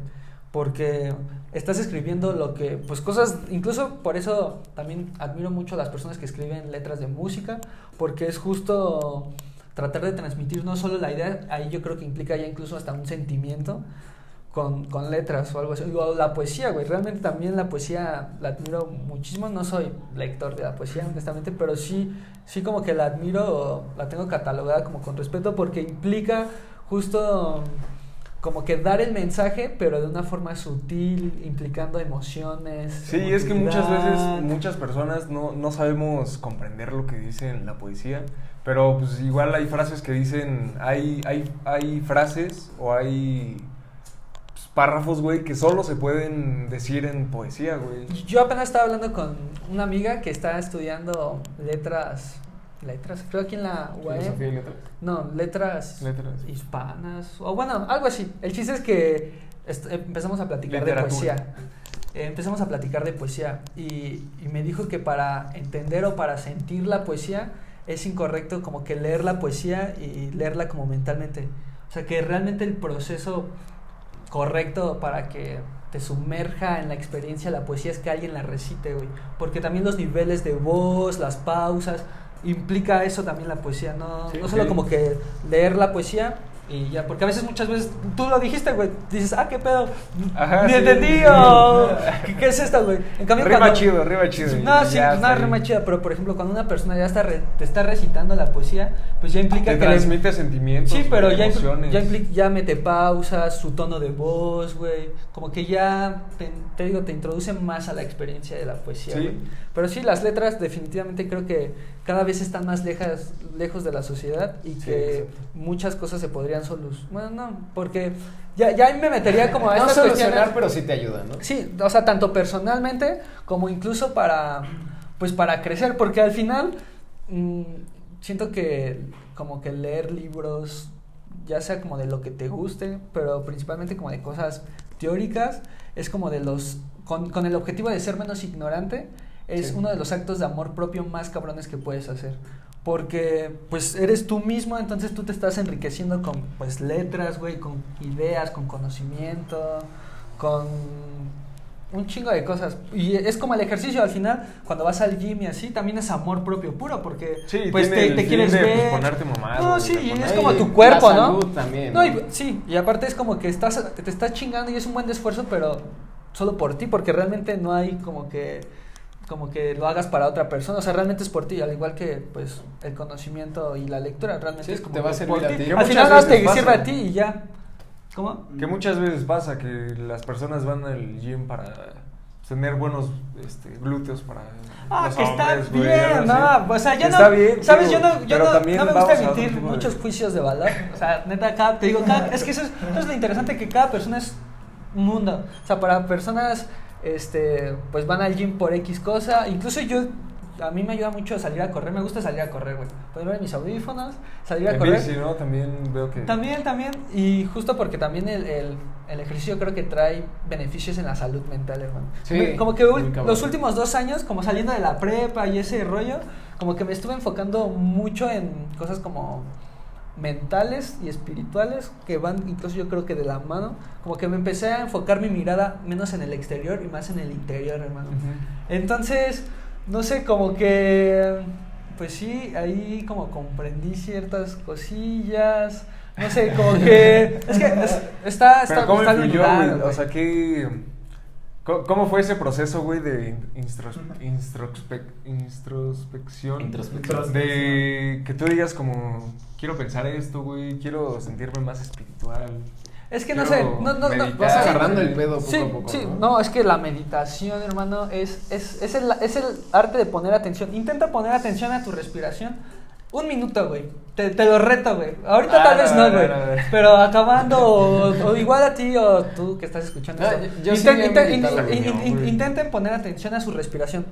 [0.53, 1.13] Porque
[1.51, 6.17] estás escribiendo lo que, pues cosas, incluso por eso también admiro mucho a las personas
[6.17, 7.59] que escriben letras de música,
[7.97, 9.33] porque es justo
[9.73, 12.93] tratar de transmitir no solo la idea, ahí yo creo que implica ya incluso hasta
[12.93, 13.81] un sentimiento
[14.53, 15.83] con, con letras o algo así.
[15.93, 16.85] O la poesía, güey.
[16.85, 19.49] Realmente también la poesía la admiro muchísimo.
[19.49, 24.07] No soy lector de la poesía, honestamente, pero sí, sí como que la admiro, la
[24.07, 26.47] tengo catalogada como con respeto porque implica
[26.89, 27.63] justo
[28.43, 32.93] como que dar el mensaje, pero de una forma sutil, implicando emociones.
[32.93, 37.65] Sí, es que muchas veces muchas personas no, no sabemos comprender lo que dice en
[37.65, 38.25] la poesía,
[38.65, 43.55] pero pues igual hay frases que dicen, hay, hay, hay frases o hay
[44.53, 48.07] pues, párrafos, güey, que solo se pueden decir en poesía, güey.
[48.25, 49.37] Yo apenas estaba hablando con
[49.71, 52.41] una amiga que está estudiando letras,
[52.83, 53.91] letras, creo aquí en la.
[54.01, 54.75] Filosofía y letras.
[55.01, 56.33] No, letras, Letras.
[56.47, 58.31] hispanas, o bueno, algo así.
[58.41, 59.33] El chiste es que
[59.89, 61.35] empezamos a platicar de poesía.
[62.13, 66.37] Eh, empezamos a platicar de poesía y, y me dijo que para entender o para
[66.37, 67.51] sentir la poesía
[67.87, 71.49] es incorrecto como que leer la poesía y leerla como mentalmente.
[71.89, 73.47] O sea, que realmente el proceso
[74.29, 75.59] correcto para que
[75.91, 79.07] te sumerja en la experiencia de la poesía es que alguien la recite, güey.
[79.37, 82.03] Porque también los niveles de voz, las pausas,
[82.43, 83.93] implica eso también la poesía.
[83.97, 85.17] No, Sí, no solo como que
[85.49, 86.35] leer la poesía
[86.69, 89.89] Y ya, porque a veces, muchas veces, tú lo dijiste, güey, dices, ah, qué pedo,
[90.33, 90.79] Ajá, ni sí.
[90.79, 91.89] entendí, o,
[92.25, 92.99] ¿qué, qué es esto, güey?
[93.19, 94.55] En cambio, Rima cuando- chido, rima chido.
[94.63, 97.41] No, sí, pues nada, rima chida, pero por ejemplo, cuando una persona ya está re-
[97.57, 100.93] te está recitando la poesía, pues ya implica Te que le- transmite sentimientos.
[100.93, 101.91] Sí, pero ya, emociones.
[101.91, 105.09] ya, impli- ya mete pausas, su tono de voz, güey.
[105.33, 109.15] Como que ya, te, te digo, te introduce más a la experiencia de la poesía,
[109.15, 109.19] Sí.
[109.19, 109.33] güey.
[109.75, 111.73] Pero sí, las letras definitivamente creo que
[112.05, 115.41] cada vez están más lejas, lejos de la sociedad y Sí, que exacto.
[115.53, 117.11] muchas cosas se podrían solucionar.
[117.11, 118.11] Bueno, no, porque
[118.57, 121.35] ya, ya me metería como a No estas solucionar, pero sí te ayuda, ¿no?
[121.39, 124.63] Sí, o sea, tanto personalmente como incluso para,
[125.17, 126.71] pues para crecer, porque al final
[127.29, 127.63] mm,
[128.21, 128.99] siento que
[129.35, 130.89] como que leer libros,
[131.47, 134.63] ya sea como de lo que te guste, pero principalmente como de cosas
[134.99, 135.61] teóricas,
[135.95, 139.07] es como de los, con, con el objetivo de ser menos ignorante,
[139.53, 139.73] es Sí.
[139.77, 142.35] uno de los actos de amor propio más cabrones que puedes hacer.
[142.83, 147.81] Porque pues eres tú mismo, entonces tú te estás enriqueciendo con pues letras, güey, con
[148.01, 149.79] ideas, con conocimiento,
[150.37, 150.67] con
[151.93, 152.75] un chingo de cosas.
[152.91, 156.09] Y es como el ejercicio al final, cuando vas al gym y así, también es
[156.11, 158.91] amor propio puro, porque Sí, pues te, te quieres de, pues, ver.
[158.91, 161.39] ponerte mamado, No, sí, y es como la tu cuerpo, ¿no?
[161.39, 162.05] salud también, No, ¿no?
[162.07, 164.93] y- sí, y aparte es como que estás, te, te estás chingando y es un
[164.93, 165.81] buen esfuerzo, pero
[166.33, 168.61] solo por ti, porque realmente no hay como que
[169.27, 171.95] como que lo hagas para otra persona, o sea, realmente es por ti, al igual
[171.95, 175.35] que pues el conocimiento y la lectura, realmente Sí, es como te va a servir
[175.35, 175.71] por a ti.
[175.71, 176.55] Al final no te pasa.
[176.59, 177.43] sirve a ti y ya.
[178.15, 178.47] ¿Cómo?
[178.59, 181.73] Que muchas veces pasa que las personas van al gym para
[182.47, 183.09] tener buenos
[183.43, 184.41] este, glúteos para
[184.89, 186.65] Ah, los que está güey, bien, no, así.
[186.71, 188.85] o sea, yo Que no, está bien, sabes, yo no, yo pero no, también no
[188.85, 192.01] me gusta emitir tipo de- muchos juicios de valor, o sea, neta, acá, te digo,
[192.05, 194.35] cada- es que eso es, eso es lo interesante, que cada persona es
[194.93, 196.67] un mundo, o sea, para personas,
[197.03, 200.05] este, pues van al gym por X cosa, incluso yo,
[200.61, 203.41] a mí me ayuda mucho salir a correr, me gusta salir a correr, güey, poner
[203.41, 204.99] mis audífonos, salir a En correr.
[204.99, 205.33] bici, ¿no?
[205.35, 206.21] También veo que...
[206.21, 208.77] También, también, y justo porque también el, el,
[209.09, 212.05] el ejercicio creo que trae beneficios en la salud mental, hermano.
[212.23, 212.83] Sí, como que
[213.25, 216.19] los últimos dos años, como saliendo de la prepa y ese rollo,
[216.59, 219.43] como que me estuve enfocando mucho en cosas como
[220.17, 223.75] mentales y espirituales que van incluso yo creo que de la mano.
[224.03, 227.19] Como que me empecé a enfocar mi mirada menos en el exterior y más en
[227.19, 228.09] el interior hermano.
[228.69, 229.43] Entonces,
[229.87, 231.37] no sé, como que,
[231.97, 235.83] pues sí, ahí como comprendí ciertas cosillas,
[236.17, 239.41] no sé, como que, es que es- está, está, Pero ¿cómo está influyó?
[239.87, 240.69] O sea, ¿qué...
[241.63, 244.21] ¿Cómo fue ese proceso, güey, de introspección?
[246.61, 247.31] Introspección.
[247.31, 252.49] De que tú digas como, quiero pensar esto, güey, quiero sentirme más espiritual.
[253.09, 254.37] Es que no quiero sé, no, no, no.
[254.37, 256.15] Vas sí, agarrando el pedo poco sí, a poco, Sí, ¿no?
[256.15, 260.33] no, es que la meditación, hermano, es, es, es, el, es el arte de poner
[260.33, 260.75] atención.
[260.75, 262.57] Intenta poner atención a tu respiración.
[263.13, 263.83] Un minuto, güey.
[264.15, 265.15] Te, te lo reto, güey.
[265.25, 266.27] Ahorita Ah, tal vez no, güey.
[266.27, 266.61] no, no.
[266.69, 270.37] Pero acabando, o, o igual a ti o tú que estás escuchando esto.
[270.63, 270.73] yo
[271.33, 272.27] in- in- in-.
[272.27, 274.05] Intenten poner atención a su respiración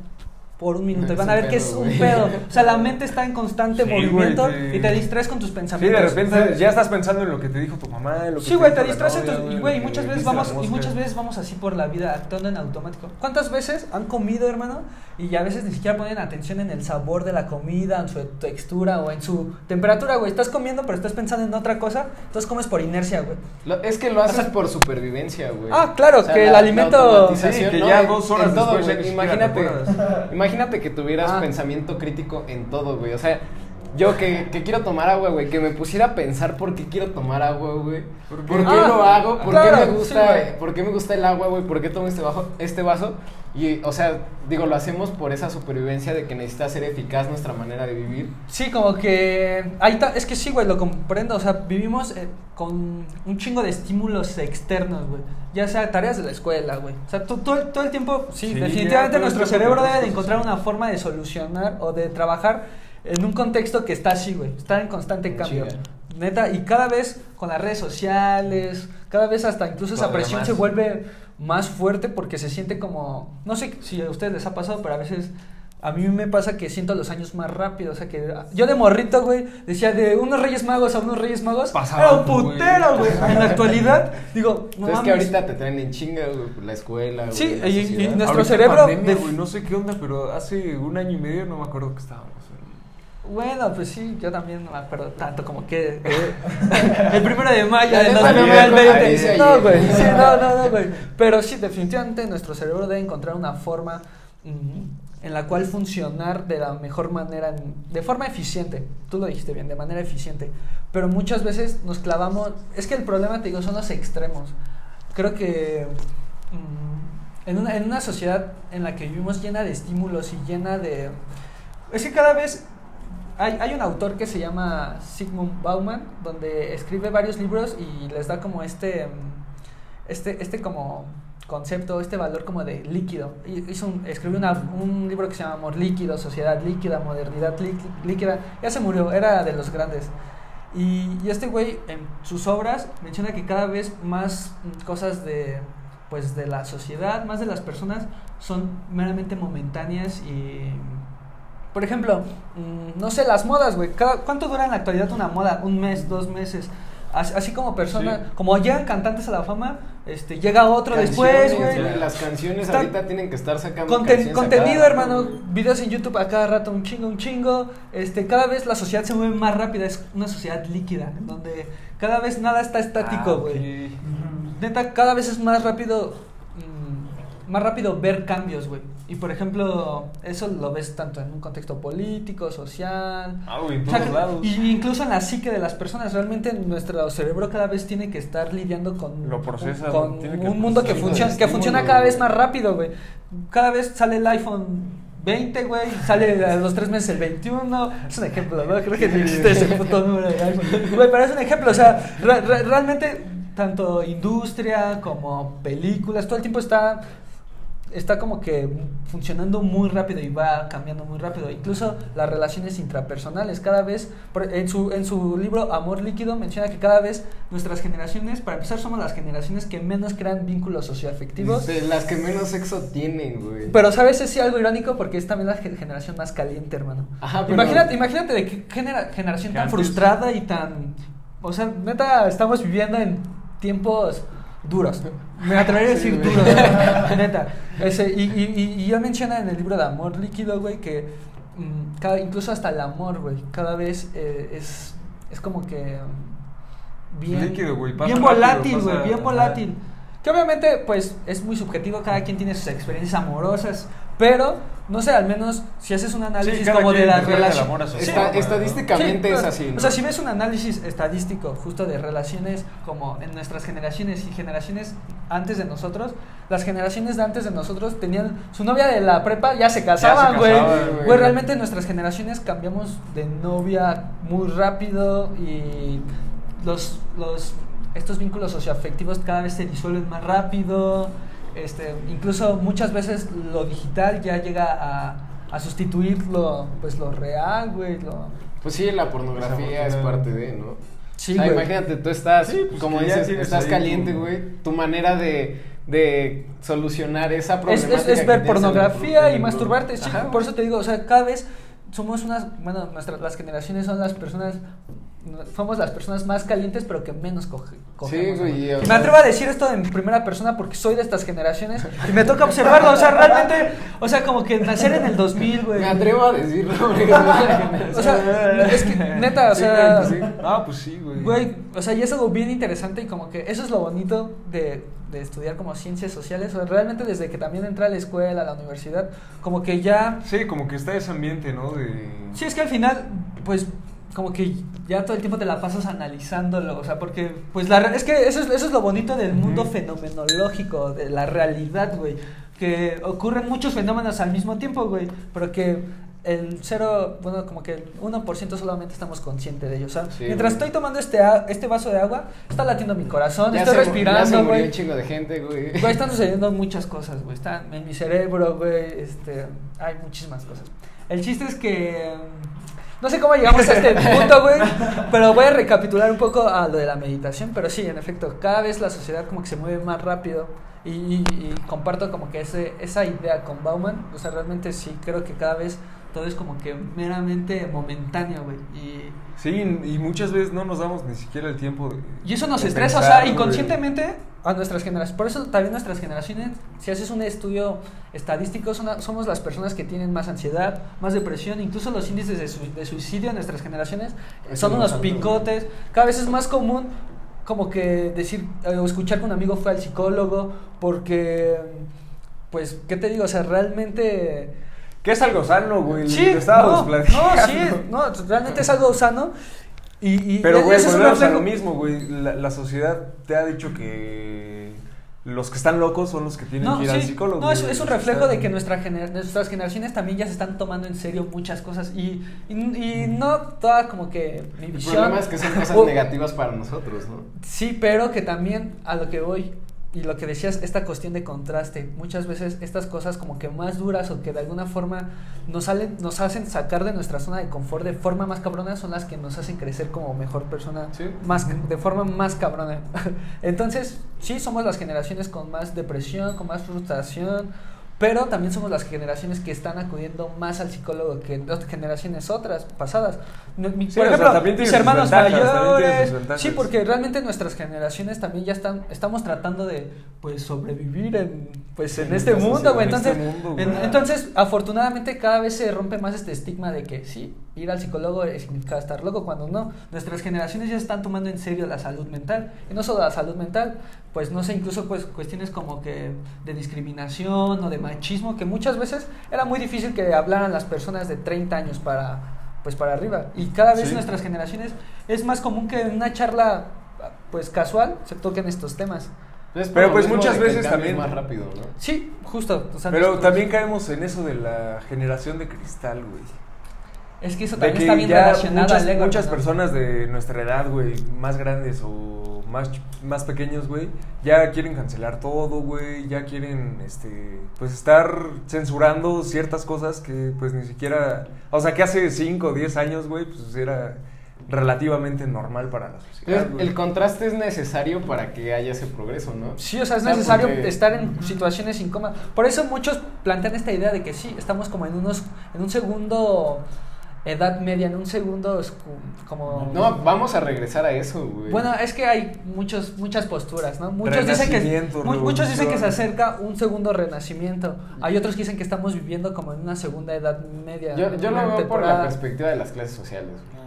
[0.62, 2.30] por un minuto y van a ver que es un pedo.
[2.48, 5.56] O sea, la mente está en constante Sí, movimiento y te distraes con tus Sí,
[5.56, 6.02] pensamientos.
[6.02, 8.46] de repente ya estás pensando en lo que te dijo tu mamá, en lo que
[8.46, 11.16] Sí, güey, te distraes en novia, tus- y güey, muchas veces vamos y muchas veces
[11.16, 13.08] vamos así por la vida actuando en automático.
[13.20, 14.82] ¿Cuántas veces han comido, hermano?
[15.18, 18.20] Y a veces ni siquiera ponen atención en el sabor de la comida, en su
[18.40, 20.30] textura o en su temperatura, güey.
[20.30, 23.38] Estás comiendo, pero estás pensando en otra cosa, entonces comes por inercia, güey.
[23.66, 25.70] Lo- es que lo haces por supervivencia, güey.
[25.74, 27.88] Ah, claro, que el alimento- Sí, que ¿no?
[27.88, 29.62] ya dos horas en todo, después Imagínate.
[30.54, 31.40] Imagínate que tuvieras Ah.
[31.42, 33.14] pensamiento crítico en todo, güey.
[33.14, 33.40] O sea,
[33.98, 37.08] yo que, que quiero tomar agua, güey, que me pusiera a pensar por qué quiero
[37.12, 38.04] tomar agua, güey.
[38.30, 38.64] ¿Por ¿Por qué?
[38.64, 39.38] qué, Ah, lo hago?
[39.40, 41.64] ¿Por claro, qué me gusta, por qué me gusta el agua, güey?
[41.64, 43.16] ¿Por qué tomo este, bajo, este vaso?
[43.54, 47.52] Y, o sea, digo, lo hacemos por esa supervivencia de que necesita ser eficaz nuestra
[47.52, 48.30] manera de vivir.
[48.48, 49.72] Sí, como que.
[49.82, 51.36] Ahí ta- es que sí, güey, lo comprendo.
[51.36, 55.22] O sea, vivimos eh, con un chingo de estímulos externos, güey.
[55.54, 56.96] Ya sea tareas de la escuela, güey.
[57.06, 60.56] O sea, todo, el- todo el tiempo, sí, definitivamente nuestro cerebro debe de encontrar una
[60.56, 62.68] forma de solucionar o de trabajar
[63.04, 64.52] en un contexto que está así, güey.
[64.58, 65.66] Está en constante En cambio.
[66.18, 70.48] Neta, y cada vez con las redes sociales, cada vez hasta incluso esa presión más.
[70.48, 71.06] se vuelve
[71.40, 74.94] más fuerte porque se siente como, no sé si a ustedes les ha pasado, pero
[74.96, 75.32] a veces
[75.84, 78.76] a mí me pasa que siento los años más rápido, o sea que yo de
[78.76, 82.98] morrito, güey, decía de unos Reyes Magos a unos Reyes Magos, Pasaba, era un putero,
[83.00, 83.10] güey.
[83.30, 85.26] En la actualidad, digo, no Entonces, que mames.
[85.34, 87.36] ahorita te traen en chinga, güey, la escuela, güey.
[87.36, 90.78] Sí, la y- nuestro Ahorita cerebro pandemia, de- güey, no sé qué onda, pero hace
[90.78, 92.30] un año y medio no me acuerdo que estábamos.
[93.32, 96.34] Bueno, pues sí, yo también no me acuerdo tanto como que eh,
[97.14, 99.32] el primero de mayo me 2020.
[99.32, 100.86] acuerdo, No, güey, sí, no, no, no, güey.
[101.18, 104.02] Pero sí, definitivamente nuestro cerebro debe encontrar una forma
[104.44, 107.54] mm, en la cual funcionar de la mejor manera,
[107.92, 108.86] de forma eficiente.
[109.10, 110.52] Tú lo dijiste bien, de manera eficiente.
[110.92, 112.52] Pero muchas veces nos clavamos.
[112.76, 114.50] Es que el problema, te digo, son los extremos.
[115.14, 115.88] Creo que
[116.52, 120.78] mm, en, una, en una sociedad en la que vivimos llena de estímulos y llena
[120.78, 121.12] de.
[121.94, 122.66] Es que cada vez.
[123.42, 128.28] Hay, hay un autor que se llama Sigmund Bauman, donde escribe varios libros y les
[128.28, 129.08] da como este.
[129.08, 129.42] mm,
[130.08, 131.06] Este, este como
[131.48, 133.34] concepto, este valor como de líquido.
[133.46, 138.04] Hizo un, escribió una- un libro que se llama Amor líquido, Sociedad líquida, Modernidad líqui-
[138.06, 138.40] líquida.
[138.62, 140.10] Ya se murió, era de los grandes.
[140.76, 145.60] Y, y este güey en sus obras menciona que cada vez más mm, cosas de
[146.10, 148.06] pues de la sociedad, más de las personas
[148.40, 150.74] son meramente momentáneas y
[151.74, 152.20] por ejemplo,
[152.56, 153.92] mm, no sé, las modas, güey.
[154.26, 155.62] ¿Cuánto dura en la actualidad una moda?
[155.64, 156.70] Un mes, dos meses.
[157.14, 158.26] Así, así como personas, Sí.
[158.36, 162.00] como llegan cantantes a la fama, este, llega otro después, güey.
[162.00, 165.40] Las canciones Está- ahorita tienen que estar sacando Conten- contenido, cada hermano, rato.
[165.50, 167.70] videos en YouTube a cada rato, un chingo, un chingo.
[167.92, 171.68] Este, cada vez la sociedad se mueve más rápida, es una sociedad líquida, en donde
[172.00, 173.92] cada vez nada está estático, Ah, güey.
[174.62, 176.14] Neta, cada vez es más rápido,
[176.56, 178.82] mm, más rápido ver cambios, güey.
[179.12, 183.42] Y por ejemplo, eso lo ves tanto en un contexto político, social.
[183.46, 184.40] Ah, en O sea, lados.
[184.46, 188.20] Y incluso en la psique de las personas, realmente nuestro cerebro cada vez tiene que
[188.20, 192.18] estar lidiando con, Lo procesa, con que un mundo que, funciona, que funciona cada vez
[192.18, 192.92] más rápido, güey.
[193.50, 194.66] Cada vez sale el iPhone
[195.26, 197.92] 20, güey, sale a los tres meses el 21.
[198.08, 198.82] Es un ejemplo, ¿no?
[198.82, 200.96] Creo que ni existe ese puto número de iPhone.
[200.96, 203.26] Güey, pero es un ejemplo, o sea, re- re- realmente
[203.58, 207.02] tanto industria como películas, todo el tiempo está
[207.94, 208.70] está como que
[209.06, 211.50] funcionando muy rápido y va cambiando muy rápido.
[211.52, 214.10] Incluso las relaciones intrapersonales, cada vez,
[214.52, 218.80] en su, en su libro Amor Líquido menciona que cada vez nuestras generaciones, para empezar,
[218.80, 221.66] somos las generaciones que menos crean vínculos socioafectivos.
[221.68, 223.72] De las que menos sexo tienen, güey.
[223.72, 224.22] Pero, ¿sabes?
[224.22, 227.08] Es sí algo irónico porque es también la ge- generación más caliente, hermano.
[227.20, 230.96] Ajá, pero- imagínate, imagínate de qué genera- generación tan antes- frustrada y tan...
[231.42, 233.18] O sea, neta, estamos viviendo en
[233.60, 234.24] tiempos
[234.64, 235.02] duros.
[235.42, 236.36] Me atrevería a Sí, decir güey.
[236.36, 236.48] duros,
[237.18, 237.48] neta.
[237.80, 241.10] Ese, y, y, y, ya menciona en el libro de Amor Líquido, güey, que
[241.58, 244.94] mm, cada, incluso hasta el amor, güey, cada vez eh, es,
[245.32, 245.98] es como que...
[246.00, 249.76] mm, Bien, Líquido, güey, bien volátil, güey, bien volátil.
[250.24, 254.58] Que obviamente, pues, es muy subjetivo, cada quien tiene sus experiencias amorosas, pero,
[254.92, 257.66] no sé, al menos si haces un análisis como de quien la interpreta el relación...
[257.66, 258.40] amor a su Está- forma, ¿no?
[258.40, 259.68] estadísticamente Sí, es así.
[259.72, 259.78] ¿no?
[259.78, 264.34] O sea, si ves un análisis estadístico justo de relaciones como en nuestras generaciones y
[264.34, 264.94] generaciones
[265.30, 266.12] antes de nosotros,
[266.50, 270.38] las generaciones de antes de nosotros tenían su novia de la prepa, ya se casaban,
[270.38, 270.52] güey.
[270.52, 271.06] casaban, güey.
[271.06, 276.02] Güey, realmente nuestras generaciones cambiamos de novia muy rápido y
[276.66, 277.54] los, los
[277.96, 281.10] estos vínculos socioafectivos cada vez se disuelven más rápido.
[281.56, 285.16] Este, incluso muchas veces lo digital ya llega a,
[285.52, 288.00] a sustituir lo, pues, lo real, güey.
[288.00, 288.28] Lo,
[288.64, 290.76] Pues sí, la pornografía es parte de, ¿no?
[291.18, 291.56] Sí, o sea, güey.
[291.56, 294.58] imagínate, tú estás, Sí, pues, como dices, estás caliente, güey.
[294.64, 298.12] Tu manera de, de solucionar esa es, problemática.
[298.14, 299.94] es, ver pornografía y masturbarte.
[299.94, 300.10] grupo.
[300.10, 301.48] Sí, Ajá, por eso te digo, o sea, cada vez
[301.92, 304.56] somos unas, bueno, nuestras, las generaciones son las personas,
[305.56, 308.40] somos las personas más calientes, pero que menos coge, cogemos.
[308.40, 308.84] güey, ¿no?
[308.84, 312.12] y, me atrevo a decir esto en primera persona porque soy de estas generaciones y
[312.12, 315.80] me toca observarlo, o sea, realmente, o sea, como que nacer en el 2000, güey.
[315.80, 317.70] Me atrevo a decirlo, generación.
[317.96, 320.28] O sea, es que, neta, o Sí, sea, güey, sí.
[320.44, 321.22] Ah, pues sí, güey.
[321.22, 324.32] Güey, o sea, y es algo bien interesante y como que eso es lo bonito
[324.52, 326.54] de, de estudiar como ciencias sociales.
[326.56, 329.10] O sea, realmente desde que también entré a la escuela, a la universidad,
[329.42, 330.20] como que ya...
[330.26, 331.72] Sí, como que está ese ambiente, ¿no?
[331.72, 332.10] De...
[332.34, 333.04] Sí, es que al final,
[333.44, 333.68] pues,
[334.14, 334.54] como que
[334.88, 336.78] ya todo el tiempo te la pasas analizándolo.
[336.80, 339.62] O sea, porque, pues, la, es que eso es, eso es lo bonito del mundo
[339.64, 339.72] Ujú.
[339.72, 342.16] fenomenológico, de la realidad, güey.
[342.60, 345.08] Que ocurren muchos fenómenos al mismo tiempo, güey.
[345.34, 345.84] Pero que
[346.24, 349.88] el cero, bueno, como que el 1% solamente estamos conscientes de ello.
[349.88, 350.58] O sea, Sí, mientras güey.
[350.58, 353.80] estoy tomando este, a- este vaso de agua, está latiendo mi corazón, Ya estoy se
[353.80, 354.66] mu- ya se respirando, murió güey.
[354.66, 355.72] un chingo de gente, güey.
[355.80, 357.34] Güey, están sucediendo muchas cosas, güey.
[357.36, 359.00] Están en mi cerebro, güey.
[359.02, 359.48] Este,
[359.80, 360.66] hay muchísimas cosas.
[361.10, 362.14] El chiste es que.
[363.02, 364.56] No sé cómo llegamos a este punto, güey.
[365.12, 367.52] Pero voy a recapitular un poco a lo de la meditación.
[367.54, 370.48] Pero sí, en efecto, cada vez la sociedad como que se mueve más rápido.
[370.86, 374.06] Y, y- y comparto como que ese, esa idea con Bauman.
[374.16, 375.78] O sea, realmente sí creo que cada vez
[376.14, 378.58] todo es como que meramente momentáneo, güey.
[378.76, 379.10] Y.
[379.38, 381.96] Sí, y muchas veces no nos damos ni siquiera el tiempo de...
[382.26, 385.16] Y eso nos de estresa, o sea, inconscientemente a nuestras generaciones.
[385.18, 387.78] Por eso también nuestras generaciones, si haces un estudio
[388.14, 392.48] estadístico, son- somos las personas que tienen más ansiedad, más depresión, incluso los índices de,
[392.48, 394.14] su- de suicidio en nuestras generaciones
[394.50, 395.68] Es son unos picotes.
[395.92, 396.88] Cada vez es más común
[397.46, 401.58] como que decir eh, o escuchar que un amigo fue al psicólogo porque,
[402.50, 403.26] pues, ¿qué te digo?
[403.26, 404.54] O sea, realmente
[405.04, 406.08] Que es algo sano, güey.
[406.08, 407.36] Sí, estábamos no, platicando.
[407.36, 409.32] no, sí, no, realmente es algo sano.
[410.02, 412.10] Y, y Pero, güey, es un volvemos a lo mismo, güey.
[412.10, 414.74] La, la sociedad te ha dicho que
[415.24, 417.40] los que están locos son los que tienen No, que ir al psicólogo.
[417.42, 417.72] no, es, güey.
[417.72, 420.96] es un reflejo de que nuestra gener- nuestras generaciones también ya se están tomando en
[420.96, 424.96] serio muchas cosas y, y, y no toda como que mi El visión.
[424.96, 427.22] problema es que son cosas negativas para nosotros, ¿no?
[427.46, 429.52] Sí, pero que también a lo que voy
[429.94, 433.78] y lo que decías, esta cuestión de contraste, muchas veces estas cosas como que más
[433.78, 435.10] duras o que de alguna forma
[435.50, 438.92] nos, salen, nos hacen sacar de nuestra zona de confort de forma más cabrona son
[438.92, 441.06] las que nos hacen crecer como mejor persona, Sí.
[441.26, 442.80] más, de forma más cabrona.
[443.42, 447.50] Entonces, sí, somos las generaciones con más depresión, con más frustración,
[448.02, 452.66] pero también somos las generaciones que están acudiendo más al psicólogo que las generaciones otras,
[452.78, 453.20] pasadas.
[453.56, 456.14] No, mi- Sí, por sea, ejemplo, mis hermanos mayores.
[456.38, 459.88] Sí, porque realmente nuestras generaciones también ya están, estamos tratando de
[460.20, 462.86] pues sobrevivir en pues en En este mundo, güey.
[462.86, 463.86] Entonces, este mundo, en- güey.
[463.86, 468.24] entonces, afortunadamente cada vez se rompe más este estigma de que sí, ir al psicólogo
[468.40, 469.72] significa estar loco cuando no.
[469.92, 472.54] Nuestras generaciones ya están tomando en serio la salud mental.
[472.70, 473.78] Y no solo la salud mental,
[474.14, 476.12] pues no sé, incluso pues cuestiones como que
[476.46, 481.08] de discriminación o de machismo que muchas veces era muy difícil que hablaran las personas
[481.08, 483.28] de 30 años para pues para arriba.
[483.36, 483.94] Y cada vez Sí.
[483.96, 484.72] nuestras generaciones
[485.08, 486.66] es más común que en una charla
[487.32, 489.10] pues casual se toquen estos temas.
[489.56, 491.64] Es por Pero, lo pues, muchas veces también- más rápido, ¿no?
[491.78, 492.70] Sí, justo.
[492.74, 496.22] o sea, Pero nuestros- también caemos en eso de la generación de cristal, güey.
[497.22, 499.32] Es que eso también que está bien relacionado muchas, al ego, muchas ¿no?
[499.32, 503.90] personas de nuestra edad, güey, más grandes o más, ch- más pequeños, güey,
[504.24, 508.14] ya quieren cancelar todo, güey, ya quieren, este, pues estar
[508.48, 513.08] censurando ciertas cosas que, pues, ni siquiera, o sea, que hace 5 o 10 años,
[513.08, 513.98] güey, pues era
[514.50, 519.34] relativamente normal para la sociedad, Entonces, el contraste es necesario para que haya ese progreso,
[519.34, 519.58] ¿no?
[519.58, 522.18] Sí, o sea, es necesario porque- estar en situaciones incómodas.
[522.36, 525.70] Por eso muchos plantean esta idea de que sí, estamos como en unos en un
[525.70, 526.60] segundo
[527.24, 528.74] edad media, en un segundo es
[529.28, 531.52] como No, vamos a regresar a eso, güey.
[531.52, 533.92] Bueno, es que hay muchos muchas posturas, ¿no?
[533.92, 534.60] Muchos dicen que
[535.04, 537.76] mu- muchos dicen que se acerca un segundo renacimiento.
[538.02, 540.96] Hay otros que dicen que estamos viviendo como en una segunda edad media.
[540.96, 543.30] yo, yo lo veo por la perspectiva de las clases sociales.
[543.30, 543.61] güey.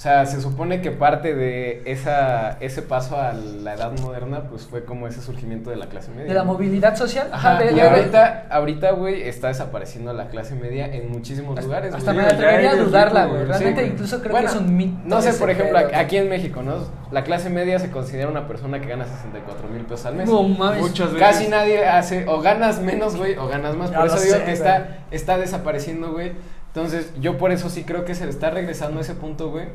[0.00, 4.62] O sea, se supone que parte de esa, ese paso a la edad moderna, pues
[4.62, 6.24] fue como ese surgimiento de la clase media.
[6.28, 7.28] de la movilidad social.
[7.30, 11.66] Ajá, de- y de- ahorita, ahorita, güey, está desapareciendo la clase media en muchísimos hasta,
[11.66, 13.44] lugares, hasta me atrevería a dudarla, güey.
[13.44, 14.98] Realmente incluso creo Bueno, que es un mito.
[15.04, 15.90] No sé, por ejemplo, pedo.
[15.94, 16.76] aquí en México, ¿no?
[17.10, 20.30] La clase media se considera una persona que gana 64 mil pesos al mes.
[20.30, 20.80] No mames.
[20.80, 21.28] Muchas veces.
[21.28, 23.90] Casi nadie hace, o ganas menos, güey, o ganas más.
[23.90, 26.32] Ya Por eso digo sé, que está, está desapareciendo, güey.
[26.74, 29.66] Entonces, yo por eso sí creo que se le está regresando a ese punto, güey.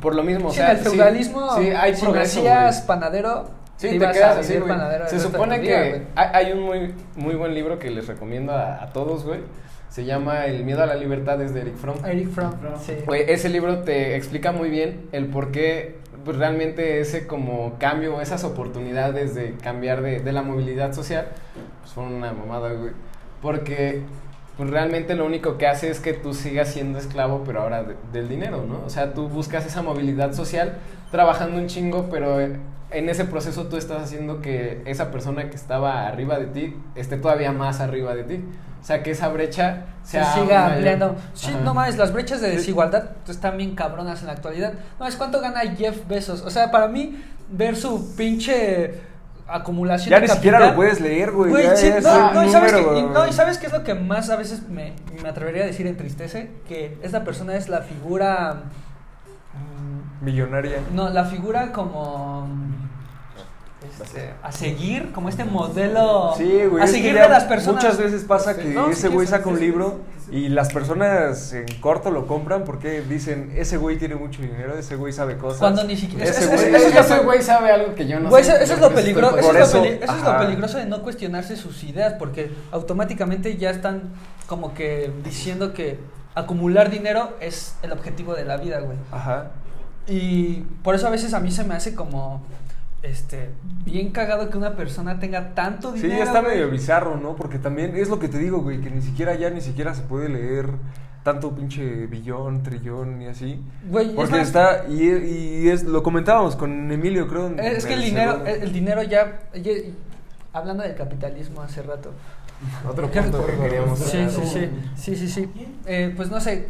[0.00, 2.76] Por lo mismo, o Sí, sea, en el sí- feudalismo, sí, hay si progreso, nacías
[2.76, 2.86] güey.
[2.86, 4.74] panadero, Sí, te te, quedas a así, güey.
[5.08, 6.02] Se supone que güey.
[6.14, 9.40] hay, un muy, muy buen libro que les recomiendo a, a todos, güey.
[9.88, 12.04] Se llama El miedo a la libertad, es de Eric Fromm.
[12.06, 12.74] Eric Fromm, Fromm.
[12.80, 12.94] sí.
[13.04, 18.20] Güey, ese libro te explica muy bien el por qué pues, realmente ese como cambio,
[18.20, 21.26] esas oportunidades de cambiar de, de la movilidad social,
[21.80, 22.92] pues fueron una mamada, güey.
[23.42, 24.02] Porque
[24.56, 27.96] pues, realmente lo único que hace es que tú sigas siendo esclavo, pero ahora de-
[28.12, 28.82] del dinero, ¿no?
[28.84, 30.74] O sea, tú buscas esa movilidad social
[31.10, 32.56] trabajando un chingo, pero eh,
[32.90, 37.16] en ese proceso tú estás haciendo que esa persona que estaba arriba de ti esté
[37.16, 38.44] todavía más arriba de ti.
[38.80, 40.72] O sea, que esa brecha se sea siga mayor.
[40.72, 41.16] ampliando.
[41.34, 44.72] Sí, no mames, las brechas de desigualdad están bien cabronas en la actualidad.
[44.98, 46.42] No, es cuánto gana Jeff Bezos.
[46.42, 48.94] O sea, para mí, ver su pinche
[49.48, 51.50] acumulación Ya de ni siquiera lo puedes leer, güey.
[51.50, 53.14] Güey, ya sí, es no, y sabes número, que, y- güey.
[53.14, 55.86] no, y sabes qué es lo que más a veces me, me atrevería a decir
[55.86, 58.62] entristece, que esta persona es la figura,
[59.54, 60.78] mm, Millonaria.
[60.94, 62.48] no, la figura como
[64.00, 66.82] este, a seguir, como este modelo Sí, güey.
[66.82, 67.82] a seguir de las personas.
[67.82, 70.36] Muchas veces pasa que No, ese sí, güey saca sí, un sí, libro sí, sí.
[70.36, 74.96] y las personas en corto lo compran porque dicen, ese güey tiene mucho dinero, ese
[74.96, 75.58] güey sabe cosas.
[75.58, 78.44] Cuando ni siquiera- Ese güey- Ese, es- ese güey sabe algo que yo no Güey,
[78.44, 78.52] sé.
[78.52, 80.28] eso, eso es lo por eso eso, es lo Por peli- eso, eso es lo
[80.30, 80.38] ajá.
[80.40, 84.10] peligroso de no cuestionarse sus ideas, porque automáticamente ya están
[84.46, 85.98] como que diciendo que
[86.34, 88.96] acumular dinero es el objetivo de la vida, güey.
[89.10, 89.50] Ajá.
[90.06, 92.42] Y por eso a veces a mí se me hace como
[93.02, 93.50] este
[93.84, 96.22] bien cagado que una persona tenga tanto Sí, dinero.
[96.24, 96.54] está güey.
[96.54, 97.34] medio bizarro, ¿no?
[97.36, 100.02] Porque también es lo que te digo, güey, que ni siquiera ya ni siquiera se
[100.02, 100.68] puede leer
[101.24, 103.60] tanto pinche billón, trillón y así.
[103.88, 105.02] Güey, es Porque más, está, y,
[105.64, 107.48] y es, lo comentábamos con Emilio, creo.
[107.58, 109.70] es que el dinero, el, dinero ya, ya-
[110.52, 112.12] hablando del capitalismo hace rato.
[112.88, 115.48] Otro punto que queríamos Sí, sí, sí, sí, sí, sí.
[115.86, 116.68] Eh, pues no sé.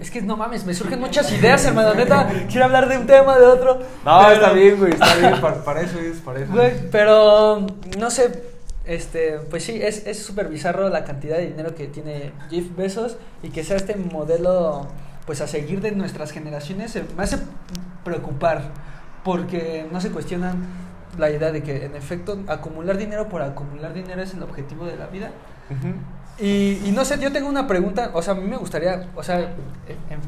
[0.00, 1.94] Es que no mames, me surgen muchas ideas, hermano.
[1.94, 3.78] Neta, quiero hablar de un tema, de otro.
[4.04, 6.52] No, pero- está bien, güey, está bien, para, para eso es, para eso.
[6.52, 7.66] Güey, pero
[7.98, 8.42] no sé.
[8.84, 13.16] este, pues sí, es es súper bizarro la cantidad de dinero que tiene Jeff Bezos
[13.42, 14.86] y que sea este modelo,
[15.26, 17.38] pues a seguir de nuestras generaciones, eh, me hace
[18.04, 18.62] preocupar
[19.24, 20.64] porque no se cuestionan
[21.18, 24.96] la idea de que en efecto acumular dinero por acumular dinero es el objetivo de
[24.96, 25.30] la vida.
[25.70, 25.94] Ujú.
[26.40, 29.22] Y, y no sé, yo tengo una pregunta, o sea, a mí me gustaría, o
[29.22, 29.48] sea, en-
[30.10, 30.20] en-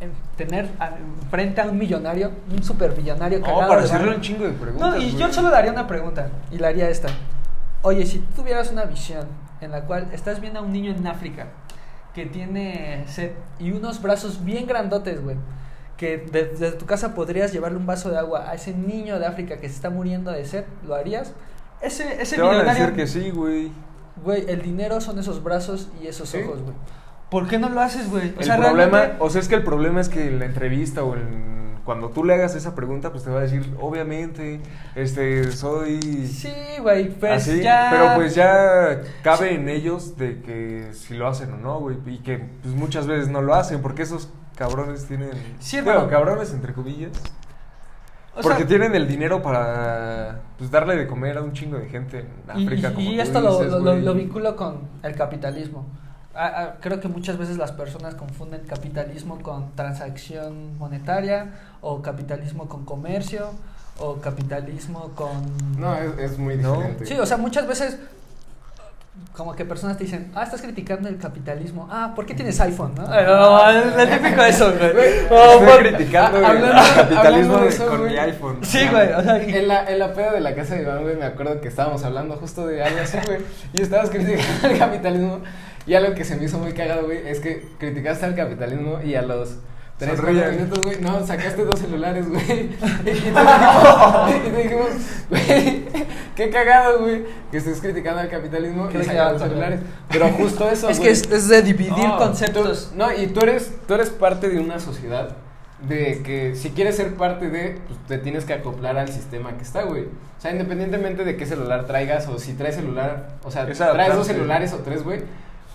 [0.00, 0.90] en tener a-
[1.30, 4.16] frente a un millonario, un supermillonario No, cagado para de hacerle varo.
[4.18, 4.90] un chingo de preguntas.
[4.90, 7.08] No, y yo solo le haría una pregunta, y le haría esta.
[7.82, 9.26] Oye, si tú tuvieras una visión
[9.62, 11.46] en la cual estás viendo a un niño en África
[12.14, 15.36] que tiene sed y unos brazos bien grandotes, güey,
[15.96, 19.26] que de- desde tu casa podrías llevarle un vaso de agua a ese niño de
[19.26, 21.32] África que se está muriendo de sed, ¿lo harías?
[21.80, 22.82] Ese, ese Te van a millonario...
[22.86, 23.70] decir que sí, güey.
[24.22, 26.38] Güey, el dinero son esos brazos y esos Sí.
[26.38, 26.74] ojos, güey.
[27.30, 28.32] ¿Por qué no lo haces, güey?
[28.36, 30.44] O el sea, problema, realmente- o sea, es que el problema es que en la
[30.44, 34.60] entrevista o en, cuando tú le hagas esa pregunta, pues te va a decir, obviamente,
[34.94, 37.88] este, soy Sí, güey, pues así, ya...
[37.90, 42.18] pero pues ya cabe en ellos de que si lo hacen o no, güey, y
[42.18, 46.72] que pues muchas veces no lo hacen, porque esos cabrones tienen, Sí, bueno, cabrones entre
[46.72, 47.10] comillas,
[48.36, 51.88] o porque sea, tienen el dinero para pues darle de comer a un chingo de
[51.88, 52.90] gente en África.
[52.90, 55.86] y- como y esto lo, dices, lo- lo- lo vinculo con el capitalismo.
[56.36, 62.66] Ah, ah, creo que muchas veces las personas confunden capitalismo con transacción monetaria o capitalismo
[62.68, 63.50] con comercio
[64.00, 65.78] o capitalismo con...
[65.78, 66.72] No, es, es muy No.
[66.74, 67.06] diferente.
[67.06, 67.98] Sí, o sea, muchas veces
[69.32, 71.88] como que personas te dicen, ah, estás criticando el capitalismo.
[71.90, 72.94] Ah, ¿por qué tienes iPhone?
[72.96, 73.02] ¿no?
[73.12, 75.10] Eh, no, es es típico eso, güey.
[75.30, 78.12] Oh, Estoy por- criticando Ah, el capitalismo de eso, con güey.
[78.12, 78.58] mi iPhone.
[78.62, 79.12] Sí, güey.
[79.12, 81.24] O sea, y- En la, en la peda de la casa de Iván, güey, me
[81.24, 83.38] acuerdo que estábamos hablando justo de algo así, güey.
[83.72, 85.40] Y estabas criticando el capitalismo.
[85.86, 89.16] Y algo que se me hizo muy cagado, güey, es que criticaste al capitalismo y
[89.16, 89.56] a los
[89.98, 90.56] 3, 4 Sonrían.
[90.56, 92.42] minutos, güey, no, sacaste dos celulares, güey.
[92.42, 93.42] Y, te dijimos,
[94.28, 94.88] y te dijimos,
[95.30, 95.84] güey,
[96.34, 99.80] qué cagado, güey, que estés criticando al capitalismo y celulares.
[100.10, 102.90] Pero justo eso, es que es, es de dividir No, conceptos.
[102.90, 105.36] tú- no, y tú eres, tú eres parte de una sociedad
[105.86, 109.62] de que si quieres ser parte de, pues te tienes que acoplar al sistema que
[109.62, 110.04] está, güey.
[110.04, 114.14] O sea, independientemente de qué celular traigas o si traes celular, o sea, Es traes
[114.14, 115.22] dos celulares o tres, güey.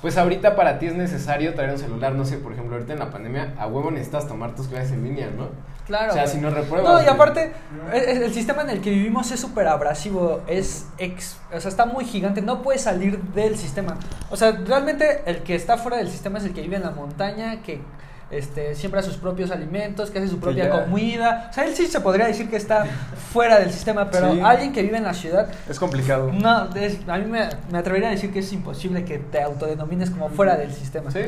[0.01, 2.99] Pues ahorita para ti es necesario traer un celular, no sé, por ejemplo, ahorita en
[2.99, 5.49] la pandemia, a huevo necesitas tomar tus clases en línea, ¿no?
[5.85, 6.11] Claro.
[6.11, 6.35] O sea, güey.
[6.35, 6.89] si no repruebas.
[6.89, 7.13] No, y güey.
[7.13, 7.51] aparte,
[7.91, 11.85] el, el sistema en el que vivimos es súper abrasivo, es ex, o sea, está
[11.85, 13.97] muy gigante, no puedes salir del sistema.
[14.29, 16.91] O sea, realmente el que está fuera del sistema es el que vive en la
[16.91, 17.81] montaña, que
[18.31, 21.47] este, siembra sus propios alimentos, que hace su Que propia ya- comida.
[21.49, 22.85] O sea, él sí se podría decir que está
[23.33, 24.41] fuera del sistema, pero Sí.
[24.41, 26.31] alguien que vive en la ciudad, Es complicado.
[26.31, 30.09] no, es- a mí me, me atrevería a decir que es imposible que te autodenomines
[30.11, 31.11] como fuera del sistema.
[31.11, 31.21] Sí.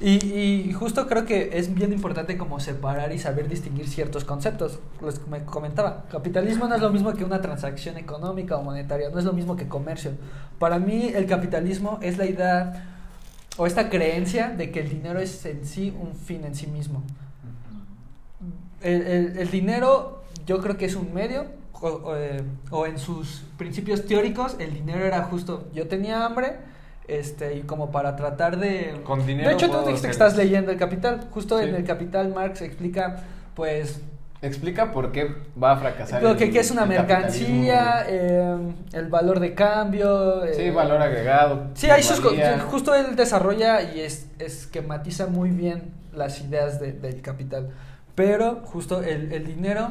[0.00, 0.24] Y,
[0.68, 4.78] y justo creo que es bien importante como separar y saber distinguir ciertos conceptos.
[5.04, 9.18] Les me comentaba, capitalismo no es lo mismo que una transacción económica o monetaria, no
[9.18, 10.12] es lo mismo que comercio.
[10.60, 12.97] Para mí el capitalismo es la idea
[13.58, 17.02] o esta creencia de que el dinero es en sí un fin en sí mismo.
[18.80, 21.46] El, el- el dinero yo creo que es un medio,
[21.80, 26.56] o, o, eh, o en sus principios teóricos el dinero era justo, yo tenía hambre,
[27.08, 29.00] este, y como para tratar de...
[29.04, 31.64] Con dinero De hecho, tú dijiste que estás leyendo el Capital, justo Sí.
[31.64, 34.00] en el Capital Marx explica, pues,
[34.40, 36.22] Explica por qué va a fracasar.
[36.22, 38.56] lo que, que es una el mercancía, eh,
[38.92, 40.42] el valor de cambio.
[40.54, 41.68] Sí, eh, valor agregado.
[41.74, 42.20] Sí, hay sus
[42.70, 47.70] justo él desarrolla y es, esquematiza muy bien las ideas de- del capital.
[48.14, 49.90] Pero justo el, el dinero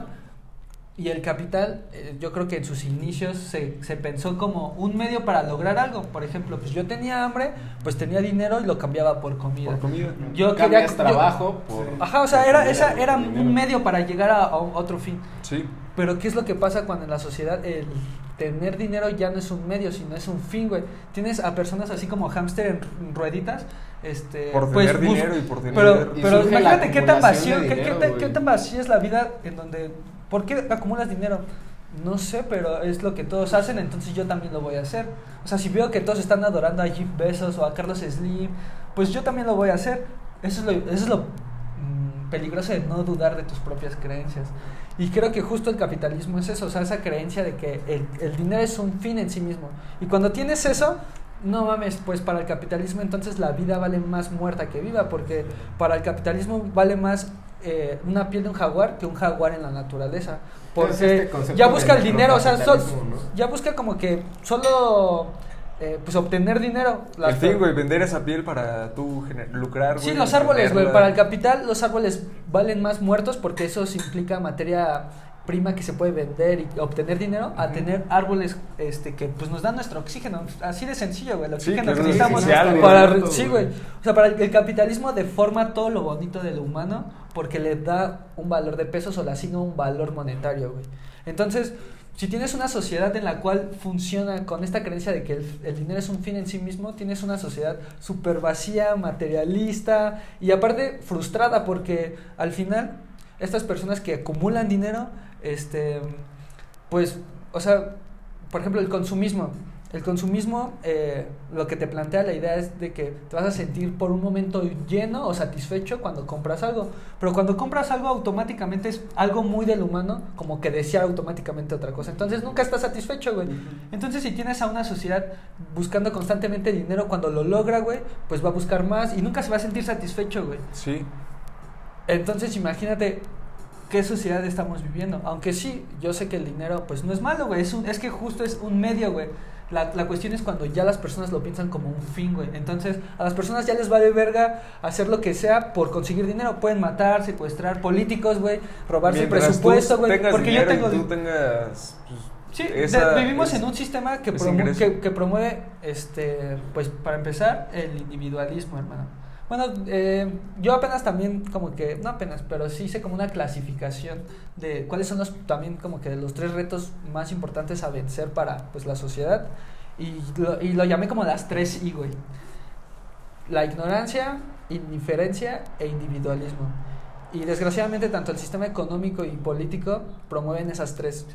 [1.00, 4.98] y el capital, eh, yo creo que en sus inicios se, se pensó como un
[4.98, 6.02] medio para lograr algo.
[6.02, 7.52] Por ejemplo, pues yo tenía hambre,
[7.84, 9.70] pues tenía dinero y lo cambiaba por comida.
[9.72, 10.08] Por comida.
[10.34, 11.88] Yo Cambias quería- yo- trabajo por.
[12.00, 13.42] Ajá, o sea, era, esa era dinero.
[13.42, 15.20] un medio para llegar a, a otro fin.
[15.44, 15.64] Sí.
[15.96, 17.86] Pero ¿qué es lo que pasa cuando en la sociedad el
[18.40, 20.84] tener dinero ya no es un medio, sino es un fin, güey?
[21.12, 23.66] Tienes a personas así como hámster en rueditas,
[24.04, 24.50] este...
[24.52, 25.74] Por pues, tener dinero y por tener...
[25.74, 27.68] Pero, pero imagínate qué tan vacío, qué,
[28.00, 29.92] qué qué tan vacía es la vida en donde...
[30.30, 31.42] ¿Por qué acumulas dinero?
[32.04, 35.08] No sé, pero es lo que todos hacen, entonces yo también lo voy a hacer.
[35.44, 38.50] O sea, si veo que todos están adorando a Jeff Bezos o a Carlos Slim,
[38.96, 40.06] pues yo también lo voy a hacer.
[40.44, 44.50] Eso es lo, eso es lo mm, peligroso de no dudar de tus propias creencias.
[45.00, 48.62] Y creo que justo el capitalismo es eso, esa creencia de que el, el dinero
[48.62, 49.70] es un fin en sí mismo.
[50.02, 50.98] Y cuando tienes eso,
[51.44, 55.46] no mames, pues para el capitalismo entonces la vida vale más muerta que viva, porque
[55.78, 57.32] para el capitalismo vale más
[57.64, 60.38] eh, una piel de un jaguar que un jaguar en la naturaleza.
[60.76, 63.36] Porque Es este ya busca el dinero, o sea, sol- microcapitalismo, ¿no?
[63.36, 65.28] ya busca como que solo
[65.80, 67.02] eh, pues obtener dinero.
[67.24, 70.92] El fin, güey, vender esa piel para tú lucrar, Sí, los árboles, güey.
[70.92, 75.06] Para el capital, los árboles valen más muertos porque eso implica materia
[75.48, 79.64] prima que se puede vender y obtener dinero a tener árboles este que pues nos
[79.64, 80.44] dan nuestro oxígeno.
[80.62, 83.66] Así de sencillo güey el oxígeno que necesitamos esencial, para sí güey.
[83.66, 83.80] güey.
[84.00, 87.76] O sea para el, el capitalismo deforma todo lo bonito de lo humano porque le
[87.76, 90.86] da un valor de pesos o le asigna un valor monetario güey.
[91.26, 91.74] Entonces
[92.18, 95.76] si tienes una sociedad en la cual funciona con esta creencia de que el, el
[95.76, 101.00] dinero es un fin en sí mismo, tienes una sociedad súper vacía, materialista y aparte
[101.02, 102.98] frustrada porque al final
[103.40, 105.10] estas personas que acumulan dinero,
[105.42, 106.02] este,
[106.90, 107.20] pues,
[107.52, 107.96] o sea,
[108.52, 109.52] por ejemplo, el consumismo.
[109.94, 113.52] El consumismo, eh, lo que te plantea la idea es de que te vas a
[113.52, 116.90] sentir por un momento lleno o satisfecho cuando compras algo.
[117.22, 121.94] Pero cuando compras algo automáticamente es algo muy del humano, como que desear automáticamente otra
[121.94, 122.12] cosa.
[122.12, 123.48] Entonces nunca estás satisfecho, güey.
[123.94, 125.26] Entonces si tienes a una sociedad
[125.74, 129.50] buscando constantemente dinero, cuando lo logra, güey, pues va a buscar más y nunca se
[129.50, 130.60] va a sentir satisfecho, güey.
[130.74, 131.06] Sí.
[132.10, 133.22] Entonces imagínate
[133.90, 135.22] qué sociedad estamos viviendo.
[135.24, 137.62] Aunque sí, yo sé que el dinero pues no es malo, güey.
[137.62, 139.28] Es, un- es que justo es un medio, güey.
[139.70, 142.50] La, la cuestión es cuando ya las personas lo piensan como un fin, güey.
[142.54, 146.60] Entonces a las personas ya les vale verga hacer lo que sea por conseguir dinero.
[146.62, 148.62] Pueden matar, secuestrar políticos, güey.
[148.88, 150.22] Robarse el Mientras tú presupuesto, güey.
[150.32, 150.90] Porque yo tengo...
[150.90, 152.20] tú tengas pues,
[152.54, 156.88] Sí, esa- de- vivimos es- en un sistema que, promu- que, que promueve, este, pues
[156.88, 159.06] para empezar, el individualismo, hermano.
[159.50, 160.30] Bueno, eh,
[160.62, 164.20] yo apenas también como que, no apenas, pero sí hice como una clasificación
[164.58, 168.70] de cuáles son los también como que los tres retos más importantes a vencer para
[168.74, 169.48] pues la sociedad
[169.98, 172.10] y lo, y lo llamé como las tres I, güey.
[173.50, 174.40] La ignorancia,
[174.70, 176.68] indiferencia e individualismo.
[177.32, 181.26] Y desgraciadamente tanto el sistema económico y político promueven esas tres.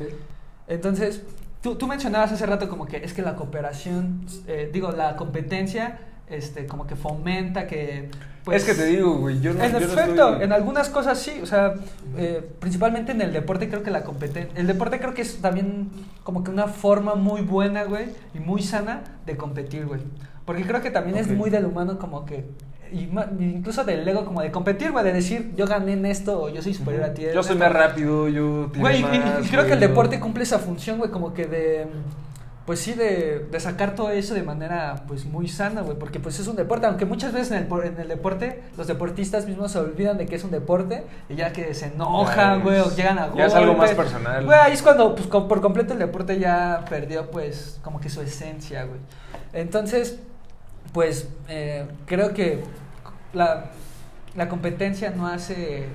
[0.67, 1.23] Entonces,
[1.63, 5.99] tú, tú mencionabas hace rato como que es que la cooperación, eh, digo, la competencia,
[6.29, 8.09] este, como que fomenta que...
[8.45, 10.89] pues, es que te digo, güey, yo no en yo no efecto, estoy- en algunas
[10.89, 11.75] cosas sí, o sea,
[12.17, 15.91] eh, principalmente en el deporte creo que la competencia, el deporte creo que es también
[16.23, 20.01] como que una forma muy buena, güey, y muy sana de competir, güey.
[20.45, 21.23] Porque creo que también Ok.
[21.23, 22.47] es muy del humano como que,
[22.93, 23.09] y
[23.41, 26.61] incluso del ego como de competir, güey, de decir yo gané en esto o yo
[26.63, 27.23] soy superior a ti.
[27.33, 27.65] Yo soy esto".
[27.65, 31.33] más rápido, yo Güey, y- y, creo que el deporte cumple esa función, güey, como
[31.33, 31.87] que de...
[32.67, 36.39] Pues sí, de, de sacar todo eso de manera pues muy sana, güey, porque pues
[36.39, 39.81] es un deporte, aunque muchas veces en el, en el deporte los deportistas mismos se
[39.81, 43.35] olvidan de que es un deporte y ya que se enojan, güey, o llegan a
[43.35, 43.97] ya es algo golpes.
[43.97, 44.45] más personal.
[44.45, 48.21] Güey, ahí es cuando pues por completo el deporte ya perdió pues como que su
[48.21, 49.01] esencia, güey.
[49.53, 50.21] Entonces,
[50.93, 52.63] pues eh, creo que
[53.33, 53.71] la,
[54.37, 55.87] la competencia no hace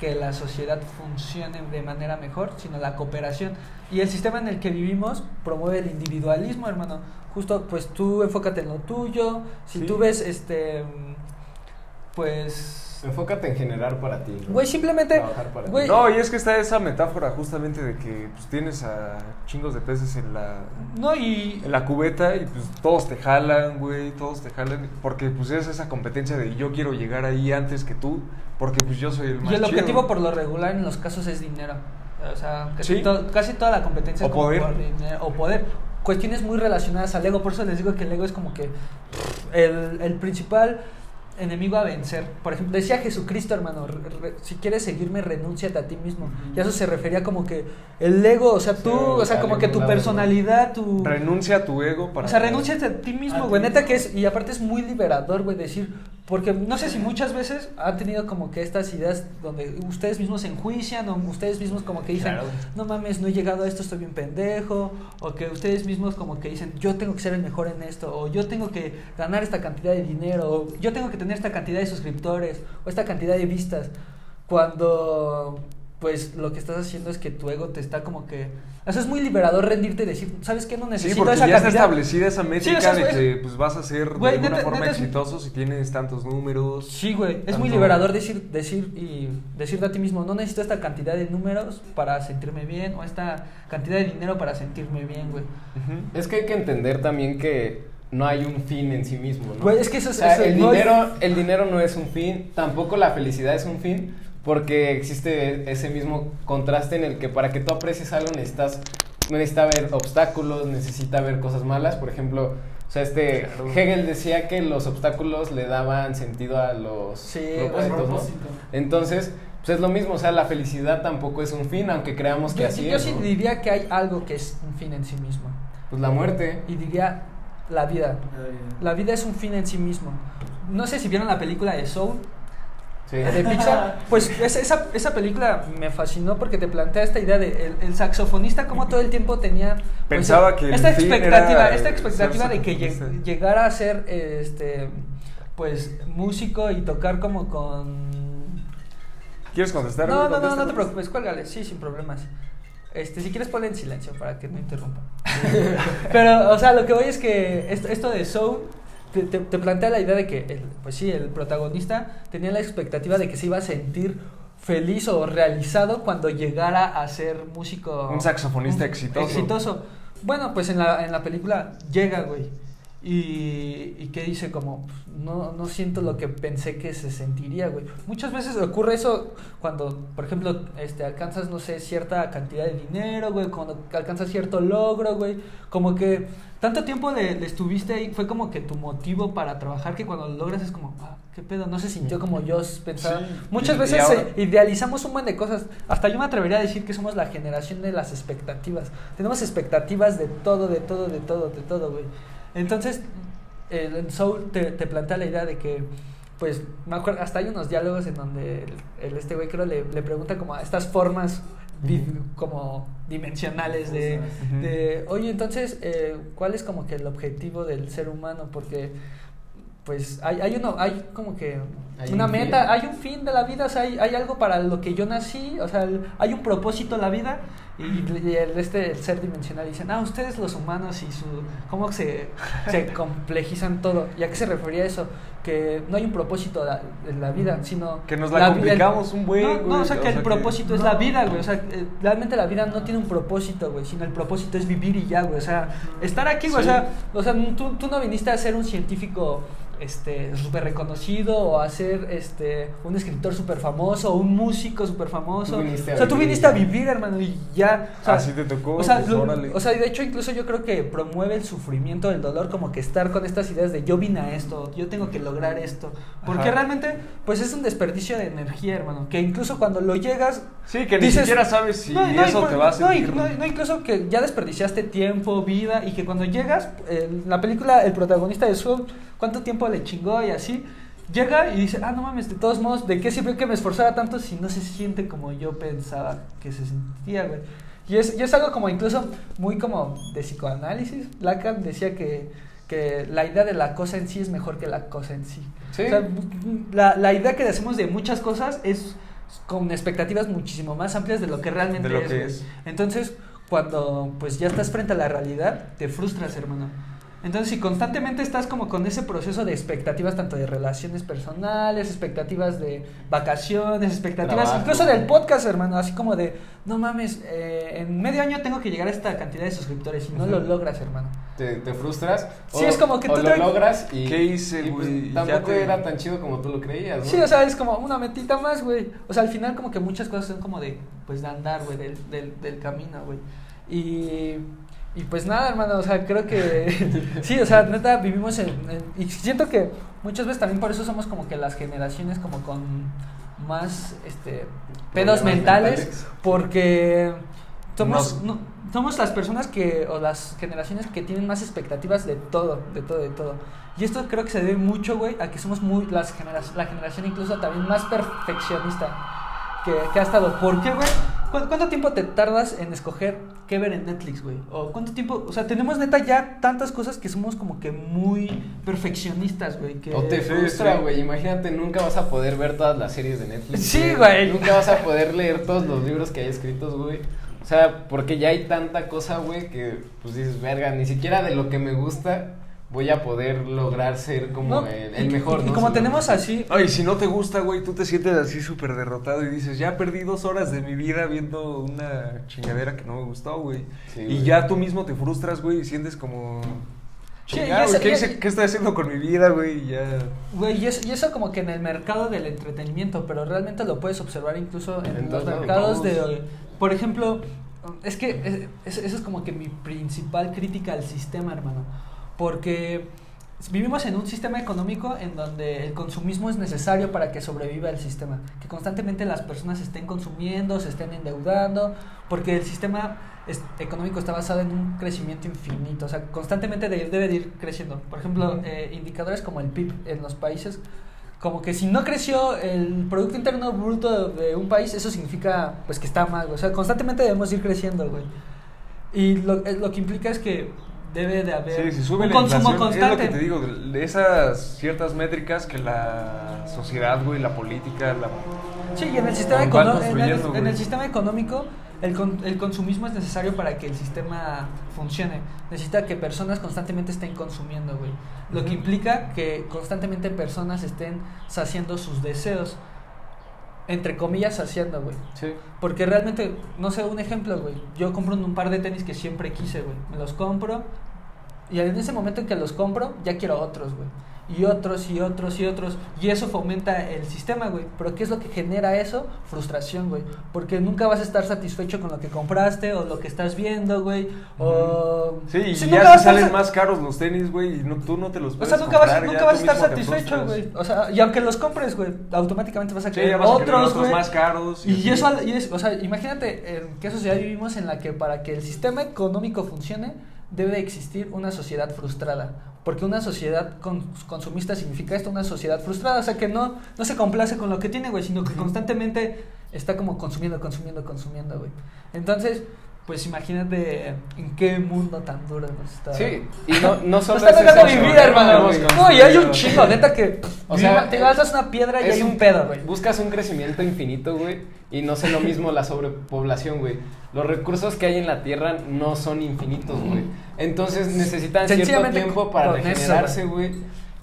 [0.00, 3.52] que la sociedad funcione de manera mejor, sino la cooperación.
[3.92, 7.00] Y el sistema en el que vivimos promueve el individualismo, hermano.
[7.34, 9.42] Justo, pues tú enfócate en lo tuyo.
[9.66, 9.86] Si Sí.
[9.86, 10.84] tú ves, este,
[12.14, 12.86] pues...
[13.02, 14.36] Enfócate en generar para ti.
[14.46, 14.52] ¿no?
[14.52, 15.14] Güey, simplemente...
[15.16, 15.72] Trabajar para ti.
[15.88, 19.80] No, y es que está esa metáfora justamente de que pues, tienes a chingos de
[19.80, 20.58] peces en la,
[20.98, 21.62] No, y...
[21.64, 24.88] en la cubeta y pues todos te jalan, güey, todos te jalan.
[25.02, 28.20] Porque pues es esa competencia de yo quiero llegar ahí antes que tú,
[28.58, 29.68] porque pues yo soy el más Y el chido.
[29.70, 31.74] objetivo por lo regular en los casos es dinero.
[32.30, 33.02] O sea, casi, Sí.
[33.02, 34.60] to- casi toda la competencia O es como poder.
[34.62, 35.18] por dinero.
[35.24, 35.64] O poder.
[36.02, 37.42] Cuestiones muy relacionadas al ego.
[37.42, 38.68] Por eso les digo que el ego es como que
[39.52, 40.80] el, el principal
[41.40, 42.24] enemigo a vencer.
[42.42, 46.30] Por ejemplo, decía Jesucristo, hermano, re- re- si quieres seguirme, renúnciate a ti mismo.
[46.54, 47.64] Y a eso se refería como que
[47.98, 51.02] el ego, o sea, tú, Sí, o sea, como que tu personalidad, tu...
[51.04, 52.26] Renuncia a tu ego para...
[52.26, 53.62] O sea, renúnciate a ti mismo, güey.
[53.62, 54.14] Neta que es.
[54.14, 55.92] Y aparte es muy liberador, güey, decir.
[56.30, 60.42] Porque no sé si muchas veces han tenido como que estas ideas donde ustedes mismos
[60.42, 62.46] se enjuician o ustedes mismos como que dicen, Claro.
[62.76, 64.92] no mames, no he llegado a esto, estoy bien pendejo.
[65.20, 68.16] O que ustedes mismos como que dicen, yo tengo que ser el mejor en esto.
[68.16, 70.50] O yo tengo que ganar esta cantidad de dinero.
[70.52, 72.60] O yo tengo que tener esta cantidad de suscriptores.
[72.86, 73.90] O esta cantidad de vistas.
[74.46, 75.60] Cuando
[76.00, 78.48] pues lo que estás haciendo es que tu ego te está como que...
[78.86, 80.78] O sea, es muy liberador rendirte y decir, ¿sabes qué?
[80.78, 83.38] No Sí, necesito porque esa ya está establecida esa métrica o sea, de es- que
[83.42, 86.24] pues vas a ser Güey, de alguna neta- forma neta es- exitoso si tienes tantos
[86.24, 86.88] números.
[86.88, 87.42] Sí, güey.
[87.46, 89.28] Es muy liberador decir, decir y
[89.58, 93.44] decirte a ti mismo, no necesito esta cantidad de números para sentirme bien o esta
[93.68, 95.44] cantidad de dinero para sentirme bien, güey.
[96.14, 99.60] Es que hay que entender también que no hay un fin en sí mismo, ¿no?
[99.62, 101.78] Güey, es que eso es- O sea, eso- el, no hay- dinero, el dinero no
[101.80, 104.14] es un fin, tampoco la felicidad es un fin,
[104.44, 108.80] porque existe ese mismo contraste en el que para que tú aprecies algo necesitas
[109.30, 112.54] necesita ver obstáculos, necesita ver cosas malas, por ejemplo,
[112.88, 113.70] o sea, este Claro.
[113.70, 118.48] Hegel decía que los obstáculos le daban sentido a los Sí, propósitos, ¿no?
[118.72, 122.54] Entonces, pues es lo mismo, o sea, la felicidad tampoco es un fin, aunque creamos
[122.54, 123.20] que Yo, así yo es, sí ¿no?
[123.20, 125.44] diría que hay algo que es un fin en sí mismo.
[125.90, 126.62] Pues la muerte.
[126.66, 127.22] Y diría
[127.68, 128.18] la vida.
[128.80, 130.10] La vida es un fin en sí mismo.
[130.68, 132.16] No sé si vieron la película de Soul.
[133.10, 133.16] Sí.
[133.16, 137.66] de Pixar, pues es- esa, esa película me fascinó porque te plantea esta idea de
[137.66, 142.46] el, el saxofonista como todo el tiempo tenía pues, Pensaba que esta expectativa, esta expectativa
[142.48, 144.88] de que lleg- llegara a ser este
[145.56, 148.08] pues músico y tocar como con
[149.54, 150.08] ¿Quieres contestar?
[150.08, 152.20] no, no, no, no te preocupes, cuélgale, sí, sin problemas.
[152.94, 155.00] Este, si quieres ponle en silencio para que no interrumpa.
[156.12, 158.58] Pero, o sea, lo que voy es que esto, esto de Soul
[159.12, 162.60] te, te- te plantea la idea de que, el, pues sí, el protagonista tenía la
[162.60, 164.18] expectativa de que se iba a sentir
[164.60, 168.10] feliz o realizado cuando llegara a ser músico.
[168.12, 169.26] Un saxofonista un- exitoso.
[169.26, 169.82] Exitoso.
[170.22, 172.48] Bueno, pues en la, en la película llega, güey.
[173.02, 177.68] Y, y que dice como, "Pues, no, no siento lo que pensé que se sentiría,
[177.68, 177.86] güey.
[178.06, 179.32] Muchas veces ocurre eso
[179.62, 184.60] cuando, por ejemplo, este, alcanzas, no sé, cierta cantidad de dinero, güey, cuando alcanzas cierto
[184.60, 185.38] logro, güey.
[185.70, 186.28] Como que
[186.60, 190.28] tanto tiempo le, le estuviste ahí, fue como que tu motivo para trabajar que cuando
[190.28, 193.20] lo logras es como, ah, qué pedo, no se sintió como yo pensaba.
[193.20, 193.26] Sí.
[193.50, 195.64] Muchas Y- y veces ahora- eh, idealizamos un buen de cosas.
[195.88, 198.90] Hasta yo me atrevería a decir que somos la generación de las expectativas.
[199.16, 202.04] Tenemos expectativas de todo, de todo, de todo, de todo, güey.
[202.54, 203.00] Entonces,
[203.70, 205.84] el Soul te, te plantea la idea de que,
[206.38, 209.84] pues, me acuerdo, hasta hay unos diálogos en donde el, el- este güey creo le,
[209.84, 211.42] le pregunta como a estas formas
[212.36, 214.20] como dimensionales de,
[215.08, 218.48] oye, entonces, eh, ¿cuál es como que el objetivo del ser humano?
[218.52, 218.92] Porque
[219.84, 221.58] pues hay, hay uno, hay como que
[221.98, 222.70] Hay una un meta, fin.
[222.70, 225.06] hay un fin de la vida, o sea, hay, hay algo para lo que yo
[225.06, 227.40] nací, o sea, el- hay un propósito en la vida
[227.80, 231.24] y, y el, este el ser dimensional dicen, ah, ustedes los humanos y su,
[231.70, 232.28] cómo se,
[232.70, 234.08] se complejizan todo.
[234.18, 235.06] ¿Y a qué se refería eso?
[235.42, 236.64] Que no hay un propósito
[237.08, 238.00] en la vida, sino...
[238.06, 240.82] Que nos la complicamos un buen, No, o sea, o que el que- propósito es
[240.82, 244.04] la vida, güey, o sea, eh, realmente la vida no tiene un propósito, güey, sino
[244.04, 245.68] el propósito es vivir y ya, güey, o sea,
[246.02, 246.68] estar aquí, güey, Sí.
[246.68, 249.40] o sea, o sea, tú, tú no viniste a ser un científico
[249.80, 255.08] este súper reconocido o a ser este un escritor súper famoso o un músico súper
[255.08, 255.56] famoso.
[255.58, 257.69] O sea, tú viniste a vivir, hermano, y ya.
[258.00, 259.50] O sea, Así te tocó, O sea, pues, lo- órale.
[259.54, 262.72] o sea, y de hecho incluso yo creo que promueve el sufrimiento, el dolor, como
[262.72, 265.92] que estar con estas ideas de yo vine a esto, yo tengo que lograr esto.
[266.26, 266.50] Porque Ajá.
[266.52, 269.08] realmente, pues es un desperdicio de energía, hermano.
[269.08, 272.46] Que incluso cuando lo llegas, Sí, que ni siquiera sabes si no, no, eso no,
[272.48, 273.14] te va a no, servir.
[273.14, 277.92] no, incluso que ya desperdiciaste tiempo, vida, y que cuando llegas, en la película, el
[277.92, 278.86] protagonista de Soul,
[279.18, 280.64] ¿cuánto tiempo le chingó y así?
[281.12, 283.94] Llega y dice, ah, no mames, de todos modos, ¿de qué sirvió que me esforzara
[283.94, 287.40] tanto si no se siente como yo pensaba que se sentía, güey?
[287.88, 289.08] Y es, y es algo como incluso
[289.38, 291.08] muy como de psicoanálisis.
[291.20, 292.30] Lacan decía que,
[292.68, 295.42] que la idea de la cosa en sí es mejor que la cosa en sí.
[295.72, 295.82] Sí.
[295.82, 296.08] O sea,
[296.72, 298.94] la, la idea que hacemos de muchas cosas es
[299.46, 302.08] con expectativas muchísimo más amplias de lo que realmente De lo es.
[302.08, 302.44] que es.
[302.64, 303.14] Entonces,
[303.48, 306.68] cuando pues ya estás frente a la realidad, te frustras, hermano.
[307.22, 312.58] Entonces, si constantemente estás como con ese proceso de expectativas, tanto de relaciones personales, expectativas
[312.58, 314.60] de vacaciones, expectativas Trabajo.
[314.62, 318.70] incluso del podcast, hermano, así como de, no mames, eh, en medio año tengo que
[318.70, 320.46] llegar a esta cantidad de suscriptores y no lo Ujú.
[320.46, 321.08] logras, hermano.
[321.36, 322.26] Te, te frustras.
[322.52, 324.06] Sí, es como que o tú lo te- logras y.
[324.06, 324.88] ¿Qué hice, y, pues?
[324.88, 327.04] Y tampoco te- era tan chido como tú lo creías, ¿no?
[327.04, 328.88] Sí, o sea, es como una metita más, güey.
[329.08, 331.76] O sea, al final como que muchas cosas son como de, pues, de andar, güey,
[331.76, 333.18] del, del, del camino, güey.
[333.68, 334.38] Y,
[334.94, 338.84] y pues nada, hermano, o sea, creo que, sí, o sea, neta, vivimos en, en-
[338.96, 339.70] Y siento que
[340.02, 342.62] muchas veces también por eso somos como que las generaciones como con
[343.46, 344.46] más, este,
[344.92, 346.06] pedos mentales, mentales.
[346.22, 347.12] porque
[347.76, 348.14] somos...
[348.14, 352.60] Nos- no- somos las personas que, o las generaciones que tienen más expectativas de todo,
[352.72, 353.34] de todo, de todo.
[353.76, 356.66] Y esto creo que se debe mucho, güey, a que somos muy, las genera- la
[356.66, 358.96] generación incluso también más perfeccionista
[359.64, 360.38] que, que ha estado.
[360.38, 360.86] ¿Por qué, güey?
[361.30, 363.16] ¿Cu- ¿Cuánto tiempo te tardas en escoger
[363.46, 364.36] qué ver en Netflix, güey?
[364.50, 368.42] O cuánto tiempo, o sea, tenemos neta ya tantas cosas que somos como que muy
[368.64, 369.74] perfeccionistas, güey.
[369.74, 369.94] Que...
[369.94, 371.00] O te frustra, güey.
[371.00, 373.62] Imagínate, nunca vas a poder ver todas las series de Netflix.
[373.62, 374.30] Sí, güey.
[374.32, 377.00] Nunca vas a poder leer todos los libros que hay escritos, güey.
[377.42, 381.34] O sea, porque ya hay tanta cosa, güey, que pues dices, verga, ni siquiera de
[381.34, 382.34] lo que me gusta
[382.72, 384.66] voy a poder lograr ser como ¿No?
[384.66, 385.50] el, el mejor, y, ¿no?
[385.50, 388.14] y como Si no- tenemos así, Ay, si no te gusta, güey, tú te sientes
[388.16, 392.76] así súper derrotado y dices, ya perdí dos horas de mi vida viendo una chingadera
[392.76, 393.64] que no me gustó, güey.
[393.92, 394.22] Sí, y güey.
[394.22, 396.40] ya tú mismo te frustras, güey, y sientes como...
[397.26, 399.64] Sí, "Chingado, y esa- güey, ¿qué, y- hice- qué estoy haciendo con mi vida, güey?
[399.64, 399.98] Y ya...
[400.32, 403.80] Güey, y eso, y eso como que en el mercado del entretenimiento, pero realmente lo
[403.80, 406.22] puedes observar incluso en, En los mercados de...
[406.60, 407.20] Por ejemplo,
[407.84, 411.64] es que es- eso es como que mi principal crítica al sistema, hermano.
[412.20, 412.84] Porque
[413.50, 417.78] vivimos en un sistema económico en donde el consumismo es necesario para que sobreviva el
[417.78, 418.18] sistema.
[418.42, 421.74] Que constantemente las personas estén consumiendo, se estén endeudando,
[422.10, 422.98] porque el sistema
[423.58, 425.86] económico está basado en un crecimiento infinito.
[425.86, 427.80] O sea, constantemente de- debe de ir creciendo.
[427.88, 430.60] Por ejemplo, eh, indicadores como el PIB en los países
[431.20, 435.78] como que si no creció el Producto Interno Bruto de un país, eso significa pues
[435.78, 436.34] que está mal, güey.
[436.34, 438.02] O sea, constantemente debemos ir creciendo, güey.
[438.92, 440.50] Y lo, eh, lo que implica es que
[440.94, 442.84] debe de haber Sí, si sube un la consumo constante.
[442.84, 443.40] es lo que te digo,
[443.74, 448.08] esas ciertas métricas que la sociedad, güey, la política, la...
[448.74, 451.44] Sí, y en el sistema, econo- en el, en sistema económico
[451.82, 455.20] el, con- el consumismo es necesario para que el sistema funcione.
[455.50, 457.90] Necesita que personas constantemente estén consumiendo, güey.
[458.32, 462.56] Lo que implica que constantemente personas estén saciando sus deseos.
[463.70, 464.96] Entre comillas, saciando, güey.
[465.14, 465.32] Sí.
[465.60, 467.54] Porque realmente, no sé, un ejemplo, güey.
[467.78, 469.76] Yo compro un par de tenis que siempre quise, güey.
[469.92, 470.64] Me los compro.
[471.52, 473.86] Y en ese momento en que los compro, ya quiero otros, güey.
[474.38, 475.76] Y otros, y otros, y otros.
[476.00, 477.64] Y eso fomenta el sistema, güey.
[477.78, 479.06] Pero ¿qué es lo que genera eso?
[479.28, 480.02] Frustración, güey.
[480.32, 483.82] Porque nunca vas a estar satisfecho con lo que compraste o lo que estás viendo,
[483.82, 484.08] güey.
[484.38, 485.20] O...
[485.28, 487.96] Sí, y Sí, ya se salen sa- más caros los tenis, güey, y no, tú
[487.96, 490.48] no te los O puedes sea, nunca vas, nunca vas a estar satisfecho, güey.
[490.54, 493.90] O sea, y aunque los compres, güey, automáticamente vas a querer vas otros, güey.
[493.90, 494.64] más caros.
[494.66, 497.92] Y, eso, al- y es- o sea, imagínate en qué sociedad vivimos en la que
[497.92, 499.94] para que el sistema económico funcione
[500.30, 502.32] debe existir una sociedad frustrada.
[502.64, 505.98] Porque una sociedad con- consumista significa esto, una sociedad frustrada.
[506.00, 509.24] O sea, que no, no se complace con lo que tiene, güey, sino que constantemente
[509.52, 511.50] está como consumiendo, consumiendo, consumiendo, güey.
[511.94, 512.42] Entonces,
[512.86, 515.94] pues imagínate en qué mundo tan duro nos está.
[515.94, 518.50] Sí, y no, no Nos solo está es tocando vivir, hermano.
[518.76, 520.20] No, y hay un chingo, neta que.
[520.48, 522.60] O sea, te lanzas una piedra y hay un pedo, güey.
[522.64, 526.78] Buscas un crecimiento infinito, güey, y no sé lo mismo la sobrepoblación, güey.
[527.12, 530.04] Los recursos que hay en la Tierra no son infinitos, güey.
[530.38, 531.72] Entonces necesitan cierto
[532.02, 533.52] tiempo para regenerarse, güey.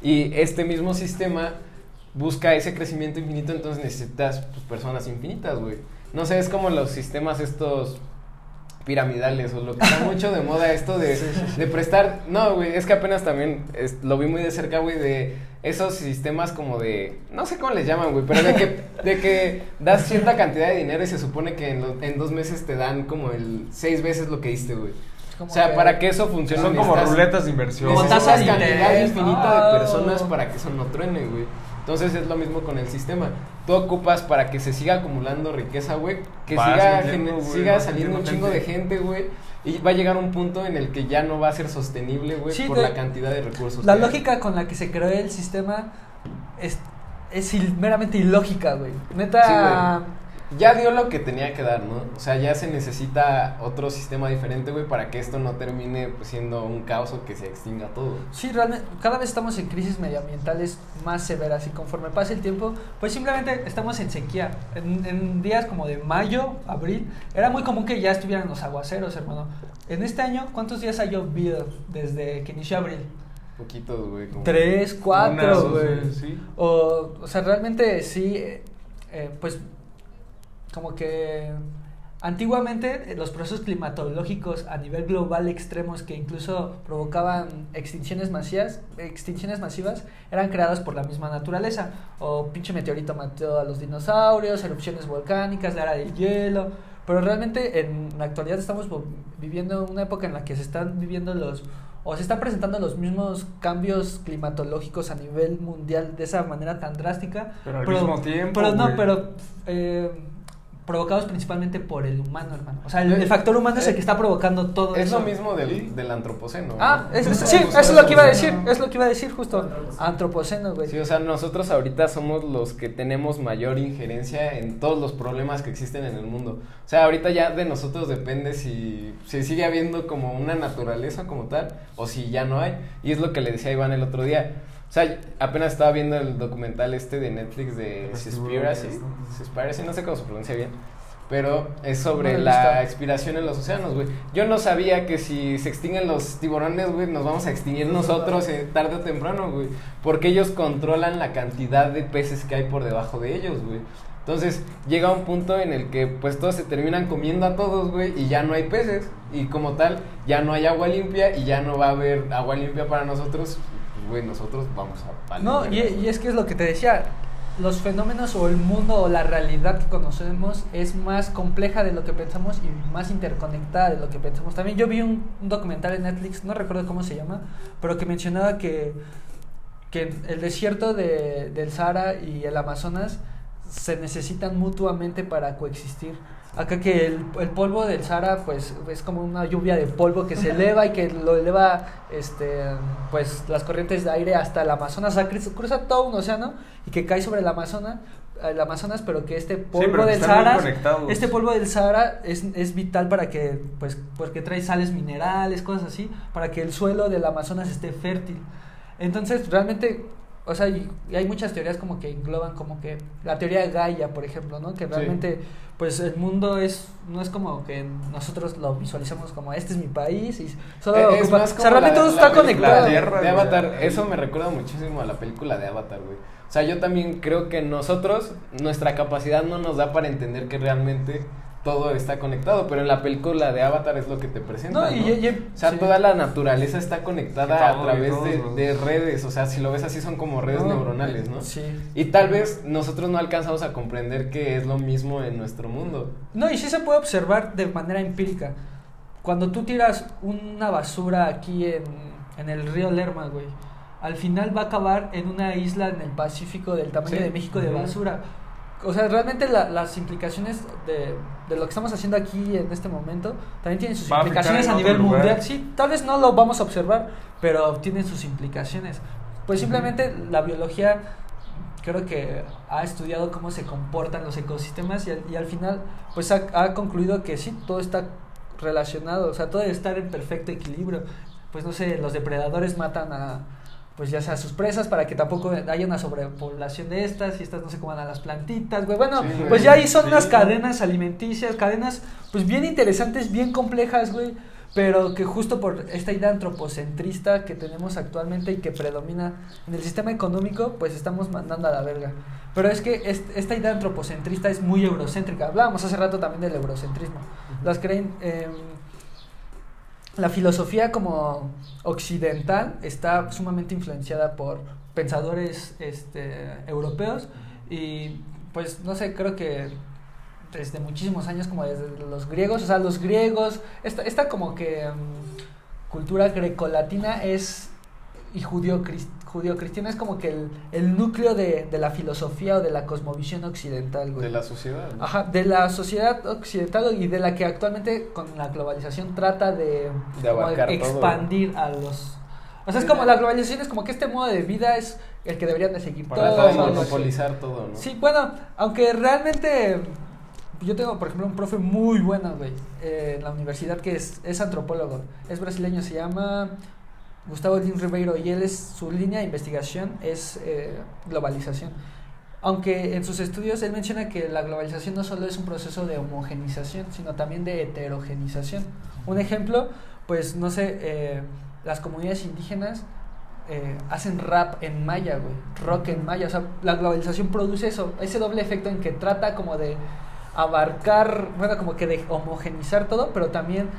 [0.02, 1.54] Y este mismo sistema
[2.14, 5.78] busca ese crecimiento infinito, entonces necesitas pues, personas infinitas, güey.
[6.14, 7.98] No sé, es como los sistemas estos
[8.86, 11.20] piramidales o lo que está mucho de moda esto de,
[11.58, 14.98] de prestar no güey es que apenas también es- lo vi muy de cerca güey
[14.98, 19.20] de esos sistemas como de no sé cómo les llaman güey pero de que de
[19.20, 22.66] que das cierta cantidad de dinero y se supone que en, lo- en dos meses
[22.66, 24.92] te dan como el seis veces lo que diste güey
[25.38, 27.90] Como o sea que- para que eso funcione Son como ruletas de inversión.
[27.90, 31.46] Como necesitas tasa de cantidad infinita de personas para que eso no truene, güey.
[31.80, 33.30] Entonces es lo mismo con el sistema.
[33.66, 36.18] Tú ocupas para que se siga acumulando riqueza, güey.
[36.46, 38.74] Que Vas siga, metiendo, siga saliendo un chingo de gente.
[38.74, 39.26] gente, güey.
[39.66, 42.36] Y va a llegar un punto en el que ya no va a ser sostenible,
[42.36, 43.84] güey, Sí, por de- la cantidad de recursos.
[43.84, 44.06] La que hay.
[44.06, 45.92] lógica con la que se creó el sistema
[46.62, 46.78] es,
[47.32, 48.92] es il- meramente ilógica, güey.
[49.16, 50.02] Neta.
[50.58, 52.04] Ya dio lo que tenía que dar, ¿no?
[52.16, 56.30] O sea, ya se necesita otro sistema diferente, güey, para que esto no termine pues,
[56.30, 58.16] siendo un caos o que se extinga todo.
[58.32, 62.74] Sí, realmente, cada vez estamos en crisis medioambientales más severas y conforme pasa el tiempo,
[63.02, 64.52] pues simplemente estamos en sequía.
[64.76, 69.18] En, en días como de mayo, abril, era muy común que ya estuvieran los aguaceros,
[69.18, 69.48] hermano.
[69.90, 73.00] En este año, ¿cuántos días ha llovido desde que inició abril?
[73.58, 74.30] Poquitos, güey.
[74.30, 76.14] como- Tres, cuatro, güey.
[76.14, 76.40] sí.
[76.56, 78.64] O, o sea, realmente sí, eh,
[79.12, 79.60] eh, pues
[80.78, 81.52] como que
[82.22, 89.60] antiguamente eh, los procesos climatológicos a nivel global extremos que incluso provocaban extinciones masivas, extinciones
[89.60, 91.90] masivas eran creadas por la misma naturaleza.
[92.20, 96.70] O pinche meteorito mató a los dinosaurios, erupciones volcánicas, la era del hielo.
[97.08, 98.88] Pero realmente en la actualidad estamos
[99.40, 101.64] viviendo una época en la que se están viviendo los
[102.04, 106.94] o se están presentando los mismos cambios climatológicos a nivel mundial de esa manera tan
[106.94, 107.56] drástica.
[107.66, 109.34] Pero al mismo tiempo, Pero no, pero
[109.66, 110.10] eh,
[110.88, 112.80] provocados principalmente por el humano, hermano.
[112.86, 115.20] O sea, el, el factor humano es el que está provocando todo Es eso.
[115.20, 116.76] lo mismo del, del antropoceno.
[116.80, 119.06] Ah, es- es- sí, eso es lo que iba a decir, es lo que iba
[119.06, 119.70] a decir justo.
[120.00, 120.88] Antropoceno, güey.
[120.88, 125.62] Sí, o sea, nosotros ahorita somos los que tenemos mayor injerencia en todos los problemas
[125.62, 126.60] que existen en el mundo.
[126.86, 131.44] O sea, ahorita ya de nosotros depende si se sigue habiendo como una naturaleza como
[131.48, 132.76] tal o si ya no hay.
[133.04, 134.54] Y es lo que le decía Iván el otro día.
[134.90, 138.88] O sea, apenas estaba viendo el documental este de Netflix de Seaspiracy.
[139.38, 140.70] Seaspiracy, no sé cómo se pronuncia bien.
[141.30, 144.08] Pero es sobre No la expiración en los océanos, güey.
[144.34, 148.48] Yo no sabía que si se extinguen los tiburones, güey, nos vamos a extinguir nosotros
[148.48, 149.68] eh, tarde o temprano, güey.
[150.02, 153.82] Porque ellos controlan la cantidad de peces que hay por debajo de ellos, güey.
[154.20, 158.14] Entonces llega un punto en el que pues todos se terminan comiendo a todos, güey,
[158.18, 159.10] y ya no hay peces.
[159.34, 162.56] Y como tal, ya no hay agua limpia y ya no va a haber agua
[162.56, 163.58] limpia para nosotros.
[164.10, 165.30] Güey, nosotros vamos a...
[165.30, 167.06] valer No, y, y es que es lo que te decía.
[167.60, 172.04] Los fenómenos o el mundo o la realidad que conocemos es más compleja de lo
[172.04, 174.54] que pensamos y más interconectada de lo que pensamos.
[174.54, 177.42] También yo vi un, un documental en Netflix, no recuerdo cómo se llama,
[177.82, 178.94] pero que mencionaba que,
[179.90, 183.20] que el desierto de, del Sahara y el Amazonas
[183.68, 186.16] se necesitan mutuamente para coexistir.
[186.58, 190.36] Acá que el, el polvo del Sahara pues es como una lluvia de polvo que
[190.36, 192.64] se eleva y que lo eleva este
[193.12, 196.56] pues las corrientes de aire hasta el Amazonas, o sea, cruza, todo un océano
[196.86, 198.00] y que cae sobre el Amazonas,
[198.44, 200.60] el Amazonas, pero que este polvo del Sahara,
[201.10, 205.88] este polvo del Sahara es, es vital para que pues porque trae sales minerales, cosas
[205.88, 208.40] así, para que el suelo del Amazonas esté fértil.
[209.00, 210.06] Entonces, realmente
[210.48, 213.70] o sea, y, y hay muchas teorías como que engloban como que la teoría de
[213.72, 214.74] Gaia, por ejemplo, ¿no?
[214.74, 215.40] Que realmente,
[215.78, 219.88] pues el mundo es, no es como que nosotros lo visualizamos como este es mi
[219.88, 222.34] país y solo Eh, es ocupa- más o como sea, realmente la- todo la está
[222.42, 222.84] conectado.
[222.86, 223.42] de, Tierra, de güey.
[223.42, 223.66] Avatar.
[223.82, 226.18] Eso me recuerda muchísimo a la película de Avatar, güey.
[226.18, 230.58] O sea, yo también creo que nosotros, nuestra capacidad no nos da para entender que
[230.58, 231.26] realmente
[231.64, 234.80] todo está conectado, pero en la película de Avatar es lo que te presenta.
[234.80, 234.96] No, ¿no?
[234.96, 235.78] y- y- o sea, sí.
[235.78, 238.14] toda la naturaleza está conectada a través
[238.56, 241.42] de, redes, o sea, si lo ves así son como redes No, neuronales, ¿no?
[241.42, 241.62] Sí.
[241.94, 246.14] Y tal vez nosotros no alcanzamos a comprender que es lo mismo en nuestro mundo.
[246.34, 248.54] No, y sí se puede observar de manera empírica.
[249.22, 251.84] Cuando tú tiras una basura aquí en,
[252.38, 253.46] en el río Lerma, güey,
[254.02, 257.24] al final va a acabar en una isla en el Pacífico del tamaño Sí.
[257.24, 258.22] de México de basura.
[258.86, 261.16] O sea, realmente la- las implicaciones de,
[261.50, 263.34] de lo que estamos haciendo aquí en este momento
[263.64, 265.20] también tienen sus Va implicaciones a nivel lugar.
[265.22, 265.42] mundial.
[265.42, 267.10] Sí, tal vez no lo vamos a observar,
[267.42, 269.02] pero tienen sus implicaciones.
[269.48, 271.02] Pues simplemente la biología
[271.82, 275.82] creo que ha estudiado cómo se comportan los ecosistemas y al, y al final
[276.14, 278.10] pues ha, ha concluido que sí, todo está
[278.60, 281.04] relacionado, o sea, todo debe estar en perfecto equilibrio.
[281.52, 283.40] Pues no sé, los depredadores matan a
[283.98, 287.62] pues ya sea sus presas para que tampoco haya una sobrepoblación de estas y estas
[287.64, 288.98] no se coman a las plantitas, güey.
[288.98, 290.08] Bueno, Sí, pues ya ahí son Sí.
[290.10, 294.36] unas cadenas alimenticias, cadenas pues bien interesantes, bien complejas, güey,
[294.76, 299.34] pero que justo por esta idea antropocentrista que tenemos actualmente y que predomina
[299.68, 302.12] en el sistema económico, pues estamos mandando a la verga.
[302.54, 305.48] Pero es que est- esta idea antropocentrista es muy eurocéntrica.
[305.48, 307.18] Hablábamos hace rato también del eurocentrismo.
[307.64, 308.14] Las creen...
[308.22, 308.52] em,
[310.18, 311.52] la filosofía como
[311.84, 314.62] occidental está sumamente influenciada por
[314.94, 317.28] pensadores este, europeos
[317.70, 318.22] y
[318.54, 319.70] pues no sé, creo que
[320.52, 324.88] desde muchísimos años como desde los griegos, o sea, los griegos, esta, esta como que
[324.90, 327.70] mm, cultura grecolatina es
[328.34, 328.82] y judío
[329.58, 333.44] cristiana es como que el, el núcleo de, de la filosofía o de la cosmovisión
[333.44, 334.26] occidental, güey.
[334.26, 334.90] De la sociedad.
[334.98, 335.04] ¿no?
[335.04, 339.92] Ajá, de la sociedad occidental y de la que actualmente con la globalización trata de,
[340.22, 340.76] De como abarcar todo.
[340.78, 342.18] expandir a los...
[342.66, 345.38] O sea, es como la globalización es como que este modo de vida es el
[345.38, 346.50] que deberían de seguir Para todos.
[346.50, 346.58] Así.
[346.58, 347.78] monopolizar todo, ¿no?
[347.78, 349.80] Sí, bueno, aunque realmente
[350.62, 352.52] yo tengo, por ejemplo, un profe muy bueno, güey,
[352.82, 356.50] eh, en la universidad que es, es antropólogo, es brasileño, se llama
[357.30, 360.78] Gustavo Lin Ribeiro y él es, su línea de investigación es eh,
[361.08, 361.72] globalización.
[362.42, 365.98] Aunque en sus estudios él menciona que la globalización no solo es un proceso de
[365.98, 368.64] homogenización, sino también de heterogenización.
[369.06, 369.70] Un ejemplo,
[370.06, 371.22] pues no sé, eh,
[371.66, 372.84] las comunidades indígenas
[373.50, 375.34] eh, hacen rap en maya, güey,
[375.66, 376.28] rock en maya.
[376.28, 379.76] O sea, la globalización produce eso, ese doble efecto en que trata como de
[380.36, 383.70] abarcar, bueno, como que de homogenizar todo, pero también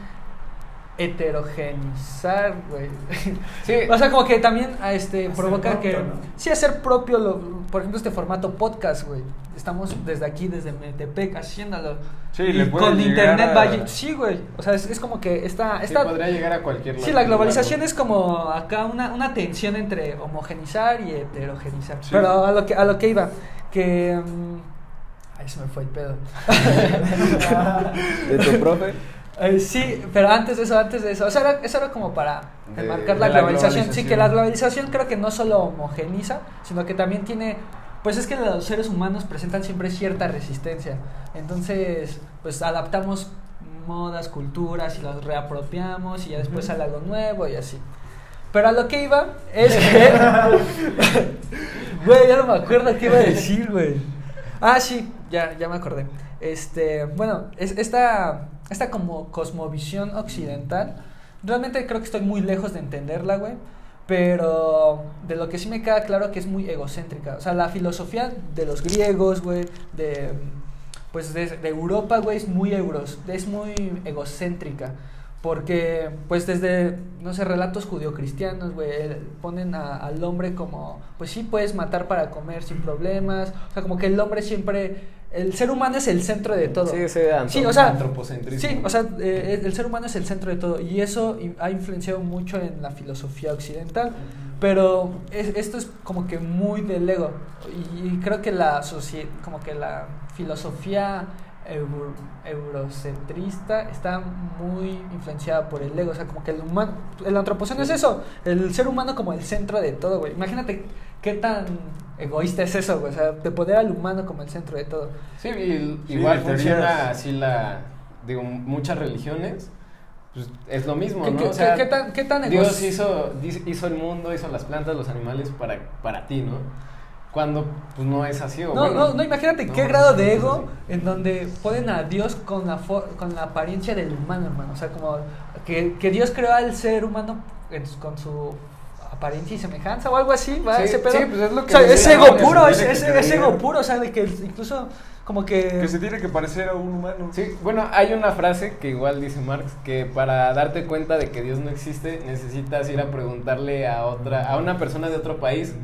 [0.98, 2.88] heterogenizar, güey.
[3.64, 3.74] Sí.
[3.90, 6.12] O sea, como que también a este Hacer provoca propio, que ¿no?
[6.36, 7.38] sí hacer propio lo,
[7.70, 9.22] por ejemplo, este formato podcast, güey.
[9.56, 11.96] Estamos desde aquí desde Metepec haciéndolo.
[12.32, 14.40] Sí, Y le puede con internet a- sí, güey.
[14.56, 17.14] O sea, es, es como que está Sí, está podría llegar a cualquier Sí, lado-
[17.14, 21.98] la globalización lugar, es como acá una, una tensión entre homogenizar y heterogenizar.
[22.02, 22.10] Sí.
[22.12, 23.30] Pero a lo que a lo que iba,
[23.72, 26.14] que mm, ahí se me fue el pedo.
[28.30, 28.94] ¿De tu profe?
[29.40, 32.12] Eh, sí, pero antes de eso, antes de eso, o sea, era- eso era como
[32.12, 32.40] para
[32.76, 33.92] enmarcar la, globalización.
[33.92, 37.56] Sí, que la globalización creo que no solo homogeniza, sino que también tiene,
[38.02, 40.96] pues es que los seres humanos presentan siempre cierta resistencia.
[41.34, 43.30] Entonces, pues adaptamos
[43.86, 47.78] modas, culturas y las reapropiamos y ya después sale algo nuevo y así.
[48.52, 51.28] Pero a lo que iba es que...
[52.04, 53.96] Güey, ya no me acuerdo qué iba a decir, güey.
[54.60, 56.06] Ah, sí, ya, ya me acordé.
[56.40, 60.96] Este, bueno, es, esta, esta como cosmovisión occidental,
[61.42, 63.54] realmente creo que estoy muy lejos de entenderla, güey.
[64.06, 67.36] Pero de lo que sí me queda claro que es muy egocéntrica.
[67.36, 70.32] O sea, la filosofía de los griegos, güey, de
[71.12, 73.74] pues de, de Europa, güey, es muy euros, es muy
[74.04, 74.92] egocéntrica.
[75.42, 81.74] Porque, pues desde, no sé, relatos judio-cristianos, güey, ponen al hombre como, pues sí puedes
[81.76, 83.52] matar para comer sin problemas.
[83.70, 86.86] O sea, como que el hombre siempre, el ser humano es el centro de todo.
[86.86, 88.68] Sí, ese antro- Sí, o sea, antropocentrismo.
[88.68, 91.70] Sí, o sea, eh, el ser humano es el centro de todo y eso ha
[91.70, 94.12] influenciado mucho en la filosofía occidental.
[94.60, 97.30] Pero es- esto es como que muy del ego
[97.94, 98.82] y, creo que la
[99.44, 101.26] como que la filosofía
[101.64, 102.14] euro-
[102.44, 104.20] eurocentrista está
[104.58, 106.92] muy influenciada por el ego, o sea, como que el humano,
[107.24, 110.32] el antropoceno es eso, el ser humano como el centro de todo, güey.
[110.32, 110.84] Imagínate
[111.22, 111.66] qué tan
[112.18, 115.10] egoísta es eso, güey, o sea, de poner al humano como el centro de todo.
[115.38, 117.80] Sí, y- Sí, igual funciona así la,
[118.26, 119.70] digo, muchas religiones,
[120.34, 121.38] pues es lo mismo, ¿Qué, ¿no?
[121.38, 124.94] qué- O sea, qué tan, qué tan Dios hizo, hizo el mundo, hizo las plantas,
[124.96, 126.58] los animales para, para ti, ¿no?
[127.32, 128.64] Cuando pues no es así.
[128.64, 131.46] O No, bueno, no, no, imagínate no, qué no, grado no de ego en donde
[131.62, 132.78] ponen a Dios con la,
[133.18, 134.72] con la apariencia del humano, hermano.
[134.72, 135.18] O sea, como
[135.66, 137.36] que, que Dios creó al ser humano
[137.70, 138.54] en con su
[139.18, 140.76] apariencia y semejanza o algo así, ¿va?
[140.76, 141.12] Sí, Ese pedo.
[141.12, 143.98] sí, pues es lo que O sea, es ego puro, es, ego puro, o sea,
[143.98, 144.88] de que incluso
[145.24, 145.68] como que...
[145.68, 147.30] Que se tiene que parecer a un humano.
[147.32, 151.42] Sí, bueno, hay una frase que igual dice Marx, que para darte cuenta de que
[151.42, 155.74] Dios no existe, necesitas ir a preguntarle a otra, a una persona de otro país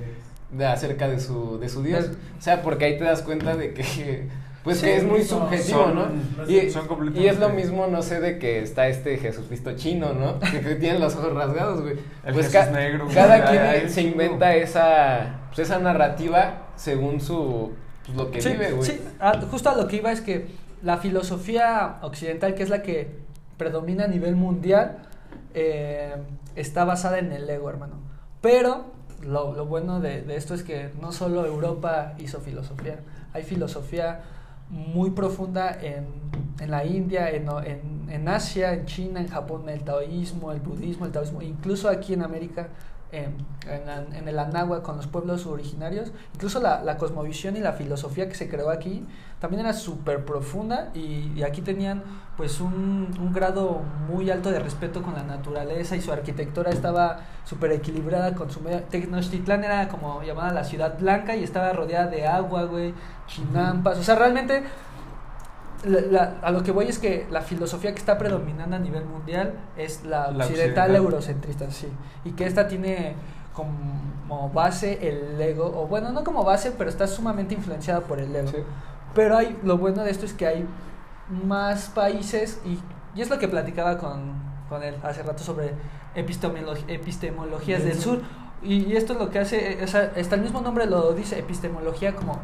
[0.51, 2.11] de acerca de su, de su Dios.
[2.39, 4.29] O sea, porque ahí te das cuenta de que,
[4.65, 6.03] pues Sí, que es muy son- subjetivo, son- ¿no?
[6.05, 10.13] son Y, completamente- y es lo mismo, no sé, de que está este Jesucristo chino,
[10.15, 10.39] ¿no?
[10.41, 11.95] Que, que tiene los ojos rasgados, güey.
[12.25, 13.15] El Pues Jesús ca- negro, güey.
[13.15, 14.53] cada quien ay, se inventa no.
[14.53, 17.73] esa, pues esa narrativa según su,
[18.07, 18.91] pues lo que Sí, vive, güey.
[18.91, 20.47] sí, ah, justo a lo que iba es que
[20.83, 23.11] la filosofía occidental, que es la que
[23.59, 24.99] predomina a nivel mundial,
[25.55, 26.15] eh,
[26.57, 27.95] está basada en el ego, hermano.
[28.41, 28.87] Pero
[29.23, 32.99] lo, lo bueno de, de esto es que no solo Europa hizo filosofía,
[33.33, 34.21] hay filosofía
[34.71, 36.07] muy profunda en,
[36.61, 41.07] en la India, en, en, en Asia, en China, en Japón, el taoísmo, el budismo,
[41.07, 42.69] el taoísmo, incluso aquí en América,
[43.15, 48.35] en, el Anáhuac con los pueblos originarios, incluso la, la cosmovisión y la filosofía que
[48.35, 49.07] se creó aquí
[49.41, 52.03] también era súper profunda y, y aquí tenían
[52.37, 57.21] pues un, un grado muy alto de respeto con la naturaleza y su arquitectura estaba
[57.45, 58.83] súper equilibrada con su medio.
[58.85, 62.95] Tenochtitlán era como llamada la ciudad blanca y estaba rodeada de agua, güey,
[63.27, 64.65] chinampas, o sea, realmente
[65.85, 69.05] la- la- a lo que voy es que la filosofía que está predominando a nivel
[69.05, 71.89] mundial es la La occidental, eurocentrista, sí.
[72.25, 73.15] Y que esta tiene
[73.53, 78.35] como base el ego, o bueno, no como base, pero está sumamente influenciada por el
[78.35, 78.49] ego.
[78.49, 78.59] Sí.
[79.15, 80.67] Pero hay, lo bueno de esto es que hay
[81.29, 82.81] más países, y,
[83.17, 84.33] y es lo que platicaba con,
[84.69, 85.73] con él hace rato sobre
[86.17, 88.21] epistemolo- epistemologías del sur.
[88.63, 91.39] Y, y esto es lo que hace, o sea, hasta el mismo nombre lo dice,
[91.39, 92.41] epistemología como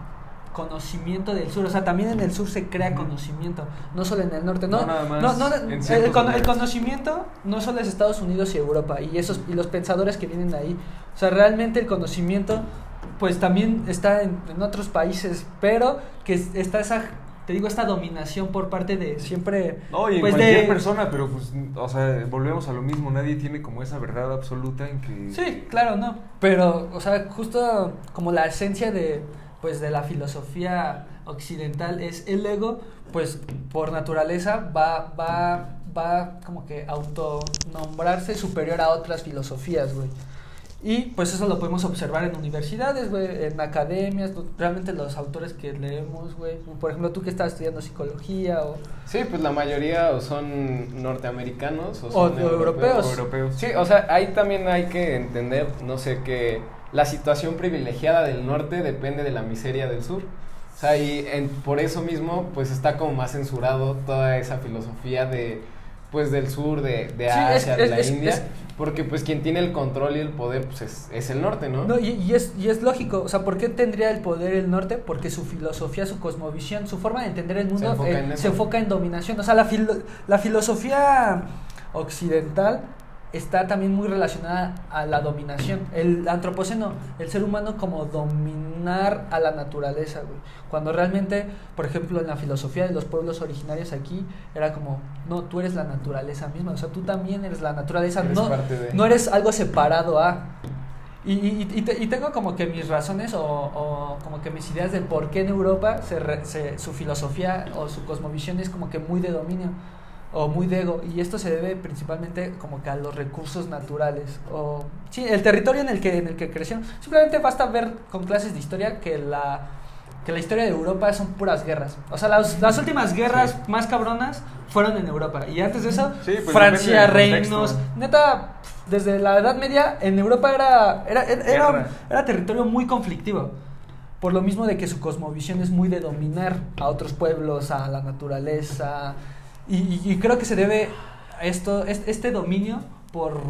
[0.52, 3.64] conocimiento del sur, o sea, también en el sur se crea conocimiento,
[3.94, 7.60] no solo en el norte, no, No nada más no, no, el, el conocimiento no
[7.60, 10.76] solo es Estados Unidos y Europa y esos y los pensadores que vienen de ahí,
[11.14, 12.60] o sea, realmente el conocimiento
[13.18, 17.04] pues también está en, en otros países, pero que es- está esa
[17.46, 21.28] te digo esta dominación por parte de siempre No, y pues cualquier de persona, pero
[21.28, 25.30] pues, o sea, volvemos a lo mismo, nadie tiene como esa verdad absoluta en que...
[25.34, 26.16] Sí, claro, no.
[26.38, 29.24] Pero, o sea, justo como la esencia de,
[29.60, 32.80] pues, de la filosofía occidental es el ego,
[33.12, 33.40] pues,
[33.72, 40.08] por naturaleza va, va, va como que autonombrarse superior a otras filosofías, güey.
[40.82, 45.74] Y pues eso lo podemos observar en universidades, güey, en academias, realmente los autores que
[45.74, 46.56] leemos, güey.
[46.80, 48.78] Por ejemplo, tú que estás estudiando psicología o...
[49.04, 53.10] Sí, pues la mayoría o son norteamericanos o son europeos.
[53.10, 53.56] Europeos.
[53.56, 56.62] Sí, o sea, ahí también hay que entender, no sé, que
[56.92, 60.22] la situación privilegiada del norte depende de la miseria del sur.
[60.22, 65.26] O sea, y en- por eso mismo, pues está como más censurado toda esa filosofía
[65.26, 65.60] de,
[66.10, 68.42] pues del sur, de, de Sí, Asia, es- de es- la es- India,
[68.78, 71.84] porque pues quien tiene el control y el poder, pues es, es el norte, ¿no?
[71.84, 74.70] No, y, y es, y es lógico, o sea, ¿por qué tendría el poder el
[74.70, 74.96] norte?
[74.96, 78.48] Porque su filosofía, su cosmovisión, su forma de entender el mundo enfoca eh, en se
[78.48, 79.38] enfoca en dominación.
[79.38, 81.42] O sea, la, filo- la filosofía
[81.92, 82.80] occidental
[83.32, 85.80] está también muy relacionada a la dominación.
[85.94, 90.38] El antropoceno, el ser humano como dominar a la naturaleza, güey.
[90.70, 91.46] Cuando realmente,
[91.76, 94.24] por ejemplo, en la filosofía de los pueblos originarios aquí,
[94.54, 98.20] era como, no, tú eres la naturaleza misma, o sea, tú también eres la naturaleza,
[98.20, 100.46] Eres no, de- no eres algo separado a...
[101.24, 104.70] Y, y, y te- y tengo como que mis razones o, o como que mis
[104.70, 108.70] ideas del por qué en Europa se re- se- su filosofía o su cosmovisión es
[108.70, 109.68] como que muy de dominio
[110.32, 114.38] o muy de ego y esto se debe principalmente como que a los recursos naturales
[114.52, 118.24] o sí el territorio en el que en el que crecieron simplemente basta ver con
[118.24, 119.62] clases de historia que la
[120.24, 121.96] que la historia de Europa son puras guerras.
[122.10, 126.12] O sea las, las últimas guerras más cabronas fueron en Europa y antes de eso
[126.24, 128.52] Sí, pues Francia reinos neta
[128.88, 133.50] desde la Edad Media en Europa era era, era, era- era territorio muy conflictivo
[134.20, 137.88] por lo mismo de que su cosmovisión es muy de dominar a otros pueblos, a
[137.88, 139.14] la naturaleza.
[139.68, 140.88] Y, creo que se debe
[141.38, 142.80] a esto, es- este dominio
[143.12, 143.40] por,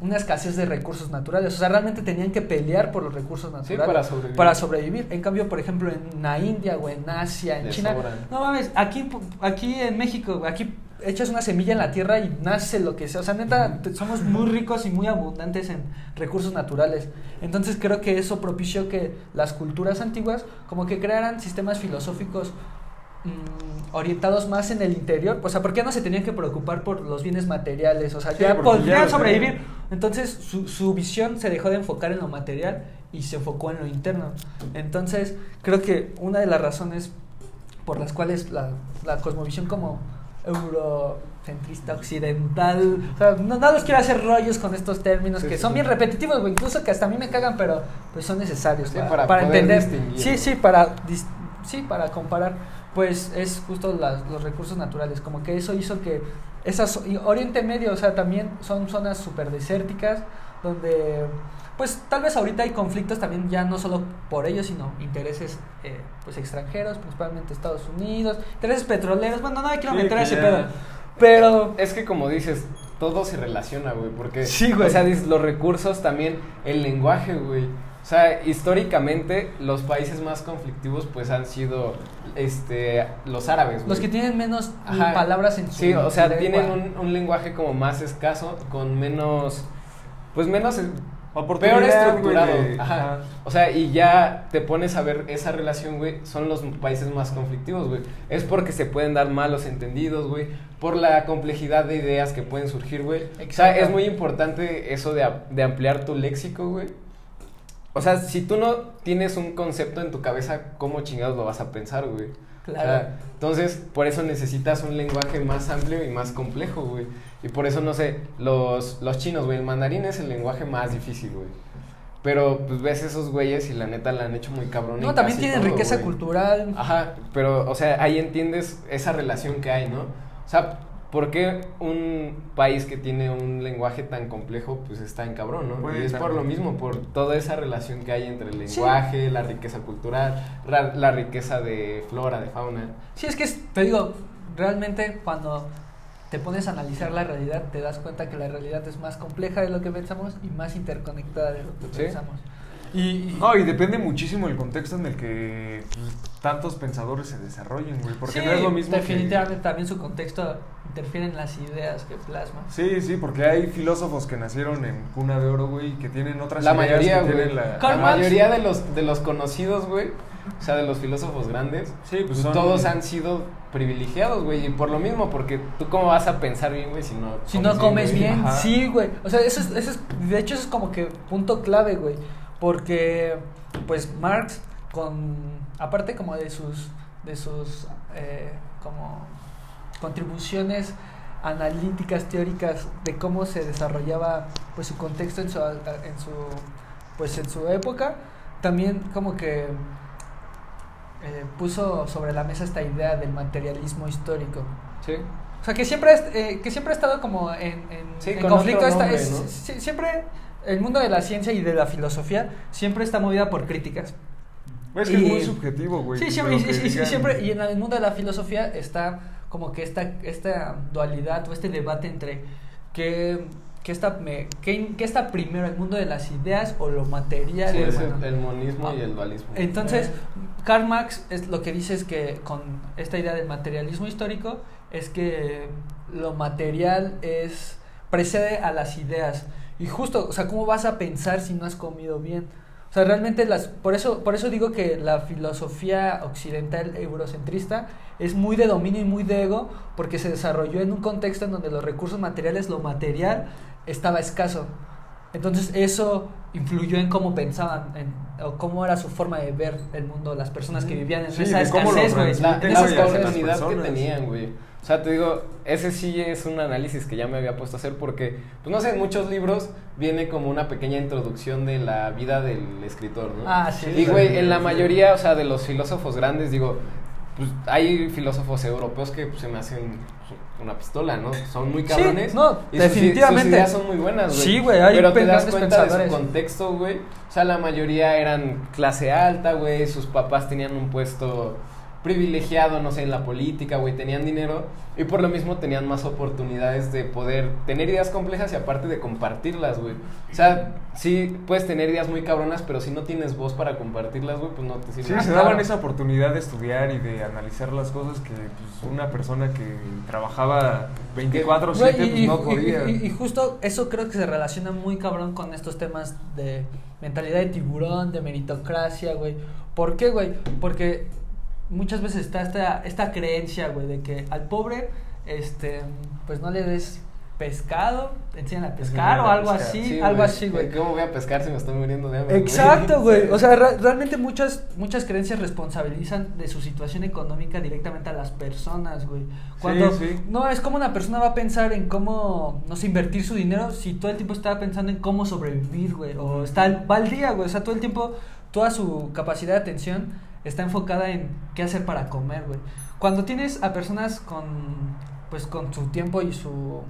[0.00, 1.54] una escasez de recursos naturales.
[1.54, 3.86] O sea, realmente tenían que pelear por los recursos naturales.
[3.86, 4.36] para sobrevivir.
[4.36, 5.06] para sobrevivir.
[5.10, 7.94] En cambio, por ejemplo, en la India o en Asia, en Les China.
[7.94, 8.12] sobran.
[8.30, 9.08] No mames, aquí,
[9.40, 13.22] aquí en México, aquí echas una semilla en la tierra y nace lo que sea.
[13.22, 15.82] O sea, neta, somos muy ricos y muy abundantes en
[16.14, 17.08] recursos naturales.
[17.40, 22.52] Entonces creo que eso propició que las culturas antiguas como que crearan sistemas filosóficos
[23.26, 25.40] mm, orientados más en el interior.
[25.42, 28.14] O sea, ¿por qué no se tenían que preocupar por los bienes materiales?
[28.14, 29.60] O sea, Sí, ya podrían sobrevivir.
[29.90, 33.78] Entonces su, su visión se dejó de enfocar en lo material y se enfocó en
[33.78, 34.32] lo interno.
[34.74, 37.12] Entonces creo que una de las razones
[37.84, 38.70] por las cuales la,
[39.04, 40.00] la cosmovisión como
[40.44, 45.56] eurocentrista occidental, o sea, no, no los quiero hacer rollos con estos términos Sí, que
[45.56, 45.62] sí.
[45.62, 47.82] son bien repetitivos, incluso que hasta a mí me cagan, pero
[48.12, 49.82] pues son necesarios Sí, para, para entender.
[50.16, 50.96] Sí, sí, para
[51.64, 52.54] sí, para comparar,
[52.96, 56.20] pues es justo las- los recursos naturales, como que eso hizo que
[56.64, 60.20] esas y Oriente Medio, o sea, también son zonas súper desérticas
[60.64, 61.26] donde
[61.76, 64.00] pues tal vez ahorita hay conflictos también ya no solo
[64.30, 69.90] por ellos, sino intereses eh, pues extranjeros, principalmente Estados Unidos, intereses petroleros, bueno, no quiero
[69.90, 70.64] Sí, meter a que ese pedo,
[71.18, 72.64] pero Es que como dices,
[72.98, 74.46] todo se relaciona, güey, porque...
[74.46, 74.88] Sí, güey.
[74.88, 77.64] O sea, dices, los recursos también, el lenguaje, güey.
[77.66, 81.94] O sea, históricamente los países más conflictivos pues han sido
[82.36, 83.88] este los árabes, güey.
[83.88, 85.12] los que tienen menos Ajá.
[85.14, 86.38] palabras en su Sí, o sea, lengua.
[86.40, 89.64] tienen un, un lenguaje como más escaso, con menos...
[90.34, 90.80] Pues menos...
[91.60, 92.52] Peor estructurado.
[92.78, 93.18] Ajá.
[93.44, 96.24] O sea, y ya te pones a ver esa relación, güey.
[96.24, 98.00] Son los países más conflictivos, güey.
[98.30, 100.48] Es porque se pueden dar malos entendidos, güey.
[100.80, 103.24] Por la complejidad de ideas que pueden surgir, güey.
[103.24, 106.86] O sea, es muy importante eso de, de ampliar tu léxico, güey.
[107.96, 108.74] O sea, si tú no
[109.04, 112.28] tienes un concepto en tu cabeza, ¿cómo chingados lo vas a pensar, güey?
[112.62, 112.78] Claro.
[112.78, 117.06] O sea, entonces, por eso necesitas un lenguaje más amplio y más complejo, güey.
[117.42, 120.92] Y por eso, no sé, los, los chinos, güey, el mandarín es el lenguaje más
[120.92, 121.46] difícil, güey.
[122.22, 125.00] Pero, pues, ves esos güeyes y la neta la han hecho muy cabrón.
[125.00, 126.04] no, también tienen todo, riqueza güey.
[126.04, 126.74] cultural.
[126.76, 130.00] Ajá, pero, o sea, ahí entiendes esa relación que hay, ¿no?
[130.00, 130.80] O sea,
[131.10, 135.96] ¿por qué un país que tiene un lenguaje tan complejo, pues está en cabrón, ¿no?
[135.96, 138.76] Y es por lo mismo, por toda esa relación que hay entre el Sí.
[138.80, 142.88] lenguaje, la riqueza cultural, ra- la riqueza de flora, de fauna.
[143.14, 144.14] Sí, es que es- te digo,
[144.56, 145.68] realmente cuando
[146.30, 149.60] te pones a analizar la realidad, te das cuenta que la realidad es más compleja
[149.62, 152.02] de lo que pensamos y más interconectada de lo que Sí.
[152.02, 152.34] pensamos.
[152.96, 158.00] Y, No, y depende muchísimo el contexto en el que pues, tantos pensadores se desarrollen,
[158.02, 158.14] güey.
[158.14, 158.92] Porque sí, no es lo mismo.
[158.94, 160.56] que- Definitivamente también su contexto
[160.88, 162.60] interfiere en las ideas que plasma.
[162.70, 166.40] Sí, sí, porque hay filósofos que nacieron en cuna de oro, güey, y que tienen
[166.40, 167.96] otras La ideas mayoría, que tienen la...
[168.00, 170.08] Mayoría de los, de los conocidos, güey,
[170.58, 173.42] o sea, de los filósofos grandes, Sí, pues son- todos han sido
[173.72, 177.14] privilegiados, güey, y por lo mismo, porque tú cómo vas a pensar bien, güey, si
[177.14, 178.52] no Si no comes bien, Ajá.
[178.52, 179.10] sí, güey.
[179.22, 179.98] O sea, eso es, eso es,
[180.30, 182.14] de hecho, eso es como que punto clave, güey.
[182.60, 183.38] Porque,
[183.86, 184.60] pues, Marx,
[184.92, 185.36] con,
[185.78, 186.88] aparte como de sus,
[187.24, 188.52] de sus, eh,
[188.82, 189.20] como,
[190.00, 190.94] contribuciones
[191.42, 196.30] analíticas, teóricas, de cómo se desarrollaba, pues, su contexto en su, en su,
[197.18, 198.14] pues, en su época,
[198.62, 199.66] también como que
[201.22, 204.62] eh, puso sobre la mesa esta idea del materialismo histórico.
[205.04, 205.14] Sí.
[205.60, 208.50] O sea, que siempre, eh, que siempre ha estado como en, en- Sí, en con
[208.50, 208.78] conflicto.
[208.78, 210.24] otro esta- nombre, es- siempre
[210.66, 214.14] el mundo de la ciencia y de la filosofía siempre está movida por críticas.
[214.94, 216.18] Es que y- es muy subjetivo, güey.
[216.20, 219.72] Sí, siempre, y, y- y siempre, y en el mundo de la filosofía está como
[219.72, 222.44] que esta, esta dualidad o este debate entre
[222.92, 223.46] qué,
[223.82, 227.72] qué está, me- qué- qué está primero, el mundo de las ideas o lo material.
[227.72, 229.04] Sí, es el, Bueno, el monismo y Ah.
[229.04, 229.48] el dualismo.
[229.54, 230.10] entonces,
[230.64, 232.62] Karl Marx es lo que dice es que con
[232.96, 235.68] esta idea del materialismo histórico es que
[236.12, 237.78] lo material es
[238.10, 239.46] precede a las ideas.
[239.78, 242.46] Y justo, o sea, ¿cómo vas a pensar si no has comido bien?
[242.90, 247.88] O sea, realmente las por eso por eso digo que la filosofía occidental eurocentrista
[248.18, 251.50] es muy de dominio y muy de ego porque se desarrolló en un contexto en
[251.50, 253.46] donde los recursos materiales, lo material
[253.86, 254.66] estaba escaso.
[255.34, 260.04] Entonces eso influyó en cómo pensaban en- o cómo era su forma de ver el
[260.04, 262.34] mundo, las personas que vivían en Sí, esa escasez, güey.
[262.40, 264.52] la, la oportunidad que tenían, güey.
[264.86, 267.78] O sea, te digo, ese sí es un análisis que ya me había puesto a
[267.80, 272.10] hacer porque, pues no sé, en muchos libros viene como una pequeña introducción de la
[272.10, 273.42] vida del escritor, ¿no?
[273.48, 273.90] Ah, sí.
[273.96, 276.76] Y, güey, en la mayoría, o sea, de los filósofos grandes, digo,
[277.36, 279.98] pues hay filósofos europeos que pues, se me hacen
[280.28, 281.32] pues, una pistola, ¿no?
[281.52, 282.32] Son muy Sí, cabrones.
[282.32, 283.42] no, y sus i- definitivamente.
[283.42, 284.40] Sus, ideas son muy buenas, güey.
[284.46, 286.98] Sí, güey, hay Pero te das cuenta de su contexto, güey.
[286.98, 289.84] O sea, la mayoría eran clase alta, güey.
[289.88, 291.56] Sus papás tenían un puesto,
[292.06, 294.64] privilegiado, no sé, en la política, güey, tenían dinero
[294.96, 298.98] y por lo mismo tenían más oportunidades de poder tener ideas complejas y aparte de
[299.00, 299.94] compartirlas, güey.
[300.30, 304.38] O sea, sí puedes tener ideas muy cabronas, pero si no tienes voz para compartirlas,
[304.38, 305.20] güey, pues no te sirve.
[305.20, 309.10] Sí, se daban esa oportunidad de estudiar y de analizar las cosas que pues, una
[309.10, 309.64] persona que
[310.06, 312.88] trabajaba 24 Güey, 7 y, pues no y- podía.
[312.88, 316.64] y- y justo eso creo que se relaciona muy cabrón con estos temas de
[317.02, 319.36] mentalidad de tiburón, de meritocracia, güey.
[319.74, 320.32] ¿Por qué, güey?
[320.60, 321.06] Porque
[321.70, 324.90] muchas veces está esta, esta creencia, güey, de que al pobre,
[325.26, 325.82] este,
[326.26, 327.00] pues no le des
[327.38, 329.68] pescado, te enseñan a pescar o algo pescar.
[329.68, 330.28] así, Sí, algo güey.
[330.30, 330.70] así, güey.
[330.70, 332.38] ¿Cómo voy a pescar si me estoy muriendo de hambre?
[332.38, 333.28] Exacto, güey.
[333.28, 338.30] O sea, re- realmente muchas, muchas creencias responsabilizan de su situación económica directamente a las
[338.30, 339.22] personas, güey.
[339.60, 340.18] Cuando sí.
[340.30, 343.70] no es como una persona va a pensar en cómo, no sé, invertir su dinero
[343.70, 346.16] si todo el tiempo está pensando en cómo sobrevivir, güey.
[346.16, 347.44] O está va al día, güey.
[347.44, 348.14] O sea, todo el tiempo,
[348.50, 352.58] toda su capacidad de atención está enfocada en qué hacer para comer, güey.
[352.98, 354.44] Cuando tienes a personas con,
[355.30, 356.82] pues, con su tiempo y su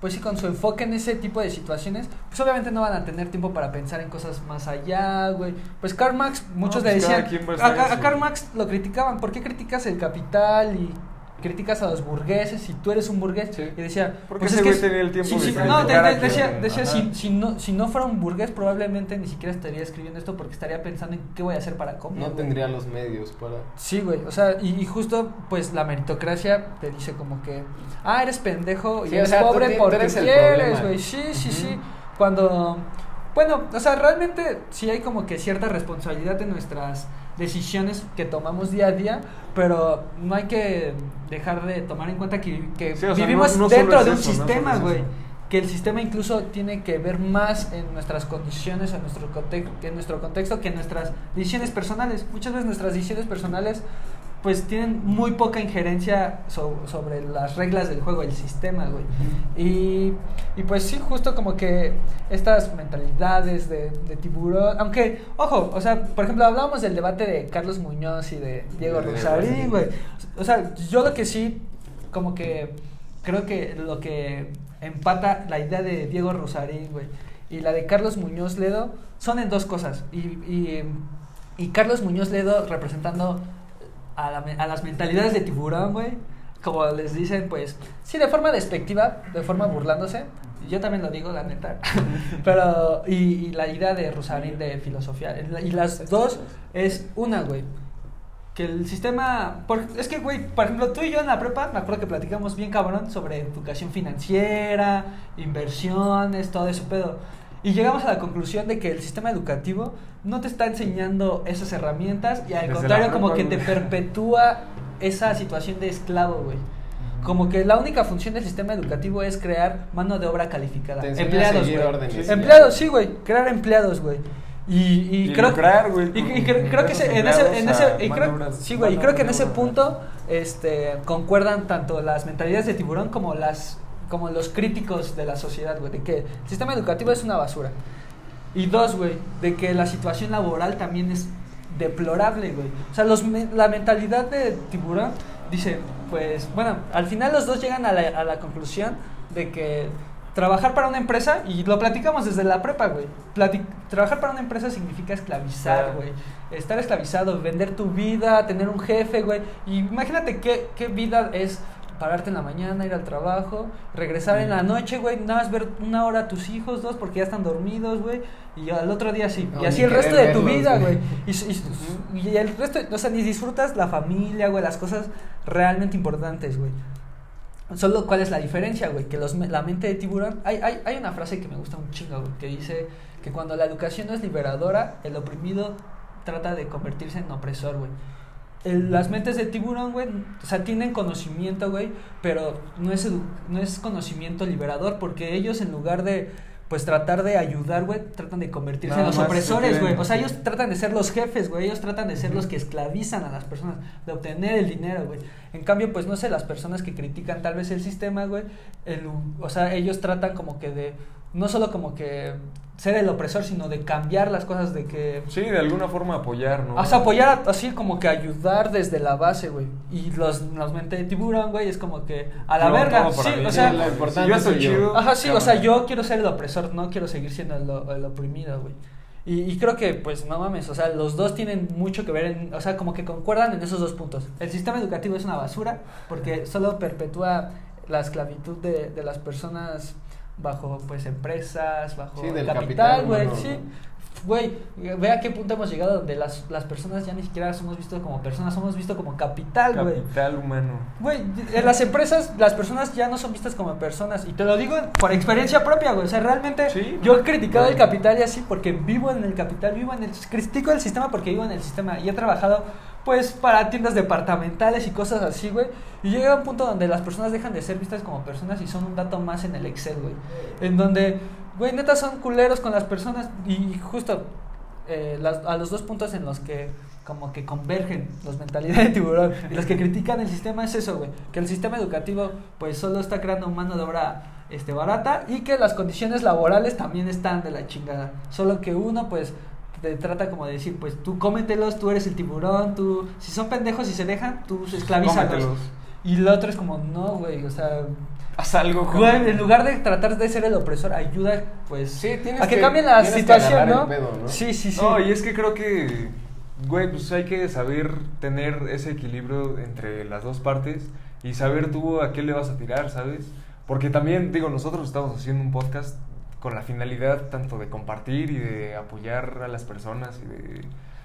[0.00, 3.04] pues sí, con su enfoque en ese tipo de situaciones, pues obviamente no van a
[3.04, 5.56] tener tiempo para pensar en cosas más allá, güey.
[5.80, 9.18] Pues Karl Marx, muchos pues le cada decían, a a, a- Karl Marx lo criticaban,
[9.18, 10.94] ¿por qué criticas el capital y
[11.40, 13.50] criticas a los burgueses si tú eres un burgués?
[13.54, 13.62] Sí.
[13.76, 16.84] Y decía, Porque pues ese es que el tiempo sí, sí, no, de- de- decía,
[16.84, 20.54] si, si no, si no fuera un burgués probablemente ni siquiera estaría escribiendo esto porque
[20.54, 22.18] estaría pensando en qué voy a hacer para comer.
[22.20, 22.36] No güey".
[22.36, 23.54] tendría los medios para...
[23.76, 27.62] Sí, güey, o sea, y, y justo pues la meritocracia te dice como que,
[28.04, 30.98] ah, eres pendejo y o eres sea, pobre tú porque eres quieres, güey.
[30.98, 31.78] Sí, sí, sí.
[32.18, 32.78] Cuando,
[33.34, 37.06] bueno, o sea, realmente sí hay como que cierta responsabilidad en nuestras
[37.36, 39.20] decisiones que tomamos día a día,
[39.54, 40.94] pero no hay que
[41.30, 43.98] dejar de tomar en cuenta que, que Sí, o sea, vivimos no- no solo dentro
[44.00, 45.04] es de un eso, sistema, güey.
[45.48, 49.94] Que el sistema incluso tiene que ver más en nuestras condiciones, en nuestro, conte- en
[49.94, 52.26] nuestro contexto, que en nuestras decisiones personales.
[52.32, 53.82] Muchas veces nuestras decisiones personales
[54.42, 59.04] pues tienen muy poca injerencia so- sobre las reglas del juego, el sistema, güey.
[59.56, 60.12] Y,
[60.56, 61.92] y pues sí, justo como que
[62.30, 67.46] estas mentalidades de, de tiburón, aunque, ojo, o sea, por ejemplo, hablábamos del debate de
[67.46, 69.86] Carlos Muñoz y de Diego Rosarín, güey.
[70.36, 71.60] O sea, yo lo que sí,
[72.12, 72.74] como que
[73.24, 77.06] creo que lo que empata la idea de Diego Rosarín, güey,
[77.50, 80.04] y la de Carlos Muñoz Ledo son en dos cosas.
[80.12, 80.84] Y, y,
[81.56, 83.40] y Carlos Muñoz Ledo representando
[84.26, 86.18] a, la me- a las mentalidades de tiburón, güey.
[86.62, 90.24] Como les dicen, pues, sí, de forma despectiva, de forma burlándose.
[90.68, 91.76] Yo también lo digo, la neta.
[92.44, 95.36] Pero, y, y la idea de Rosarín de filosofía.
[95.62, 96.40] Y las dos
[96.74, 97.62] es una, güey.
[98.54, 99.64] Que el sistema.
[99.68, 102.06] por- es que, güey, por ejemplo, tú y yo en la prepa, me acuerdo que
[102.08, 105.04] platicamos bien cabrón sobre educación financiera,
[105.36, 107.18] inversiones, todo ese pedo.
[107.68, 109.92] Y llegamos a la conclusión de que el sistema educativo
[110.24, 114.60] no te está enseñando esas herramientas y al Desde contrario, como que te perpetúa
[115.00, 116.56] esa situación de esclavo, güey.
[117.22, 121.02] Como que la única función del sistema educativo es crear mano de obra calificada.
[121.02, 122.30] Te Empleados, güey.
[122.30, 123.08] Empleados, sí, güey.
[123.22, 124.18] Crear empleados, güey.
[124.66, 127.84] Y, y Y creo lucrar, güey, y, con- y creo, que en ese, en ese
[128.00, 132.66] y creo, sí, güey, y creo que en ese punto este concuerdan tanto las mentalidades
[132.66, 133.78] de tiburón como las
[134.08, 137.70] como los críticos de la sociedad, güey, de que el sistema educativo es una basura.
[138.54, 141.28] Y dos, güey, de que la situación laboral también es
[141.78, 142.68] deplorable, güey.
[142.90, 143.22] O sea, los,
[143.54, 145.12] la mentalidad de tiburón
[145.50, 145.78] dice,
[146.10, 148.96] pues, bueno, al final los dos llegan a la, a la conclusión
[149.34, 149.88] de que
[150.34, 153.06] trabajar para una empresa, y lo platicamos desde la prepa, güey,
[153.90, 156.12] trabajar para una empresa significa esclavizar, güey.
[156.52, 159.40] Estar esclavizado, vender tu vida, tener un jefe, güey.
[159.66, 161.58] Y imagínate qué, qué vida es
[161.98, 165.68] pararte en la mañana, ir al trabajo, regresar en la noche, güey, nada más ver
[165.80, 168.22] una hora a tus hijos, dos, porque ya están dormidos, güey,
[168.56, 169.48] y al otro día sí.
[169.52, 170.98] No, y así el resto de tu verlos, vida, güey.
[171.26, 175.06] Y, y- y el resto, o sea, ni disfrutas la familia, güey, las cosas
[175.46, 176.70] realmente importantes, güey.
[177.74, 180.96] Solo cuál es la diferencia, güey, que los, la mente de tiburón, hay, hay, hay
[180.96, 182.88] una frase que me gusta un chingo, güey, que dice
[183.22, 185.74] que cuando la educación no es liberadora, el oprimido
[186.24, 187.90] trata de convertirse en opresor, güey.
[188.64, 190.08] El- las mentes de tiburón, güey,
[190.42, 191.90] o sea, tienen conocimiento, güey,
[192.22, 196.32] pero no es, edu- no es conocimiento liberador, porque ellos en lugar de,
[196.68, 199.94] pues, tratar de ayudar, güey, tratan de convertirse Nada en los opresores, güey.
[199.96, 202.56] O sea, ellos tratan de ser los jefes, güey, ellos tratan de ser los que
[202.56, 205.20] esclavizan a las personas, de obtener el dinero, güey.
[205.52, 208.42] En cambio, pues, no sé, las personas que critican tal vez el sistema, güey,
[209.40, 210.94] o sea, ellos tratan como que de,
[211.32, 212.34] no solo como que
[212.78, 216.64] ser el opresor, sino de cambiar las cosas, de que Sí, de alguna forma apoyar,
[216.64, 216.76] ¿no?
[216.76, 219.66] o sea, apoyar así como que ayudar desde la base, güey.
[219.90, 223.10] Y los, los mente de tiburón, güey, es como que a la No, verga.
[223.12, 223.44] Sí, mí.
[223.44, 224.70] o sea, lo importante yo soy yo.
[224.70, 224.96] chido.
[224.96, 228.04] ajá, sí, o sea, yo quiero ser el opresor, no quiero seguir siendo el, el
[228.04, 228.74] oprimido, güey.
[229.26, 232.24] Y, y creo que, pues, no mames, o sea, los dos tienen mucho que ver,
[232.26, 234.26] en, o sea, como que concuerdan en esos dos puntos.
[234.38, 237.50] El sistema educativo es una basura porque solo perpetúa
[237.88, 239.96] la esclavitud de, de las personas
[240.42, 243.48] bajo, pues, empresas, bajo Sí, del capital, güey, sí.
[243.48, 243.88] ¿no?
[244.26, 247.76] Güey, ve a qué punto hemos llegado donde las, las personas ya ni siquiera somos
[247.76, 249.94] vistos como personas, somos vistos como capital, güey.
[250.02, 250.72] Capital humano.
[250.98, 251.20] Güey,
[251.54, 254.26] en las empresas las personas ya no son vistas como personas.
[254.26, 256.06] Y te lo digo por experiencia propia, güey.
[256.06, 256.98] O sea, realmente Sí.
[257.00, 260.10] yo he criticado el capital y así porque vivo en el capital, vivo en el...
[260.28, 262.00] Critico el sistema porque vivo en el sistema.
[262.00, 262.64] Y he trabajado,
[263.08, 265.64] pues, para tiendas departamentales y cosas así, güey.
[266.02, 268.84] Y llega un punto donde las personas dejan de ser vistas como personas y son
[268.84, 270.12] un dato más en el Excel, güey.
[270.60, 271.18] En donde,
[271.58, 273.30] güey, neta son culeros con las personas.
[273.46, 274.24] Y justo
[274.88, 276.68] eh, a los dos puntos en los que
[277.06, 280.98] como que convergen los mentalidades de tiburón y los que critican el sistema es eso,
[280.98, 285.40] güey, que el sistema educativo pues solo está creando mano de obra este barata y
[285.40, 289.32] que las condiciones laborales también están de la chingada, solo que uno pues
[289.82, 293.48] te trata como de decir, pues tú cómetelos, tú eres el tiburón, tú si son
[293.48, 295.58] pendejos y se dejan, tú esclavízalos.
[296.04, 297.82] Y el otro es como, no, güey, o sea,
[298.36, 302.40] Haz algo, güey, en lugar de tratar de ser el opresor, ayuda pues Sí, tienes
[302.40, 303.88] a que, que- cambie la situación, ¿no?
[303.88, 304.28] pedo, ¿no?
[304.28, 304.80] Sí, sí, sí.
[304.80, 306.08] No, y es que creo que,
[306.68, 310.86] güey, pues hay que saber tener ese equilibrio entre las dos partes
[311.24, 313.26] y saber tú a qué le vas a tirar, ¿sabes?
[313.66, 315.96] Porque también, digo, nosotros estamos haciendo un podcast
[316.40, 320.60] con la finalidad tanto de compartir y de apoyar a las personas y de...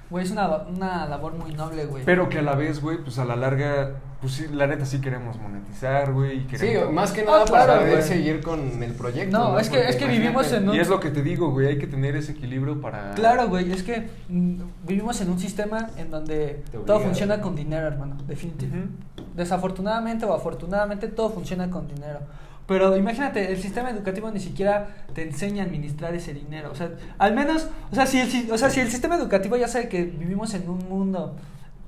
[0.10, 2.04] Güey, es una, una labor muy noble, güey.
[2.06, 5.02] Pero que a la vez, güey, pues a la larga, pues sí, la neta sí
[5.02, 6.40] queremos monetizar, güey.
[6.40, 8.08] y Sí, queremos- más que Ah, nada para claro, poder güey.
[8.08, 9.36] seguir con el proyecto.
[9.36, 11.50] No, es que- Porque es que vivimos en un- Y es lo que te digo,
[11.50, 13.12] güey, hay que tener ese equilibrio para...
[13.16, 17.44] Claro, güey, es que mm, vivimos en un sistema en donde todo funciona güey.
[17.44, 18.94] con dinero, hermano, definitivamente.
[19.36, 22.20] Desafortunadamente o afortunadamente todo funciona con dinero.
[22.66, 26.70] Pero imagínate, el sistema educativo ni siquiera te enseña a administrar ese dinero.
[26.72, 29.68] O sea, al menos, o sea, si el, o sea, si el sistema educativo ya
[29.68, 31.36] sabe que vivimos en un mundo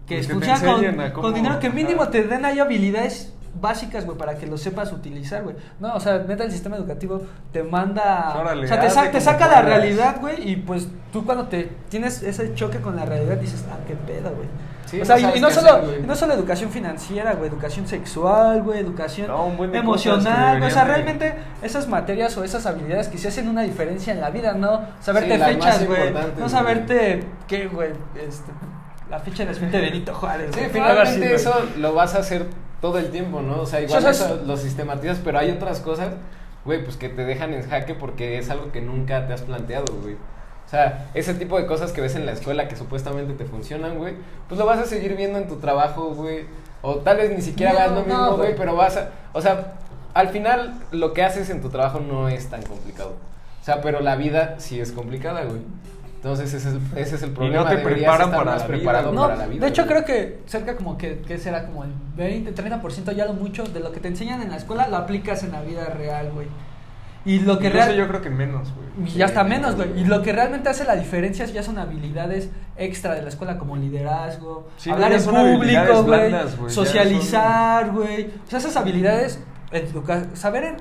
[0.05, 0.83] que Pues funciona con,
[1.13, 2.11] cómo- con dinero, que mínimo ajá.
[2.11, 5.55] te den ahí habilidades básicas, güey, para que lo sepas utilizar, güey.
[5.79, 7.21] No, o sea, neta, el sistema educativo
[7.53, 8.35] te manda...
[8.37, 12.21] Órale, o sea, te, sa- saca la realidad, güey, y pues tú cuando te tienes
[12.21, 14.47] ese choque con la realidad dices, ah, qué pedo, güey.
[14.85, 17.33] Sí, o no sea, y- sabes y, no solo, hacer, y no solo educación financiera,
[17.33, 22.65] güey, educación sexual, güey, educación No, cosas emocional, o sea, realmente esas materias o esas
[22.65, 26.49] habilidades que sí hacen una diferencia en la vida, no saberte Sí, fechas, güey, no
[26.49, 28.51] saberte qué, güey, este,
[29.09, 30.51] la fecha de nacimiento de Benito Juárez.
[30.53, 32.47] Sí, finalmente eso lo vas a hacer
[32.81, 33.61] todo el tiempo, ¿no?
[33.61, 36.09] O sea, igual O sea, eso es- lo sistematizas, pero hay otras cosas,
[36.63, 39.85] güey, pues que te dejan en jaque porque es algo que nunca te has planteado,
[40.01, 40.15] güey.
[40.65, 43.97] O sea, ese tipo de cosas que ves en la escuela que supuestamente te funcionan,
[43.97, 44.15] güey,
[44.47, 46.45] pues lo vas a seguir viendo en tu trabajo, güey.
[46.81, 48.55] O tal vez ni siquiera No, hagas lo no, mismo, güey, güey.
[48.55, 49.09] pero vas a...
[49.33, 49.73] O sea,
[50.13, 53.13] al final lo que haces en tu trabajo no es tan complicado.
[53.61, 55.61] O sea, pero la vida sí es complicada, güey.
[56.15, 57.69] Entonces ese es el, ese es el problema.
[57.69, 59.61] te deberías preparan estar para más la vida, preparado No, para la vida.
[59.61, 59.93] de hecho güey.
[59.93, 63.79] creo que cerca como que, que será como el 20, 30% ya lo mucho de
[63.79, 66.47] lo que te enseñan en la escuela lo aplicas en la vida real, güey.
[67.25, 69.09] Y lo que Incluso real- yo creo que menos, güey.
[69.09, 69.99] Y ya está menos, güey.
[69.99, 73.75] Y lo que realmente hace la diferencia ya son habilidades extra de la escuela, como
[73.75, 76.31] liderazgo, Sí, hablar en público, güey,
[76.69, 78.27] socializar, güey.
[78.45, 79.39] O sea, esas habilidades,
[80.33, 80.77] saber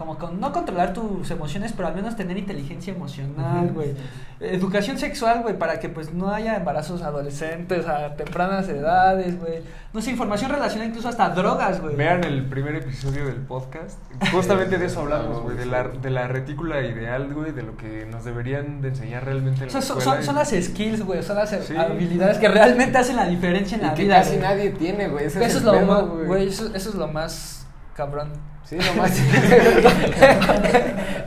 [0.00, 3.94] como, con- no controlar tus emociones, pero al menos tener inteligencia emocional, güey.
[4.40, 9.62] Educación sexual, güey, para que pues no haya embarazos adolescentes a tempranas edades, güey.
[9.92, 11.94] No sé, información relacionada incluso hasta drogas, güey.
[11.96, 13.98] Vean el primer episodio del podcast.
[14.32, 15.56] Justamente de eso hablamos, güey.
[15.58, 17.52] De la, de la retícula ideal, güey.
[17.52, 20.48] De lo que nos deberían de enseñar realmente en O la son, son- son las
[20.50, 21.76] skills, güey, son las Sí.
[21.76, 24.16] habilidades que realmente hacen la diferencia en Y la que vida.
[24.16, 25.26] casi nadie tiene, güey.
[25.26, 28.30] Eso es el lo pedo, más, güey, eso, eso es lo más cabrón.
[28.64, 29.10] Sí, lo más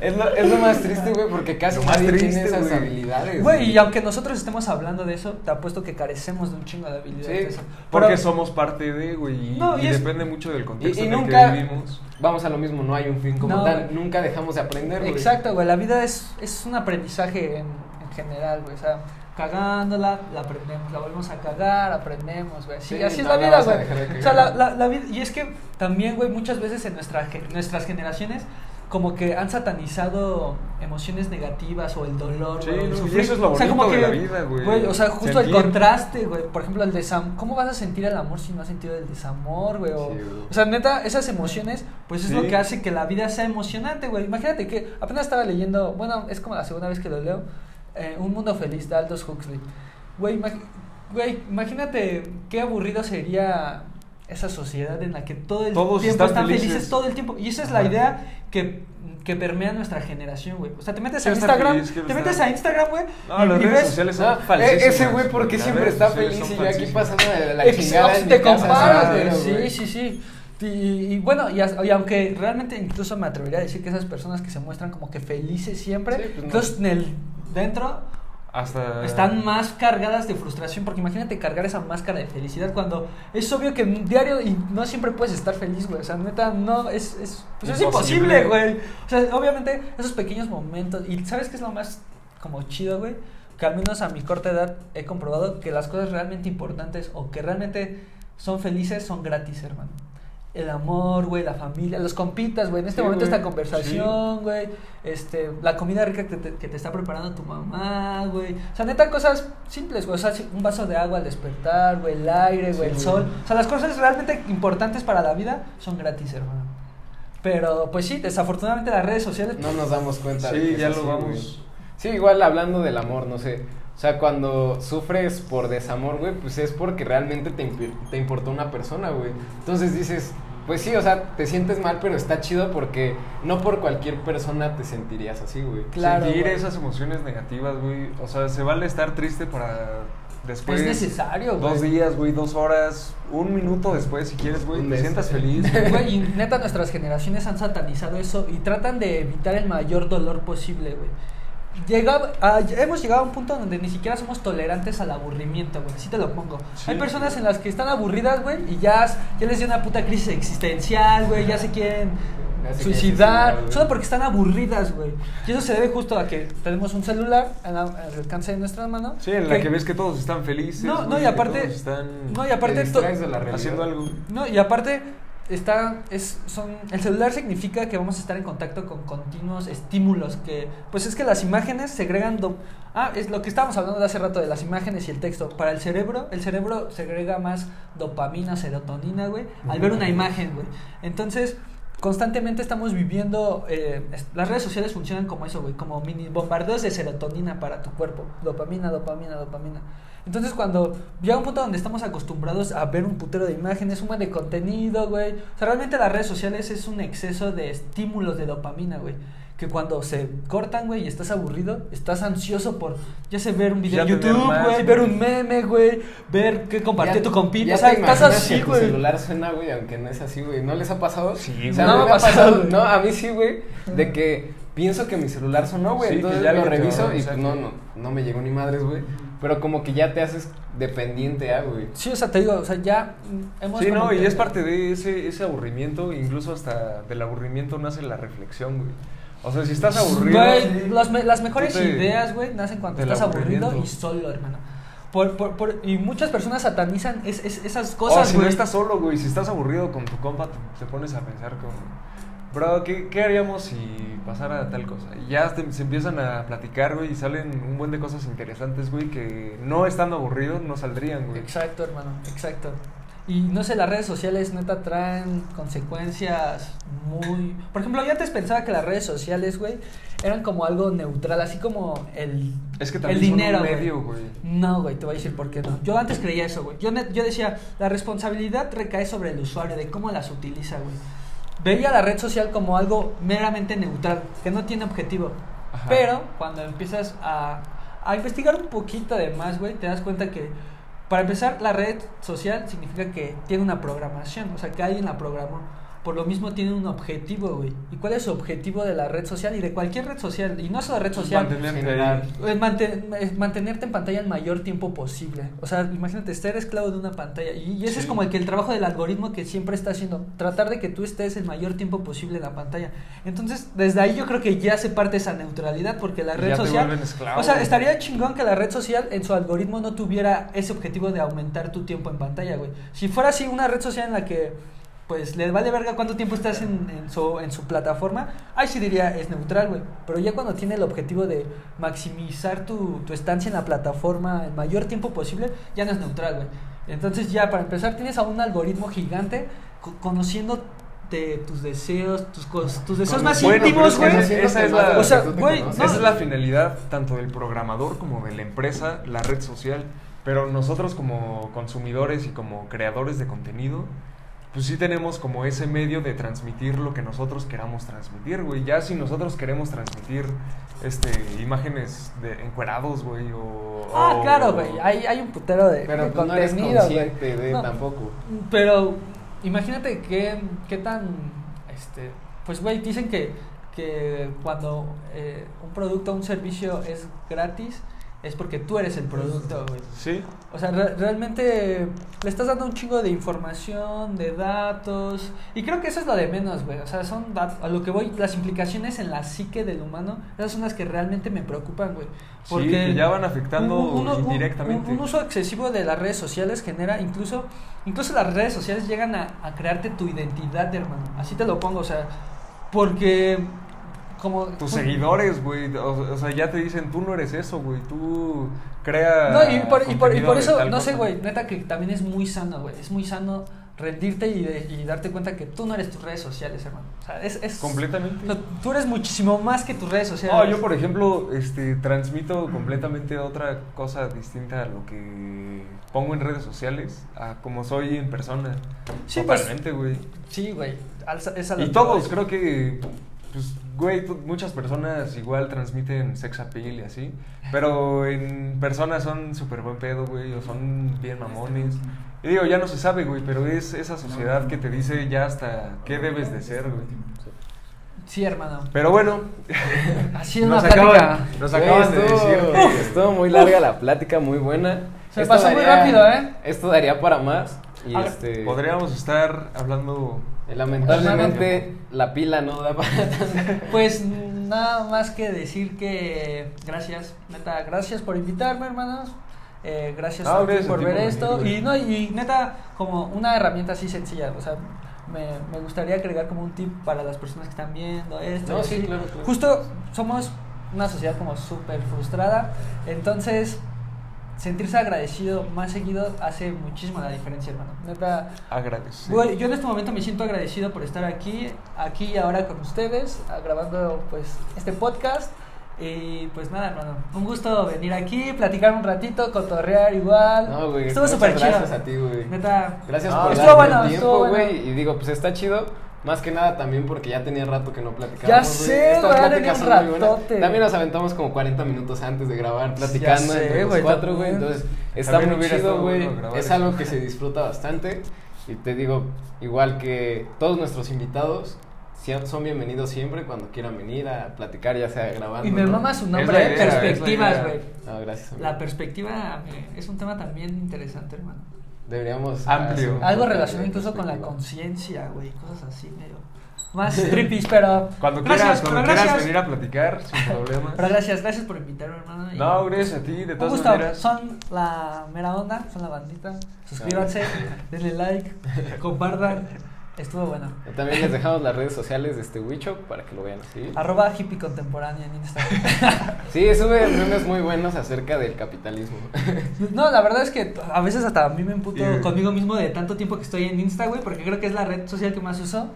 [0.02, 2.72] es, lo, es lo más triste, güey, porque casi Lo más nadie triste, tiene esas
[2.72, 3.44] habilidades.
[3.44, 6.90] Güey, y aunque nosotros estemos hablando de eso, te apuesto que carecemos de un chingo
[6.90, 7.38] de habilidades.
[7.38, 7.62] Sí, de eso.
[7.92, 9.56] Porque Pero- somos parte de, güey.
[9.56, 11.62] Y, No, y y es- depende mucho del Y, contexto y en el nunca, que
[11.64, 12.02] vivimos.
[12.20, 13.90] vamos a lo mismo, no hay un fin como No, tal.
[13.94, 15.12] Nunca dejamos de aprender, güey.
[15.12, 18.76] Exacto, güey, la vida es, es un aprendizaje en, en general, güey.
[18.76, 19.00] O sea,
[19.36, 22.80] cagándola, la aprendemos, la volvemos a cagar, aprendemos, güey.
[22.82, 24.20] Sí, Sí, así es no la la vida, güey.
[24.20, 27.28] O sea, la, la, la vida, y es que también, güey, muchas veces en nuestra,
[27.52, 28.44] nuestras generaciones
[28.90, 33.40] como que han satanizado emociones negativas o el dolor, Sí, güey, no, y eso es
[33.40, 34.86] lo O sea, como de que, la vida, güey.
[34.86, 36.44] O sea, justo el contraste, güey.
[36.44, 37.36] Por ejemplo, el desamor.
[37.36, 39.94] ¿Cómo vas a sentir el amor si no has sentido el desamor, güey?
[39.94, 40.46] O, Sí, güey.
[40.48, 44.10] o sea, neta, esas emociones, pues es lo que hace que la vida sea emocionante,
[44.10, 44.26] güey.
[44.26, 47.42] Imagínate que apenas estaba leyendo, bueno, es como la segunda vez que lo leo,
[47.96, 49.60] eh, Un Mundo Feliz de Aldous Huxley.
[50.20, 50.40] Güey,
[51.14, 53.84] güey, imagínate qué aburrido sería
[54.28, 56.68] esa sociedad en la que todo el Todos tiempo están felices.
[56.70, 56.90] felices.
[56.90, 57.36] todo el tiempo.
[57.38, 57.88] Y esa es la Ajá.
[57.90, 58.84] idea que,
[59.24, 60.72] que permea nuestra generación, güey.
[60.78, 63.04] O sea, te metes a Instagram, feliz, te metes a Instagram, güey.
[63.28, 64.84] No, y- las redes ves- sociales son Ah, falsísimas.
[64.84, 68.14] eh, ese güey porque siempre está feliz son y yo aquí pasando de la chingada
[68.28, 69.12] te comparas,
[69.44, 69.70] güey.
[69.70, 70.24] Sí, sí, sí.
[70.62, 70.66] Y,
[71.16, 74.42] y bueno, y, as- y aunque realmente incluso me atrevería a decir que esas personas
[74.42, 76.44] que se muestran como que felices siempre, Sí, pues no.
[76.46, 77.06] entonces en el
[77.54, 78.02] dentro
[78.52, 79.04] Hasta...
[79.06, 83.74] están más cargadas de frustración, porque imagínate cargar esa máscara de felicidad cuando es obvio
[83.74, 86.02] que en un diario y no siempre puedes estar feliz, güey.
[86.02, 88.46] O sea, neta, no, es, es, pues es Imposible.
[88.46, 88.78] güey.
[89.06, 92.02] O sea, obviamente esos pequeños momentos, y ¿sabes qué es lo más
[92.42, 93.16] como chido, güey?
[93.58, 97.32] Que al menos a mi corta edad he comprobado que las cosas realmente importantes o
[97.32, 98.04] que realmente
[98.38, 99.92] son felices son gratis, hermano.
[100.54, 102.84] El amor, güey, la familia, los compitas, güey.
[102.84, 104.70] En este Sí, momento güey, esta conversación, güey.
[105.04, 108.54] Este, la comida rica que te, que te está preparando tu mamá, güey.
[108.54, 110.14] O sea, neta, cosas simples, güey.
[110.16, 113.24] O sea, un vaso de agua al despertar, güey, el aire, güey, el Sí, sol.
[113.24, 113.44] güey.
[113.44, 116.62] O sea, las cosas realmente importantes para la vida son gratis, hermano.
[117.42, 119.58] Pero, pues sí, desafortunadamente las redes sociales...
[119.60, 120.52] No nos damos cuenta.
[120.52, 121.08] de Sí, que ya lo güey.
[121.08, 121.64] vamos...
[121.98, 123.66] Sí, igual hablando del amor, no sé.
[123.96, 127.72] O sea, cuando sufres por desamor, güey, pues es porque realmente te,
[128.10, 129.32] te importó una persona, güey.
[129.60, 130.34] Entonces dices,
[130.66, 134.76] pues sí, o sea, te sientes mal, pero está chido porque no por cualquier persona
[134.76, 135.84] te sentirías así, güey.
[135.92, 136.56] Claro, Sentir güey.
[136.56, 138.10] esas emociones negativas, güey.
[138.22, 140.04] O sea, se vale estar triste para
[140.48, 140.80] después...
[140.82, 141.74] Es necesario, güey.
[141.74, 145.66] Dos días, güey, dos horas, un minuto después, si quieres, güey, te sientas feliz.
[145.90, 150.42] Güey, y neta, nuestras generaciones han satanizado eso y tratan de evitar el mayor dolor
[150.42, 151.10] posible, güey.
[151.88, 155.94] Llega, ah, hemos llegado a un punto donde ni siquiera somos tolerantes al aburrimiento, güey.
[155.96, 156.58] Así te lo pongo.
[156.76, 156.92] Sí.
[156.92, 159.06] Hay personas en las que están aburridas, güey, y ya,
[159.40, 161.46] ya les dio una puta crisis existencial, güey.
[161.46, 162.12] Ya se quieren
[162.80, 165.12] suicidar, solo porque están aburridas, güey.
[165.48, 168.88] Y eso se debe justo a que tenemos un celular al, al alcance de nuestras
[168.88, 169.14] manos.
[169.20, 170.84] Sí, en la que ves que todos están felices.
[170.84, 172.84] No, no, y aparte- todos están No, y Te aparte...
[172.84, 174.10] de la haciendo algo.
[174.30, 175.02] No, y aparte
[175.50, 180.38] está es son el celular significa que vamos a estar en contacto con continuos estímulos
[180.38, 182.56] que pues es que las imágenes segregan do-
[182.96, 185.50] ah es lo que estábamos hablando de hace rato de las imágenes y el texto.
[185.50, 190.66] Para el cerebro el cerebro segrega más dopamina serotonina güey al ver una imagen güey.
[191.02, 191.58] Entonces
[192.04, 194.06] constantemente estamos viviendo eh,
[194.36, 198.26] las redes sociales funcionan como eso güey como mini bombardeos de serotonina para tu cuerpo
[198.42, 199.80] dopamina dopamina dopamina
[200.26, 204.20] entonces cuando llega un punto donde estamos acostumbrados a ver un putero de imágenes, buen
[204.20, 205.34] de contenido, güey.
[205.34, 209.16] O sea, realmente las redes sociales es un exceso de estímulos de dopamina, güey.
[209.64, 212.98] Que cuando se cortan, güey, y estás aburrido, estás ansioso por,
[213.32, 216.02] ya sé, ver un video en YouTube, güey, ver un meme, güey,
[216.34, 217.76] ver qué compartió tu compita.
[217.76, 218.82] O sea, estás así, tu güey.
[218.82, 220.62] celular suena, güey, aunque no es así, güey.
[220.62, 221.38] ¿No les ha pasado?
[221.38, 221.96] Sí, O sea, güey.
[221.96, 222.64] a mí No me me ha pasado.
[222.70, 223.62] No, a mí sí, güey.
[223.96, 226.10] De que pienso que mi celular sonó, güey.
[226.10, 229.02] Sí, entonces ya lo reviso y pues no, no, no me llegó ni madres, güey.
[229.40, 231.88] Pero como que ya te haces dependiente a, güey.
[231.94, 233.16] Sí, o sea, te digo, o sea, ya
[233.62, 237.78] hemos Sí, no, y que- es parte de ese, ese aburrimiento, incluso hasta del aburrimiento
[237.78, 238.90] nace la reflexión, güey.
[239.44, 240.40] O sea, si estás aburrido...
[240.40, 244.58] Güey, las, me- las mejores te- ideas, güey, nacen cuando estás aburrido y solo, hermano.
[245.12, 248.46] Por, por, por- y muchas personas satanizan es- es- esas cosas, si güey.
[248.46, 251.52] no estás solo, güey, si estás aburrido con tu compa, te, te pones a pensar
[251.58, 251.74] como,
[252.54, 255.08] bro, ¿qué, qué haríamos si pasara tal cosa?
[255.28, 258.90] Y ya te- se empiezan a platicar, güey, y salen un buen de cosas interesantes,
[258.90, 261.40] güey, que no estando aburridos no saldrían, güey.
[261.40, 262.72] Exacto, hermano, exacto.
[263.26, 266.72] Y no sé, las redes sociales neta traen consecuencias
[267.08, 267.56] muy...
[267.72, 269.78] Por ejemplo, yo antes pensaba que las redes sociales, güey,
[270.24, 274.24] eran como algo neutral, así como el, Es que el son dinero, un medio, güey.
[274.44, 275.80] No, güey, te voy a decir por qué no.
[275.84, 276.78] Yo antes creía eso, güey.
[276.80, 280.96] Yo, yo decía, la responsabilidad recae sobre el usuario, de cómo las utiliza, güey.
[281.64, 285.32] Veía la red social como algo meramente neutral, que no tiene objetivo.
[285.72, 285.86] Ajá.
[285.88, 287.64] Pero cuando empiezas a,
[288.04, 290.52] a investigar un poquito de más, güey, te das cuenta que,
[291.14, 295.16] para empezar, la red social significa que tiene una programación, o sea, que alguien la
[295.16, 295.62] programó.
[296.04, 297.72] Por lo mismo tiene un objetivo, güey.
[297.92, 300.60] ¿Y cuál es su objetivo de la red social y de cualquier red social?
[300.60, 301.46] Y no solo red social.
[301.46, 302.24] Mantenerte general.
[302.44, 302.52] ahí.
[302.52, 305.44] Es manten- es mantenerte en pantalla el mayor tiempo posible.
[305.62, 307.52] O sea, imagínate, estar esclavo de una pantalla.
[307.54, 308.00] Y, y ese Sí.
[308.02, 310.26] es como el que el trabajo del algoritmo que siempre está haciendo.
[310.36, 312.92] Tratar de que tú estés el mayor tiempo posible en la pantalla.
[313.24, 316.56] Entonces, desde ahí yo creo que ya se parte esa neutralidad porque la red ya
[316.58, 316.92] te social...
[317.02, 317.64] esclavo, O sea, güey.
[317.64, 321.72] estaría chingón que la red social en su algoritmo no tuviera ese objetivo de aumentar
[321.72, 322.72] tu tiempo en pantalla, güey.
[322.92, 324.52] Si fuera así una red social en la que
[325.14, 328.80] pues le vale verga cuánto tiempo estás en, en su, en su plataforma, ahí sí
[328.80, 329.82] diría es neutral, güey.
[330.08, 331.46] Pero ya cuando tiene el objetivo de
[331.78, 336.36] maximizar tu, tu estancia en la plataforma el mayor tiempo posible, ya no es neutral,
[336.36, 336.48] güey.
[336.88, 339.48] Entonces ya para empezar tienes a un algoritmo gigante
[339.82, 340.64] co- conociendo
[341.46, 344.16] tus deseos, tus, cos- tus deseos Con- más bueno, íntimos, güey.
[344.18, 348.00] esa- esa es la- O sea, güey, no, Esa es la finalidad tanto del programador
[348.00, 349.84] como de la empresa, la red social.
[350.26, 353.86] Pero nosotros como consumidores y como creadores de contenido,
[354.54, 358.64] pues sí tenemos como ese medio de transmitir lo que nosotros queramos transmitir, güey.
[358.64, 360.26] Ya si nosotros queremos transmitir
[360.84, 361.10] este
[361.42, 363.88] imágenes de encuerados, güey, o...
[363.96, 364.80] Ah, o- claro, güey.
[364.82, 366.96] Hay, hay un putero de, Pero de pues, no eres contenido, güey.
[366.98, 368.12] consciente de No, tampoco.
[368.52, 368.96] Pero
[369.44, 370.40] imagínate qué,
[370.70, 371.10] qué tan,
[371.76, 372.12] este,
[372.46, 373.32] pues güey, dicen que,
[373.76, 377.82] que cuando eh, un producto o un servicio es gratis
[378.24, 379.82] es porque tú eres el producto, güey.
[379.98, 380.24] Sí,
[380.54, 381.88] O sea, re- realmente
[382.24, 386.16] le estás dando un chingo de información, de datos, y creo que eso es lo
[386.16, 386.80] de menos, güey.
[386.80, 390.20] O sea, son dat- a lo que voy, las implicaciones en la psique del humano,
[390.38, 392.08] esas son las que realmente me preocupan, güey.
[392.46, 394.92] Sí, que ya van afectando un- un- indirectamente.
[394.92, 397.46] Un, un uso excesivo de las redes sociales genera incluso,
[397.86, 401.04] incluso las redes sociales llegan a, a crearte tu identidad, hermano.
[401.18, 402.08] Así te lo pongo, o sea,
[402.72, 403.40] porque
[404.24, 407.80] como tus seguidores, güey, o, o sea, ya te dicen, tú no eres eso, güey,
[407.82, 408.48] tú
[408.84, 411.92] crea No, y por, y por, y por eso, no sé, güey, neta que también
[411.92, 412.74] es muy sano, güey.
[412.80, 413.46] Es muy sano
[413.78, 416.86] rendirte y, de- y darte cuenta que tú no eres tus redes sociales, hermano.
[417.02, 417.40] O sea, es...
[417.42, 418.24] es Completamente.
[418.30, 420.38] o sea, tú eres muchísimo más que tus redes sociales.
[420.38, 426.22] No, yo por ejemplo, este, transmito completamente otra cosa distinta a lo que pongo en
[426.22, 428.56] redes sociales, a como soy en persona.
[429.08, 429.98] Sí, pues, Totalmente, güey.
[430.30, 430.76] Sí, güey.
[431.58, 432.80] Y todos, creo que,
[433.34, 437.12] pues, güey, muchas personas igual transmiten sex appeal y así,
[437.52, 441.76] pero en persona son súper buen pedo, güey, o son bien mamones.
[442.22, 445.26] Y digo, ya no se sabe, güey, pero es esa sociedad que te dice ya
[445.26, 446.86] hasta qué debes de ser, güey.
[448.06, 448.60] Sí, hermano.
[448.72, 449.22] Pero bueno,
[450.14, 451.14] Así es nos una plática.
[451.14, 452.82] acaban, nos acaban de estuvo- decir que...
[452.82, 454.82] Estuvo muy larga la plática, muy buena.
[455.12, 456.34] Se pasó muy rápido, ¿eh?
[456.44, 457.60] Esto daría para más.
[457.88, 458.44] Y este.
[458.44, 460.22] Podríamos estar hablando...
[460.54, 463.66] Lamentablemente la pila no da para tanto.
[463.72, 469.10] Pues nada más que decir que gracias, neta, gracias por invitarme, hermanos.
[469.64, 471.46] Eh, gracias Ah, a ti por ver esto.
[471.46, 474.34] Y, no, y neta, como una herramienta así sencilla.
[474.38, 474.56] O sea,
[475.12, 478.54] me, me gustaría agregar como un tip para las personas que están viendo esto.
[478.58, 479.26] No, sí, claro, claro.
[479.26, 480.32] Justo somos
[480.74, 482.52] una sociedad como súper frustrada.
[482.86, 483.58] Entonces,
[484.38, 487.72] sentirse agradecido más seguido hace muchísimo la diferencia, hermano.
[487.86, 489.14] Neta, Agradecer.
[489.14, 492.60] Güey, yo en este momento me siento agradecido por estar aquí, aquí y ahora con
[492.60, 494.26] ustedes, ah, grabando pues
[494.58, 495.32] este podcast.
[495.80, 500.50] Y pues nada, hermano, un gusto venir aquí, platicar un ratito, cotorrear igual.
[500.50, 500.88] No, güey.
[500.90, 501.50] Estuvo súper chido.
[501.50, 502.26] Gracias a ti, güey.
[502.26, 502.78] Neta.
[502.88, 504.34] Gracias Ah, por bueno, el estuvo tiempo, bueno.
[504.34, 504.70] güey.
[504.70, 505.66] Y digo, pues está chido.
[506.04, 508.28] Más que nada también porque ya tenía rato que no platicábamos.
[508.28, 510.28] Ya sé, Estas pláticas son muy buenas.
[510.28, 514.16] También nos aventamos como 40 minutos antes de grabar platicando Ya sé, entre los cuatro,
[514.16, 514.32] güey.
[514.32, 514.66] Entonces,
[514.96, 516.08] está También muy chido, güey.
[516.08, 518.02] bueno Es algo que se disfruta bastante.
[518.48, 519.06] Y te digo,
[519.40, 521.58] igual que todos nuestros invitados,
[522.26, 525.48] son bienvenidos siempre cuando quieran venir a platicar, ya sea grabando.
[525.48, 525.72] Y me ¿no?
[525.72, 527.62] mama su nombre, eh, perspectivas, güey.
[527.86, 528.34] No, gracias.
[528.34, 528.44] amigo.
[528.44, 531.40] La perspectiva eh, es un tema también interesante, hermano.
[531.88, 533.00] Deberíamos Amplio.
[533.04, 534.28] Algo relacionado incluso con la perspectiva.
[534.36, 536.16] conciencia, güey, cosas así, medio.
[536.74, 537.90] Más trippies, pero.
[538.00, 539.24] Cuando gracias, quieras, cuando pero quieras gracias.
[539.24, 540.74] venir a platicar, sin problemas.
[540.76, 542.34] Pero gracias, gracias por invitarme, hermano.
[542.34, 543.98] y- No, gracias a ti, de todas gusto, maneras.
[543.98, 546.34] son la mera onda, son la bandita.
[546.68, 547.24] Suscríbanse,
[547.70, 548.34] denle like,
[548.80, 549.48] compartan.
[549.96, 550.52] Estuvo bueno.
[550.76, 553.72] También les dejamos las redes sociales de este Wicho para que lo vean así.
[553.76, 556.18] Arroba hippie contemporánea en Instagram.
[556.34, 558.98] Sí, sube memes muy buenos acerca del capitalismo.
[559.72, 562.02] No, la verdad es que a veces hasta a mí me emputo Yeah.
[562.02, 564.66] conmigo mismo de tanto tiempo que estoy en Insta, güey, porque creo que es la
[564.66, 565.68] red social que más uso.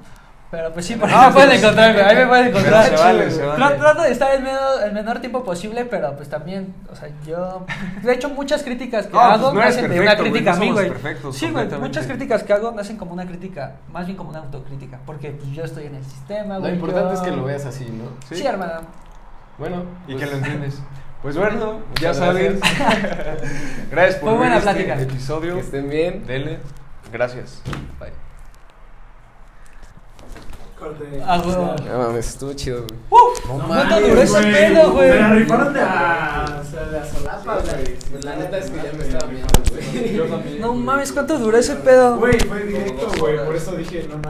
[0.49, 2.85] Pero pues sí, por ahí Ah, me pueden pues, encontrar, güey, ahí me pueden encontrar.
[2.85, 3.65] se vale, se vale.
[3.65, 7.09] Tra- Trato de estar el menor, el menor tiempo posible, pero pues también, o sea,
[7.25, 7.65] yo...
[8.01, 10.31] De hecho, muchas críticas que No, pues, hago no eres nacen de perfecto, una güey,
[10.31, 11.33] crítica no a mí, güey.
[11.33, 14.99] Sí, güey, muchas críticas que hago nacen como una crítica, más bien como una autocrítica,
[15.05, 16.73] porque pues yo estoy en el sistema, Lo güey.
[16.75, 18.05] importante yo- es que lo veas así, ¿no?
[18.33, 18.81] Sí, hermana.
[19.57, 20.81] Bueno, Y pues, que lo entiendes.
[21.23, 22.59] Pues bueno, ya saben.
[23.91, 25.01] gracias por Fue buena ver este plática.
[25.01, 25.55] episodio.
[25.55, 26.25] que estén bien.
[26.25, 26.59] Dele.
[27.11, 27.61] Gracias.
[27.99, 28.26] Bye.
[30.79, 31.05] Corte.
[31.25, 31.75] Ah, huevo.
[31.89, 32.99] No mames, estuvo chido, güey.
[33.47, 35.09] No ¿Cuánto duró ese pedo, güey?
[35.09, 36.61] Me la rifaron de a.
[36.61, 37.95] O sea, de a solapa, güey.
[38.11, 40.13] Pues la neta es que ya me estaba viendo, güey.
[40.15, 40.61] Yo también.
[40.61, 42.17] No mames, ¿cuánto duró ese pedo?
[42.17, 43.43] Güey, fue directo, güey.
[43.43, 44.25] Por eso dije, no mames.